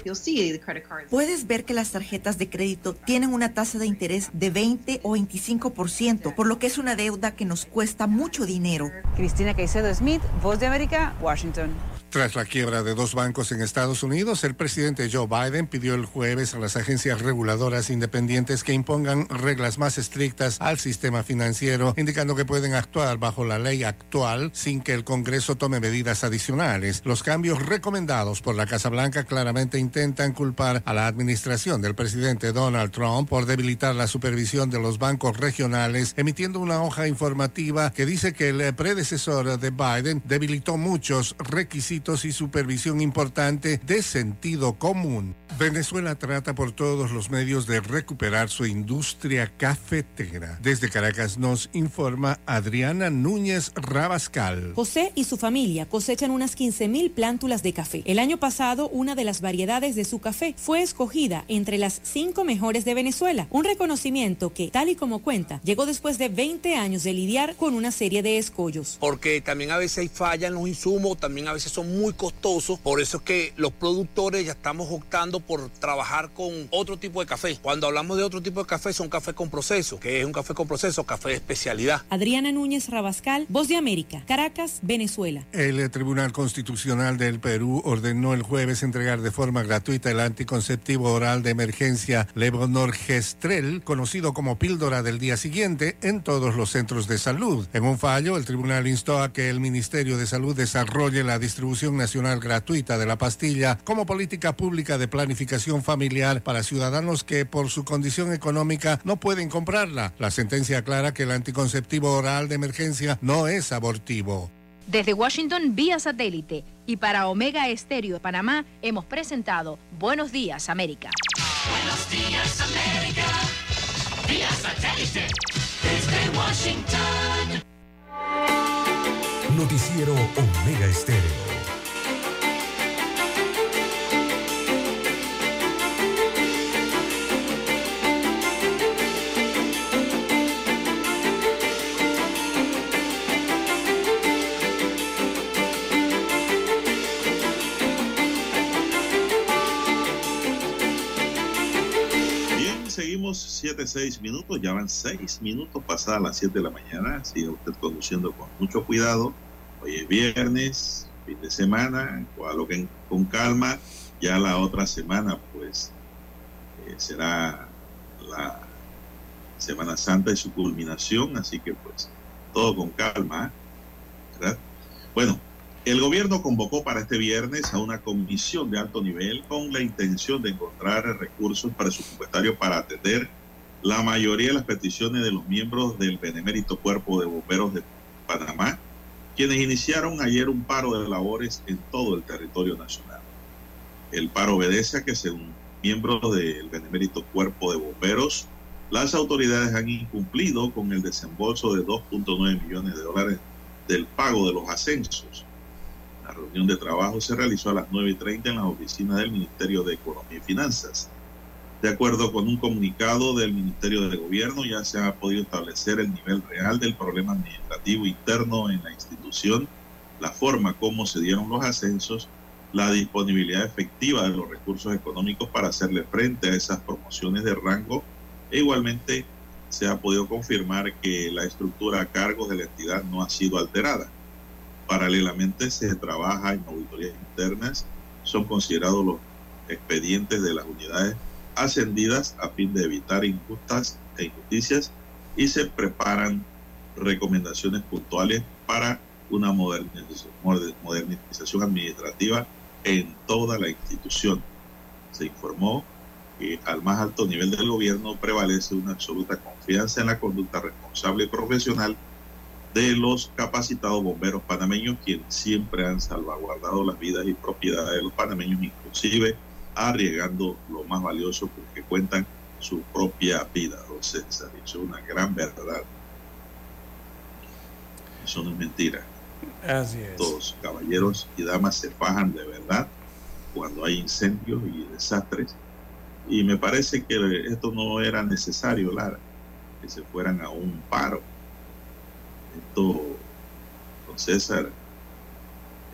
[1.10, 5.16] Puedes ver que las tarjetas de crédito tienen una tasa de interés de 20 o
[5.16, 8.92] 25%, por lo que es una deuda que nos cuesta mucho dinero.
[9.16, 11.72] Cristina Caicedo Smith, Voz de América, Washington.
[12.16, 16.06] Tras la quiebra de dos bancos en Estados Unidos, el presidente Joe Biden pidió el
[16.06, 22.34] jueves a las agencias reguladoras independientes que impongan reglas más estrictas al sistema financiero, indicando
[22.34, 27.02] que pueden actuar bajo la ley actual sin que el Congreso tome medidas adicionales.
[27.04, 32.54] Los cambios recomendados por la Casa Blanca claramente intentan culpar a la administración del presidente
[32.54, 38.06] Donald Trump por debilitar la supervisión de los bancos regionales, emitiendo una hoja informativa que
[38.06, 45.34] dice que el predecesor de Biden debilitó muchos requisitos y supervisión importante de sentido común.
[45.58, 50.60] Venezuela trata por todos los medios de recuperar su industria cafetera.
[50.62, 54.74] Desde Caracas nos informa Adriana Núñez Rabascal.
[54.76, 58.04] José y su familia cosechan unas 15.000 plántulas de café.
[58.06, 62.44] El año pasado, una de las variedades de su café fue escogida entre las cinco
[62.44, 63.48] mejores de Venezuela.
[63.50, 67.74] Un reconocimiento que, tal y como cuenta, llegó después de 20 años de lidiar con
[67.74, 68.98] una serie de escollos.
[69.00, 72.80] Porque también a veces hay fallas en los insumos, también a veces son muy costosos.
[72.80, 77.26] Por eso es que los productores ya estamos optando por trabajar con otro tipo de
[77.26, 77.58] café.
[77.62, 80.54] Cuando hablamos de otro tipo de café, son café con proceso, que es un café
[80.54, 82.04] con proceso, café de especialidad.
[82.10, 85.46] Adriana Núñez Rabascal, Voz de América, Caracas, Venezuela.
[85.52, 91.44] El Tribunal Constitucional del Perú ordenó el jueves entregar de forma gratuita el anticonceptivo oral
[91.44, 97.68] de emergencia Levonorgestrel, conocido como píldora del día siguiente, en todos los centros de salud.
[97.74, 101.75] En un fallo, el tribunal instó a que el Ministerio de Salud desarrolle la distribución
[101.84, 107.70] nacional gratuita de la pastilla como política pública de planificación familiar para ciudadanos que por
[107.70, 110.14] su condición económica no pueden comprarla.
[110.18, 114.50] La sentencia aclara que el anticonceptivo oral de emergencia no es abortivo.
[114.88, 116.64] Desde Washington, vía satélite.
[116.86, 121.10] Y para Omega Estéreo de Panamá, hemos presentado Buenos Días, América.
[121.70, 123.26] Buenos días, América.
[124.30, 125.28] Vía satélite.
[125.84, 127.64] Desde Washington.
[129.58, 131.55] Noticiero Omega Estéreo.
[153.16, 157.48] Seguimos 7, 6 minutos, ya van 6 minutos pasadas las 7 de la mañana, sigue
[157.48, 159.34] usted conduciendo con mucho cuidado,
[159.80, 163.80] hoy es viernes, fin de semana, coloquen con calma,
[164.20, 165.94] ya la otra semana pues
[166.86, 167.70] eh, será
[168.20, 168.60] la
[169.56, 172.10] Semana Santa y su culminación, así que pues
[172.52, 173.54] todo con calma.
[175.14, 175.40] Bueno,
[175.86, 180.42] el gobierno convocó para este viernes a una comisión de alto nivel con la intención
[180.42, 183.30] de encontrar recursos presupuestarios para atender
[183.84, 187.84] la mayoría de las peticiones de los miembros del Benemérito Cuerpo de Bomberos de
[188.26, 188.80] Panamá,
[189.36, 193.20] quienes iniciaron ayer un paro de labores en todo el territorio nacional.
[194.12, 195.54] El paro obedece a que según
[195.84, 198.48] miembros del Benemérito Cuerpo de Bomberos,
[198.90, 203.38] las autoridades han incumplido con el desembolso de 2.9 millones de dólares
[203.88, 205.45] del pago de los ascensos.
[206.36, 209.84] Reunión de trabajo se realizó a las 9 y 30 en la oficina del Ministerio
[209.84, 211.12] de Economía y Finanzas.
[211.82, 216.14] De acuerdo con un comunicado del Ministerio de Gobierno, ya se ha podido establecer el
[216.14, 219.68] nivel real del problema administrativo interno en la institución,
[220.20, 222.30] la forma como se dieron los ascensos
[222.76, 228.04] la disponibilidad efectiva de los recursos económicos para hacerle frente a esas promociones de rango
[228.50, 229.32] e igualmente
[229.70, 233.58] se ha podido confirmar que la estructura a cargo de la entidad no ha sido
[233.60, 234.15] alterada.
[234.88, 237.88] Paralelamente se trabaja en auditorías internas,
[238.24, 239.22] son considerados los
[239.68, 241.18] expedientes de las unidades
[241.56, 244.94] ascendidas a fin de evitar injustas e injusticias
[245.36, 246.46] y se preparan
[246.96, 250.34] recomendaciones puntuales para una modernización,
[250.82, 252.48] modernización administrativa
[252.84, 254.46] en toda la institución.
[255.12, 255.86] Se informó
[256.38, 261.26] que al más alto nivel del gobierno prevalece una absoluta confianza en la conducta responsable
[261.26, 261.98] y profesional
[262.76, 268.12] de los capacitados bomberos panameños, quienes siempre han salvaguardado las vidas y propiedades de los
[268.12, 269.38] panameños, inclusive
[269.74, 272.28] arriesgando lo más valioso porque cuentan
[272.60, 273.78] su propia vida.
[273.82, 275.84] Entonces, eso es una gran verdad.
[278.26, 279.06] Eso no es mentira.
[279.66, 280.18] Así es.
[280.18, 282.90] Todos caballeros y damas se fajan de verdad
[283.54, 285.56] cuando hay incendios y desastres.
[286.28, 287.16] Y me parece que
[287.48, 289.20] esto no era necesario, Lara,
[289.82, 291.22] que se fueran a un paro.
[292.58, 293.02] Esto,
[294.08, 294.66] don César,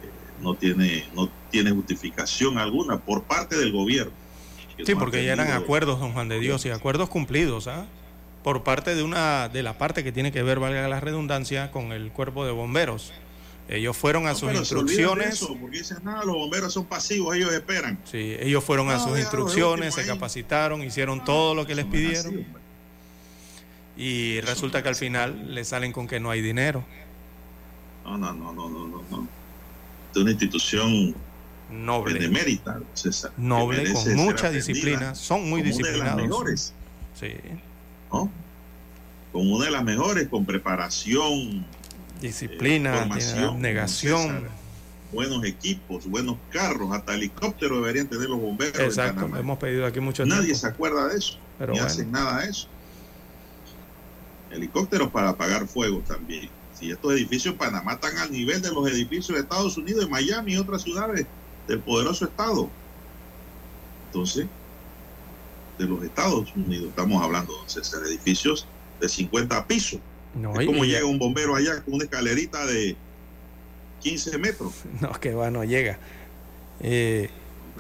[0.04, 0.10] eh,
[0.42, 4.14] no tiene, no tiene justificación alguna por parte del gobierno.
[4.84, 7.86] Sí, no porque ya eran acuerdos, don Juan de Dios, y acuerdos cumplidos, ¿ah?
[8.44, 11.92] Por parte de una de la parte que tiene que ver, valga la redundancia, con
[11.92, 13.14] el cuerpo de bomberos.
[13.70, 15.34] Ellos fueron a No, sus pero se instrucciones.
[15.36, 18.00] eso, porque dicen, nada, los bomberos son pasivos, ellos esperan.
[18.04, 20.08] Sí, ellos fueron a sus instrucciones, se ahí.
[20.08, 22.26] capacitaron, hicieron todo lo que les así, pidieron.
[22.38, 22.46] hombre.
[24.02, 26.84] Y resulta que al final le salen con que no hay dinero.
[28.04, 29.28] No, no, no, no, no, no.
[30.12, 31.14] Es una institución
[31.70, 32.16] Noble.
[32.16, 33.32] benemérita, César.
[33.38, 35.14] Noble, con mucha disciplina.
[35.14, 36.16] Son muy como Una de disciplinados.
[36.18, 36.74] las mejores,
[37.20, 37.34] Sí.
[38.12, 38.32] ¿no?
[39.32, 41.64] Como una de las mejores, con preparación,
[42.20, 44.22] Disciplina, formación, abnegación.
[44.22, 44.50] César.
[45.12, 48.80] buenos equipos, buenos carros, hasta helicóptero deberían tener los bomberos.
[48.80, 50.60] Exacto, hemos pedido aquí mucho Nadie tiempo.
[50.60, 51.88] se acuerda de eso, Pero ni bueno.
[51.94, 52.68] hacen nada de eso.
[54.52, 56.50] Helicópteros para apagar fuego también.
[56.78, 60.54] Si estos edificios Panamá están al nivel de los edificios de Estados Unidos, de Miami
[60.54, 61.26] y otras ciudades
[61.68, 62.70] del poderoso estado.
[64.08, 64.48] Entonces,
[65.78, 68.68] de los Estados Unidos estamos hablando, César, edificios
[69.00, 70.00] de 50 pisos.
[70.36, 72.96] No, Es como llega un bombero allá con una escalerita de
[74.02, 74.74] 15 metros.
[75.02, 76.00] No, que va, no llega.
[76.80, 77.30] Eh,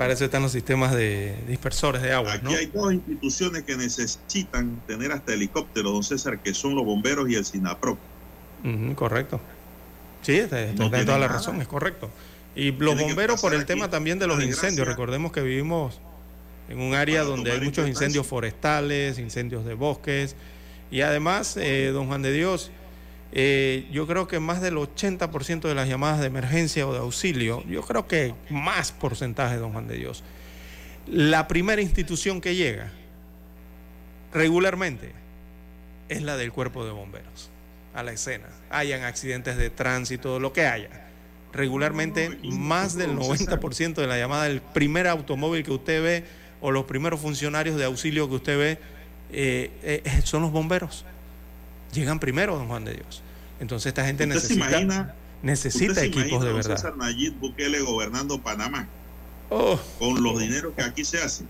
[0.02, 2.52] para eso están los sistemas de dispersores de agua, Aquí ¿no?
[2.58, 7.36] hay dos instituciones que necesitan tener hasta helicóptero, don César, que son los bomberos y
[7.36, 8.00] el SINAPRO.
[8.96, 9.40] Correcto.
[10.24, 11.38] Sí, está, está- No está tienen toda la nada.
[11.38, 12.10] razón, es correcto.
[12.56, 14.88] Y los Tienen bomberos por el tema también de los incendios.
[14.88, 16.00] Recordemos que vivimos
[16.68, 17.92] en un área donde hay muchos importancia.
[18.08, 20.36] incendios forestales, incendios de bosques.
[20.90, 22.72] Y además, eh, don Juan de Dios,
[23.34, 27.64] eh, yo creo que más del 80% de las llamadas de emergencia o de auxilio,
[27.68, 30.24] yo creo que más porcentaje, don Juan de Dios,
[31.08, 32.92] la primera institución que llega
[34.34, 35.14] regularmente
[36.10, 37.50] es la del cuerpo de bomberos
[37.94, 38.48] a la escena.
[38.70, 40.90] Hayan accidentes de tránsito, lo que haya.
[41.54, 43.60] Regularmente, más del no, César.
[43.60, 46.24] 90% de la llamada del primer automóvil que usted ve
[46.62, 48.80] o los primeros funcionarios de auxilio que usted ve
[49.32, 51.06] eh, eh, son los bomberos.
[51.94, 53.22] Llegan primero, don Juan de Dios.
[53.60, 56.76] Entonces esta gente ¿Usted se necesita, imagina, necesita usted se equipos imagina, de verdad.
[56.78, 58.88] César Nayib Bukele gobernando Panamá
[59.50, 61.46] Oh, con los dineros que aquí se hacen,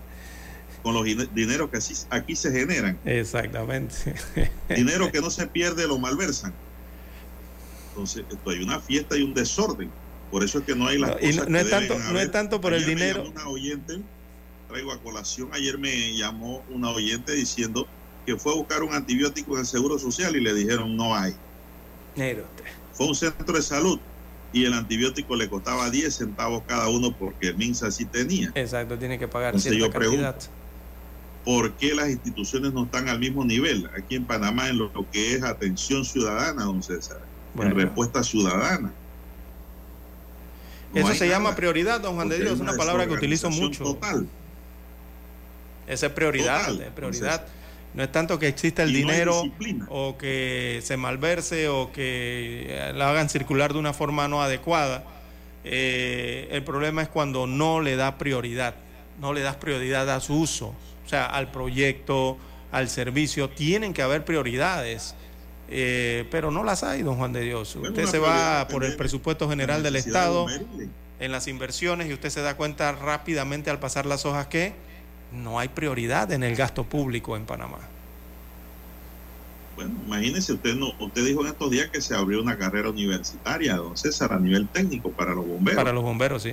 [0.82, 1.78] con los dine- dineros que
[2.10, 3.94] aquí se generan, exactamente.
[4.68, 6.52] dinero que no se pierde lo malversan.
[7.90, 9.88] Entonces, esto hay una fiesta y un desorden.
[10.32, 11.98] Por eso es que no hay las No, y cosas no- no que es tanto-
[12.12, 13.24] no es tanto por el Ayer me dinero.
[13.30, 14.00] Una oyente,
[14.68, 17.86] traigo a colación, ayer me llamó una oyente diciendo
[18.26, 21.34] que fue a buscar un antibiótico en el Seguro Social y le dijeron no hay.
[22.12, 22.44] Usted.
[22.92, 23.98] Fue un centro de salud
[24.52, 28.52] y el antibiótico le costaba 10 centavos cada uno porque el MINSA sí tenía.
[28.54, 30.38] Exacto, tiene que pagar Entonces cierta yo pregunto.
[31.44, 35.34] ¿Por qué las instituciones no están al mismo nivel aquí en Panamá en lo, que
[35.34, 37.20] es atención ciudadana, don César?
[37.54, 37.72] Bueno.
[37.72, 38.92] En respuesta ciudadana.
[40.94, 43.82] No Eso se llama prioridad, don Juan de Dios, hay una palabra que utilizo mucho.
[43.82, 44.26] Total.
[45.86, 47.46] Esa es prioridad, Total, es prioridad.
[47.94, 49.42] No es tanto que exista el Y dinero
[49.88, 55.04] o que se malverse o que la hagan circular de una forma no adecuada.
[55.64, 58.74] Eh, el problema es cuando no le da prioridad,
[59.20, 60.74] no le das prioridad a su uso,
[61.04, 62.38] o sea, al proyecto,
[62.72, 63.50] al servicio.
[63.50, 65.14] Tienen que haber prioridades,
[65.68, 67.74] eh, pero no las hay, don Juan de Dios.
[67.74, 70.46] Bueno, Usted se va por el presupuesto general del de Estado
[71.20, 74.72] en las inversiones y usted se da cuenta rápidamente al pasar las hojas que
[75.32, 77.78] no hay prioridad en el gasto público en Panamá.
[79.76, 83.76] Bueno, imagínese, usted no, usted dijo en estos días que se abrió una carrera universitaria,
[83.76, 85.76] don César, a nivel técnico para los bomberos.
[85.76, 86.52] Para los bomberos, sí.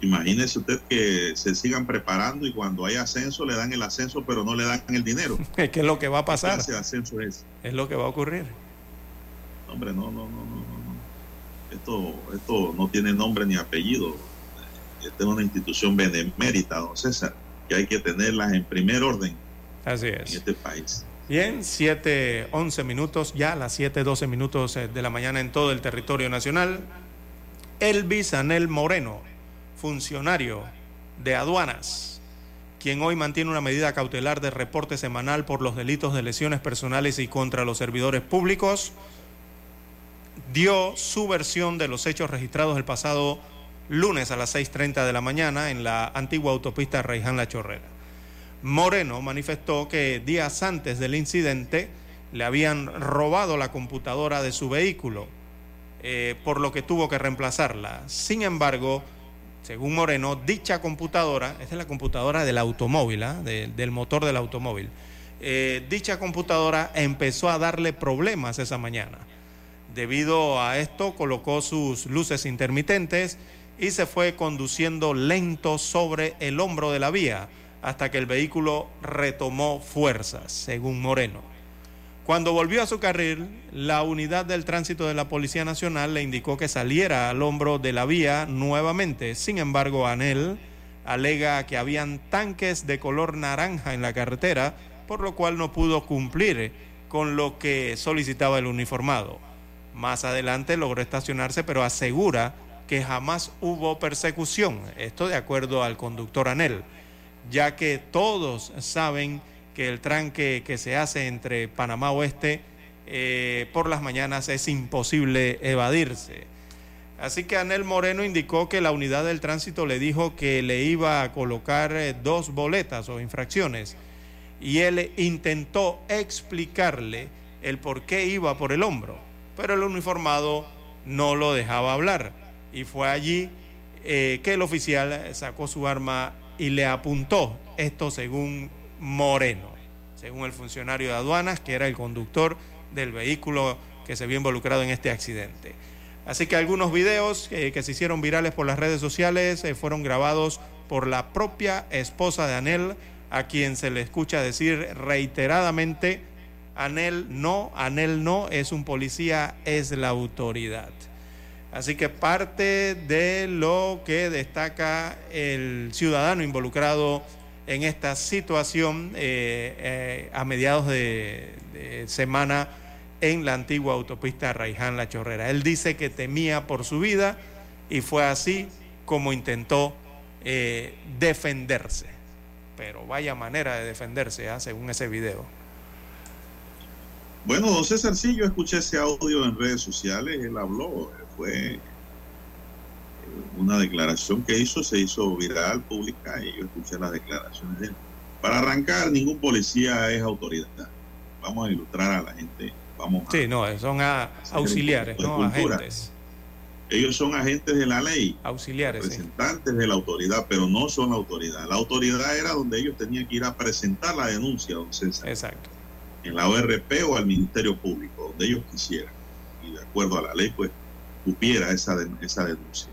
[0.00, 4.44] Imagínese usted que se sigan preparando y cuando hay ascenso le dan el ascenso, pero
[4.44, 5.38] no le dan el dinero.
[5.56, 6.50] ¿Qué es lo que va a pasar?
[6.50, 7.44] ¿Qué clase de ascenso es?
[7.62, 8.44] Es lo que va a ocurrir.
[9.68, 10.66] Hombre, no, no, no, no, no.
[10.66, 10.96] no.
[11.72, 14.14] Esto, esto no tiene nombre ni apellido.
[15.00, 17.34] Esta es una institución benemérita, don César,
[17.68, 19.34] que hay que tenerlas en primer orden
[19.84, 20.34] Así en es.
[20.34, 21.04] este país.
[21.28, 25.72] Bien, 7, 11 minutos, ya las 7, 12 minutos eh, de la mañana en todo
[25.72, 26.80] el territorio nacional.
[27.80, 29.20] Elvis Anel Moreno,
[29.80, 30.62] funcionario
[31.22, 32.20] de aduanas,
[32.78, 37.18] quien hoy mantiene una medida cautelar de reporte semanal por los delitos de lesiones personales
[37.18, 38.92] y contra los servidores públicos,
[40.52, 43.40] dio su versión de los hechos registrados el pasado
[43.88, 47.84] lunes a las 6.30 de la mañana en la antigua autopista Reiján La Chorrera.
[48.62, 51.88] Moreno manifestó que días antes del incidente
[52.32, 55.26] le habían robado la computadora de su vehículo,
[56.02, 58.02] eh, por lo que tuvo que reemplazarla.
[58.06, 59.02] Sin embargo,
[59.62, 63.34] según Moreno, dicha computadora, esta es la computadora del automóvil, ¿ah?
[63.34, 64.88] De- del motor del automóvil,
[65.40, 69.18] eh, dicha computadora empezó a darle problemas esa mañana.
[69.94, 73.38] Debido a esto, colocó sus luces intermitentes
[73.78, 77.48] y se fue conduciendo lento sobre el hombro de la vía
[77.82, 81.42] hasta que el vehículo retomó fuerzas, según Moreno.
[82.24, 86.56] Cuando volvió a su carril, la unidad del tránsito de la Policía Nacional le indicó
[86.56, 89.36] que saliera al hombro de la vía nuevamente.
[89.36, 90.58] Sin embargo, Anel
[91.04, 94.74] alega que habían tanques de color naranja en la carretera,
[95.06, 96.72] por lo cual no pudo cumplir
[97.08, 99.38] con lo que solicitaba el uniformado.
[99.94, 102.56] Más adelante logró estacionarse, pero asegura
[102.86, 104.80] que jamás hubo persecución.
[104.96, 106.82] Esto de acuerdo al conductor Anel,
[107.50, 109.40] ya que todos saben
[109.74, 112.60] que el tranque que se hace entre Panamá Oeste
[113.06, 116.46] eh, por las mañanas es imposible evadirse.
[117.20, 121.22] Así que Anel Moreno indicó que la unidad del tránsito le dijo que le iba
[121.22, 123.96] a colocar eh, dos boletas o infracciones
[124.60, 127.28] y él intentó explicarle
[127.62, 129.18] el por qué iba por el hombro,
[129.56, 130.66] pero el uniformado
[131.04, 132.45] no lo dejaba hablar
[132.76, 133.48] y fue allí
[134.04, 138.70] eh, que el oficial sacó su arma y le apuntó, esto según
[139.00, 139.70] Moreno,
[140.14, 142.58] según el funcionario de aduanas, que era el conductor
[142.94, 145.74] del vehículo que se vio involucrado en este accidente.
[146.26, 150.02] Así que algunos videos eh, que se hicieron virales por las redes sociales eh, fueron
[150.02, 152.94] grabados por la propia esposa de Anel,
[153.30, 156.20] a quien se le escucha decir reiteradamente,
[156.74, 160.90] Anel no, Anel no, es un policía, es la autoridad.
[161.76, 167.22] Así que parte de lo que destaca el ciudadano involucrado
[167.66, 171.52] en esta situación eh, eh, a mediados de,
[172.06, 172.68] semana
[173.20, 175.50] en la antigua autopista Raiján La Chorrera.
[175.50, 177.36] Él dice que temía por su vida
[177.90, 178.68] y fue así
[179.04, 179.94] como intentó
[180.44, 182.06] eh, defenderse.
[182.78, 184.60] Pero vaya manera de defenderse, ¿ah?
[184.60, 185.44] según ese video.
[187.44, 191.78] Bueno, don César, sí, yo escuché ese audio en redes sociales, él habló, fue
[193.56, 197.94] una declaración que hizo, se hizo viral, pública, y yo escuché las declaraciones de él.
[198.40, 200.66] Para arrancar, ningún policía es autoridad.
[201.42, 203.30] Vamos a ilustrar a la gente, vamos a...
[203.30, 206.12] Sí, no, son a- auxiliares, no agentes.
[206.88, 209.10] Ellos son agentes de la ley, Auxiliares, sí.
[209.10, 211.66] representantes de la autoridad, pero no son la autoridad.
[211.68, 215.28] La autoridad era donde ellos tenían que ir a presentar la denuncia, don César.
[215.28, 215.68] Exacto.
[216.22, 219.12] En la ORP o al Ministerio Público, donde ellos quisieran.
[219.64, 220.70] Y de acuerdo a la ley, pues,
[221.70, 222.92] esa, de- esa denuncia.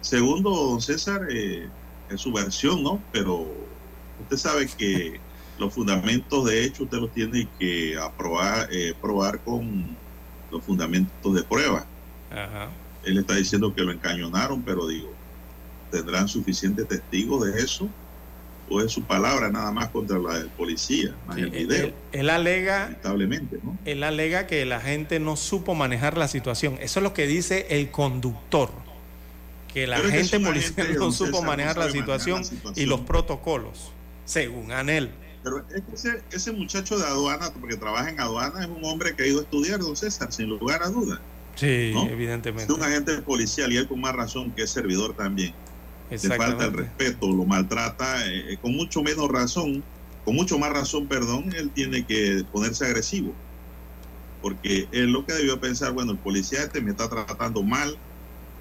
[0.00, 1.68] Segundo, don César, eh,
[2.08, 3.02] es su versión, ¿no?
[3.12, 3.52] Pero
[4.20, 5.20] usted sabe que
[5.58, 9.96] los fundamentos de hecho usted los tiene que aprobar, eh, probar con
[10.50, 11.86] los fundamentos de prueba.
[12.30, 12.70] Ajá.
[13.02, 15.10] Él está diciendo que lo encañonaron, pero digo,
[15.90, 17.88] ¿tendrán suficientes testigos de eso?
[18.68, 21.86] ¿O es su palabra nada más contra la del policía, más el video?
[21.86, 23.78] Él, él alega, Lamentablemente, ¿no?
[23.84, 26.78] él alega que la gente no supo manejar la situación.
[26.80, 28.70] Eso es lo que dice el conductor.
[29.72, 32.86] Que la Pero gente policial no supo no manejar la sabe manejar la situación, y
[32.86, 33.92] los protocolos,
[34.24, 35.10] según Anel.
[35.44, 39.26] Pero ese, ese muchacho de aduana, porque trabaja en aduana, es un hombre que ha
[39.26, 41.20] ido a estudiar, don César, sin lugar a dudas.
[41.56, 42.06] Sí, ¿no?
[42.08, 42.70] evidentemente.
[42.70, 45.54] Es un agente policial y él con más razón que es servidor también.
[46.10, 49.82] Le falta el respeto, lo maltrata, eh, con mucho menos razón,
[50.24, 53.32] con mucho más razón, perdón, él tiene que ponerse agresivo.
[54.40, 57.96] Porque él lo que debió pensar, bueno, el policía este me está tratando mal,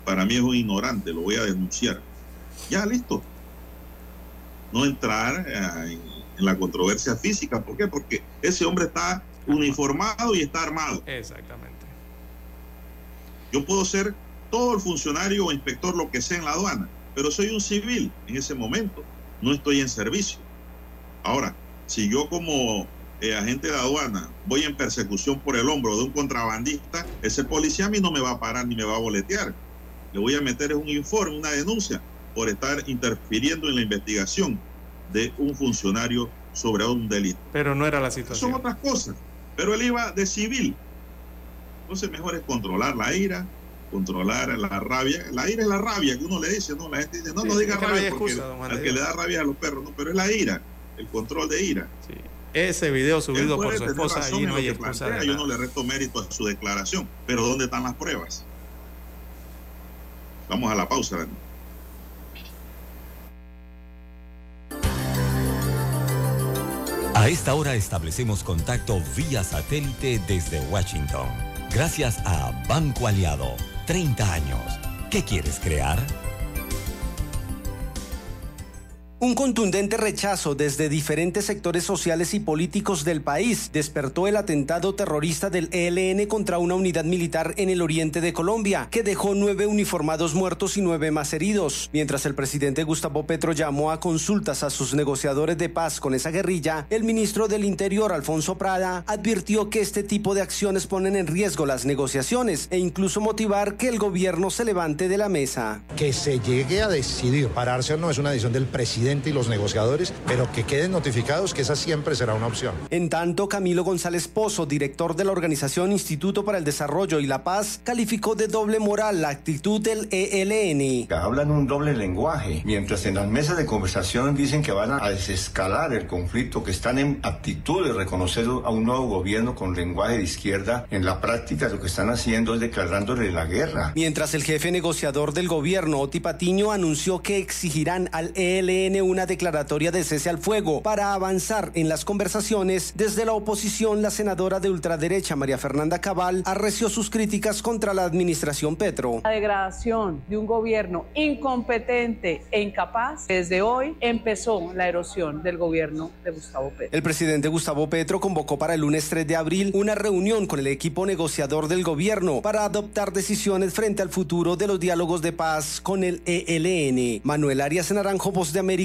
[0.03, 2.01] para mí es un ignorante, lo voy a denunciar.
[2.69, 3.21] Ya, listo.
[4.71, 6.01] No entrar eh, en,
[6.37, 7.61] en la controversia física.
[7.63, 7.87] ¿Por qué?
[7.87, 11.03] Porque ese hombre está uniformado y está armado.
[11.05, 11.85] Exactamente.
[13.51, 14.13] Yo puedo ser
[14.51, 18.11] todo el funcionario o inspector, lo que sea en la aduana, pero soy un civil
[18.27, 19.03] en ese momento,
[19.41, 20.39] no estoy en servicio.
[21.23, 21.55] Ahora,
[21.87, 22.87] si yo como
[23.21, 27.85] eh, agente de aduana voy en persecución por el hombro de un contrabandista, ese policía
[27.85, 29.55] a mí no me va a parar ni me va a boletear.
[30.11, 34.61] Le voy a meter un informe, una denuncia por estar interfiriendo en la investigación
[35.07, 37.39] de un funcionario sobre un delito.
[37.51, 38.51] Pero no era la situación.
[38.51, 39.15] Son otras cosas.
[39.55, 40.75] Pero él iba de civil.
[41.83, 43.47] Entonces mejor es controlar la ira,
[43.91, 45.25] controlar la rabia.
[45.31, 47.47] La ira es la rabia que uno le dice, no, la gente dice, no, Sí,
[47.47, 49.55] no diga no rabia porque excusa, don Juan al que le da rabia a los
[49.55, 50.61] perros, no, pero es la ira,
[50.97, 51.87] el control de ira.
[52.53, 55.57] Ese video subido por su esposa, en no hay excusa plantea, de Yo no le
[55.57, 58.45] resto mérito a su declaración, pero ¿dónde están las pruebas?
[60.47, 61.31] Vamos a la pausa, Dani.
[67.15, 71.27] A esta hora establecemos contacto vía satélite desde Washington.
[71.71, 73.55] Gracias a Banco Aliado.
[73.85, 74.79] 30 años.
[75.09, 75.99] ¿Qué quieres crear?
[79.25, 85.49] Un contundente rechazo desde diferentes sectores sociales y políticos del país despertó el atentado terrorista
[85.49, 90.35] del ELN contra una unidad militar en el oriente de Colombia, que dejó nueve uniformados
[90.35, 91.89] muertos y nueve más heridos.
[91.91, 96.29] Mientras el presidente Gustavo Petro llamó a consultas a sus negociadores de paz con esa
[96.29, 101.25] guerrilla, el ministro del Interior, Alfonso Prada, advirtió que este tipo de acciones ponen en
[101.25, 105.81] riesgo las negociaciones e incluso motivar que el gobierno se levante de la mesa.
[105.95, 109.49] que se llegue a decidir pararse o no es una decisión del presidente y los
[109.49, 112.75] negociadores, pero que queden notificados que esa siempre será una opción.
[112.89, 117.43] En tanto, Camilo González Pozo, director de la organización Instituto para el Desarrollo y la
[117.43, 121.07] Paz, calificó de doble moral la actitud del ELN.
[121.11, 125.93] Hablan un doble lenguaje, mientras en las mesas de conversación dicen que van a desescalar
[125.93, 130.23] el conflicto, que están en actitud de reconocer a un nuevo gobierno con lenguaje de
[130.23, 133.93] izquierda, en la práctica lo que están haciendo es declarándole la guerra.
[133.95, 139.91] Mientras el jefe negociador del gobierno, Oti Patiño, anunció que exigirán al ELN una declaratoria
[139.91, 144.69] de cese al fuego para avanzar en las conversaciones, desde la oposición, la senadora de
[144.69, 149.21] ultraderecha María Fernanda Cabal arreció sus críticas contra la administración Petro.
[149.23, 156.11] La degradación de un gobierno incompetente e incapaz, desde hoy empezó la erosión del gobierno
[156.23, 156.89] de Gustavo Petro.
[156.91, 160.67] El presidente Gustavo Petro convocó para el lunes 3 de abril una reunión con el
[160.67, 165.79] equipo negociador del gobierno para adoptar decisiones frente al futuro de los diálogos de paz
[165.81, 167.21] con el ELN.
[167.23, 168.84] Manuel Arias Naranjo, Voz de América,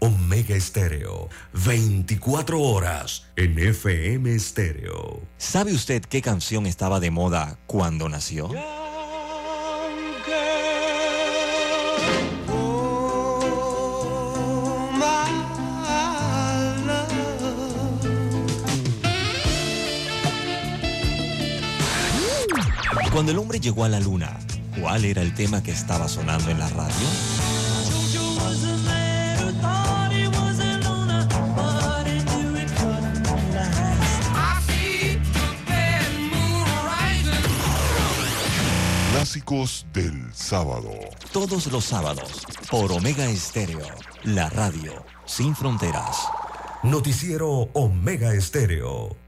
[0.00, 5.22] Omega Estéreo, 24 horas en FM Estéreo.
[5.38, 8.48] ¿Sabe usted qué canción estaba de moda cuando nació?
[23.12, 24.38] Cuando el hombre llegó a la luna,
[24.80, 26.94] ¿cuál era el tema que estaba sonando en la radio?
[39.18, 40.92] Clásicos del sábado.
[41.32, 43.84] Todos los sábados, por Omega Estéreo,
[44.22, 46.28] la radio sin fronteras.
[46.84, 49.27] Noticiero Omega Estéreo.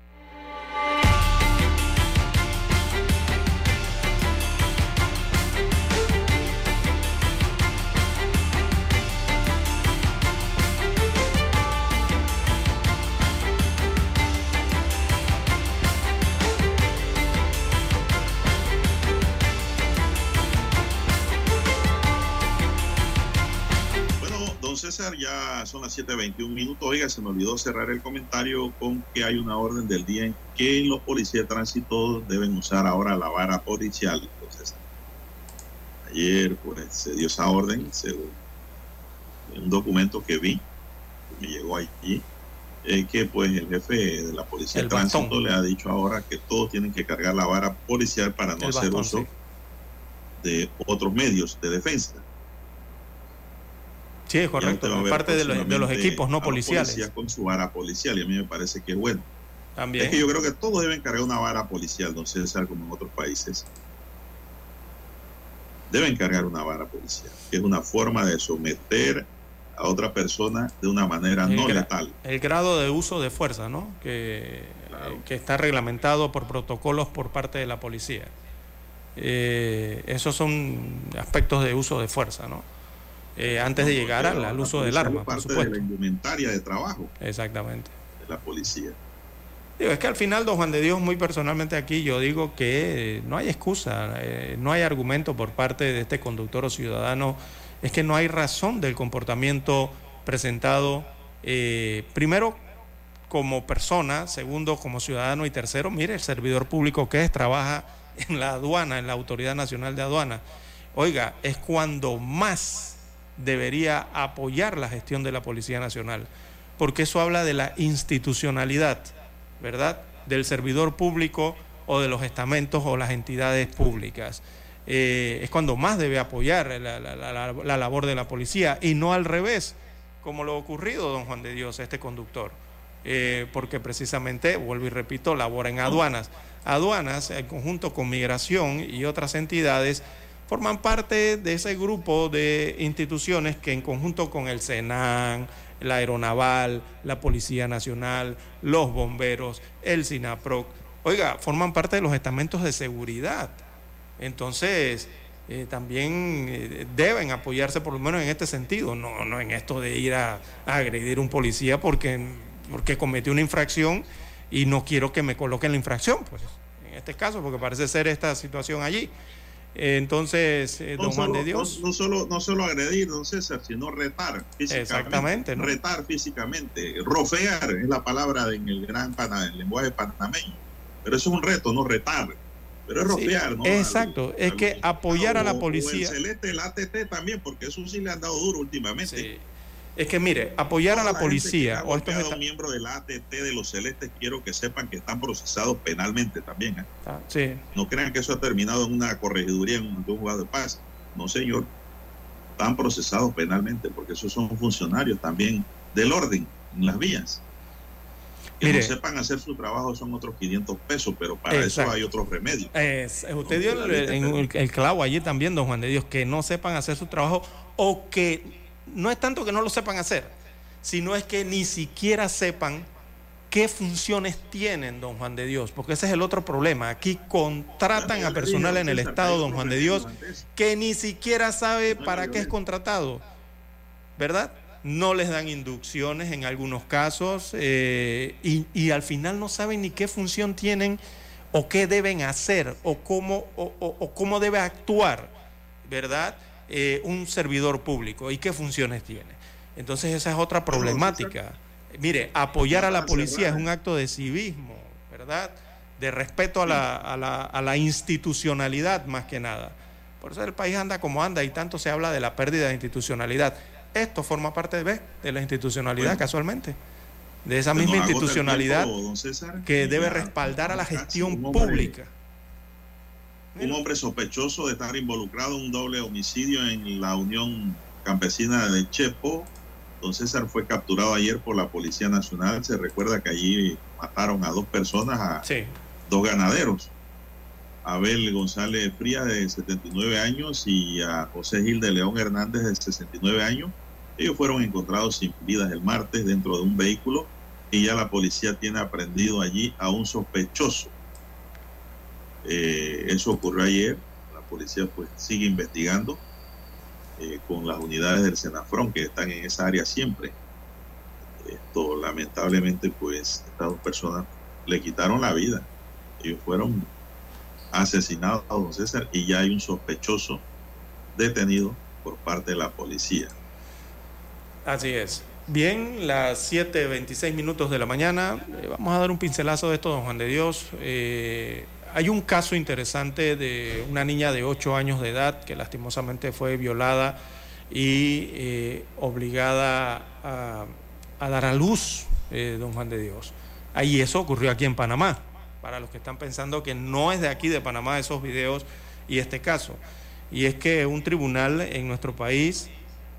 [25.30, 26.88] Ya son las 7.21 minutos.
[26.88, 30.34] Oiga, se me olvidó cerrar el comentario con que hay una orden del día en
[30.56, 34.28] que los policías de tránsito deben usar ahora la vara policial.
[34.34, 34.74] Entonces,
[36.10, 38.30] ayer pues se dio esa orden, según
[39.56, 42.22] un documento que vi, que me llegó allí,
[42.84, 45.42] eh, que pues el jefe de la policía El de tránsito bastón.
[45.44, 48.70] le ha dicho ahora que todos tienen que cargar la vara policial para no El
[48.70, 49.26] hacer bastón, uso sí.
[50.42, 52.14] de otros medios de defensa.
[54.30, 55.02] Sí, es correcto.
[55.02, 56.90] ver parte de los, de los equipos no policiales.
[56.90, 59.20] policías con su vara policial y a mí me parece que es bueno.
[59.74, 60.04] También.
[60.04, 62.92] Es que yo creo que todos deben cargar una vara policial, no César, como en
[62.92, 63.66] otros países.
[65.90, 69.26] Deben cargar una vara policial, que es una forma de someter
[69.76, 72.12] a otra persona de una manera El no letal.
[72.22, 73.90] El grado de uso de fuerza, ¿no?
[74.00, 74.62] Que,
[75.26, 78.28] que está reglamentado por protocolos por parte de la policía.
[79.16, 82.62] Eh, esos son aspectos de uso de fuerza, ¿no?
[83.42, 85.72] Eh, antes de llegar al, al uso del arma, por parte de supuesto.
[85.72, 87.90] la indumentaria de trabajo Exactamente.
[88.20, 88.90] de la policía.
[89.78, 93.16] Digo, es que al final, don Juan de Dios, muy personalmente aquí, yo digo que
[93.16, 97.34] eh, no hay excusa, eh, no hay argumento por parte de este conductor o ciudadano,
[97.80, 99.90] es que no hay razón del comportamiento
[100.26, 101.02] presentado,
[101.42, 102.58] eh, primero
[103.30, 107.84] como persona, segundo como ciudadano y tercero, mire, el servidor público que es, trabaja
[108.28, 110.42] en la aduana, en la Autoridad Nacional de Aduana.
[110.94, 112.89] Oiga, es cuando más
[113.44, 116.26] debería apoyar la gestión de la Policía Nacional,
[116.78, 118.98] porque eso habla de la institucionalidad,
[119.62, 120.00] ¿verdad?
[120.26, 121.56] Del servidor público
[121.86, 124.42] o de los estamentos o las entidades públicas.
[124.86, 128.78] Eh, es cuando más debe apoyar la, la- la- la- la labor de la policía
[128.80, 129.74] y no al revés,
[130.22, 132.50] como lo ha ocurrido, don Juan de Dios, este conductor.
[133.04, 136.30] Eh, porque precisamente, vuelvo y repito, labora en aduanas.
[136.64, 140.02] Aduanas, en conjunto con migración y otras entidades,
[140.50, 145.46] forman parte de ese grupo de instituciones que en conjunto con el SENAN,
[145.78, 150.66] la Aeronaval, la Policía Nacional, los bomberos, el SINAPROC,
[151.04, 153.50] oiga, forman parte de los estamentos de seguridad.
[154.18, 155.06] Entonces,
[155.48, 159.80] eh, también eh, deben apoyarse por lo menos en este sentido, no, no en esto
[159.80, 162.26] de ir a, agredir a un policía porque,
[162.68, 164.02] porque cometió una infracción
[164.50, 166.42] y no quiero que me coloquen la infracción, pues
[166.90, 169.08] en este caso, porque parece ser esta situación allí.
[169.74, 171.78] Entonces, eh, No don Juan solo, de Dios.
[171.80, 174.82] no, no solo, no solo agredir, don César, sino retar físicamente.
[174.82, 175.64] Exactamente, ¿no?
[175.64, 176.94] Retar físicamente.
[177.04, 180.54] Rofear es la palabra en el gran pana- el lenguaje panameño.
[181.04, 182.28] Pero eso es un reto, no retar.
[182.86, 183.64] Pero es Sí, rofear, ¿no?
[183.64, 186.08] Exacto, es que apoyar a la o el policía.
[186.08, 189.40] celeste, el ATT también, porque eso sí le han dado duro últimamente.
[190.00, 193.52] Es que mire, apoyar a la gente policía o estos un miembro del ATT de
[193.52, 196.78] los celestes, quiero que sepan que están procesados penalmente también.
[196.78, 196.84] ¿eh?
[197.04, 197.52] Ah, sí.
[197.76, 200.80] No crean que eso ha terminado en una corregiduría, en un juzgado de paz.
[201.16, 201.66] No, señor.
[202.52, 206.46] Están procesados penalmente porque esos son funcionarios también del orden
[206.78, 207.42] en las vías.
[208.58, 208.78] Que Mire.
[208.80, 211.82] no sepan hacer su trabajo son otros 500 pesos, pero para Exacto.
[211.82, 212.70] eso hay otros remedios.
[212.72, 216.42] Es- usted dio la el- el clavo allí también, don Juan de Dios, que no
[216.42, 217.42] sepan hacer su trabajo
[217.76, 220.24] o que no es tanto que no lo sepan hacer,
[220.82, 222.84] sino es que ni siquiera sepan
[223.50, 226.88] qué funciones tienen, don Juan de Dios, porque ese es el otro problema.
[226.88, 230.06] Aquí contratan a personal en el Estado, don Juan de Dios,
[230.54, 233.20] que ni siquiera sabe para qué es contratado,
[234.18, 234.52] ¿verdad?
[234.82, 238.36] No les dan inducciones en algunos casos eh,
[238.74, 240.98] y, al final no saben ni qué función tienen
[241.52, 245.28] o qué deben hacer o cómo, o- o cómo debe actuar,
[245.90, 246.36] ¿verdad?
[246.70, 249.40] Eh, un servidor público y qué funciones tiene.
[249.76, 251.52] Entonces esa es otra problemática.
[251.98, 254.76] Mire, apoyar a la policía es un acto de civismo,
[255.10, 255.50] ¿verdad?
[255.98, 259.72] De respeto a la, a la- a la institucionalidad más que nada.
[260.20, 262.74] Por eso el país anda como anda y tanto se habla de la pérdida de
[262.74, 263.54] institucionalidad.
[263.94, 266.18] Esto forma parte de, de la institucionalidad Bueno.
[266.18, 266.74] casualmente.
[267.44, 272.04] De esa Se misma institucionalidad tiempo, don César, que debe respaldar a la gestión pública.
[273.54, 278.88] Un hombre sospechoso de estar involucrado en un doble homicidio en la Unión Campesina de
[278.88, 279.44] Chepo.
[280.00, 282.64] Don César fue capturado ayer por la Policía Nacional.
[282.64, 285.64] Se recuerda que allí mataron a dos personas, a Sí.
[286.08, 286.90] dos ganaderos.
[287.82, 293.42] Abel González Frías, de 79 años, y a José Gil de León Hernández, de 69
[293.42, 293.70] años.
[294.16, 297.26] Ellos fueron encontrados sin vidas el martes dentro de un vehículo
[297.70, 300.90] y ya la policía tiene aprendido allí a un sospechoso.
[302.48, 303.96] Eh, eso ocurrió ayer.
[304.34, 306.18] La policía pues sigue investigando
[307.18, 310.32] eh, con las unidades del Senafrón que están en esa área siempre.
[311.46, 314.24] Esto lamentablemente pues estas dos personas
[314.66, 315.62] le quitaron la vida.
[316.22, 316.84] Ellos fueron
[317.72, 320.40] asesinados a don César y ya hay un sospechoso
[321.16, 323.28] detenido por parte de la policía.
[324.64, 325.22] Así es.
[325.46, 328.38] Bien, las 7.26 minutos de la mañana.
[328.62, 330.66] Eh, vamos a dar un pincelazo de esto, don Juan de Dios.
[330.80, 331.64] Eh,
[331.94, 336.56] hay un caso interesante de una niña de 8 años de edad que lastimosamente fue
[336.56, 337.18] violada
[337.70, 340.66] y eh, obligada a,
[341.28, 343.32] dar a luz, eh, don Juan de Dios.
[343.74, 345.18] Ahí eso ocurrió aquí en Panamá.
[345.62, 348.64] Para los que están pensando que no es de aquí, de Panamá, esos videos
[349.08, 349.76] y este caso.
[350.32, 352.70] Y es que un tribunal en nuestro país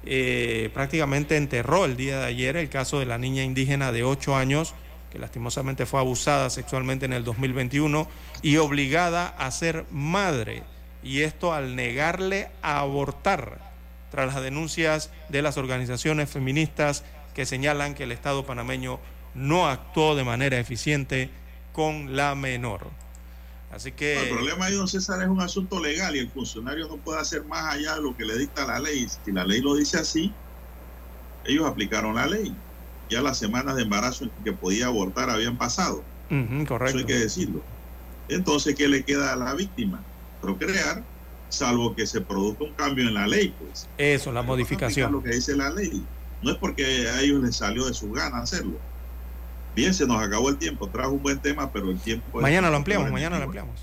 [0.05, 4.35] eh, prácticamente enterró el día de ayer el caso de la niña indígena de 8
[4.35, 4.73] años
[5.11, 8.07] que lastimosamente fue abusada sexualmente en el 2021
[8.41, 10.63] y obligada a ser madre.
[11.03, 13.59] Y esto al negarle a abortar
[14.09, 18.99] tras las denuncias de las organizaciones feministas que señalan que el Estado panameño
[19.33, 21.29] no actuó de manera eficiente
[21.73, 22.89] con la menor.
[23.71, 24.21] Así que...
[24.21, 27.45] El problema ahí, don César, es un asunto legal y el funcionario no puede hacer
[27.45, 29.07] más allá de lo que le dicta la ley.
[29.23, 30.33] Si la ley lo dice así,
[31.45, 32.53] ellos aplicaron la ley.
[33.11, 36.01] Ya las semanas de embarazo en que podía abortar habían pasado.
[36.29, 36.85] Correcto.
[36.85, 37.61] Eso hay que decirlo.
[38.29, 40.01] Entonces, ¿qué le queda a la víctima?
[40.41, 41.03] Procrear,
[41.49, 43.89] salvo que se produzca un cambio en la ley, pues.
[43.97, 45.11] Eso, la Aplicar modificación.
[45.11, 46.01] lo que dice la ley.
[46.41, 48.77] No es porque a ellos les salió de sus ganas hacerlo.
[49.75, 50.87] Bien, se nos acabó el tiempo.
[50.87, 52.39] Trajo un buen tema, pero el tiempo.
[52.39, 53.75] Mañana lo ampliamos, mañana lo ampliamos.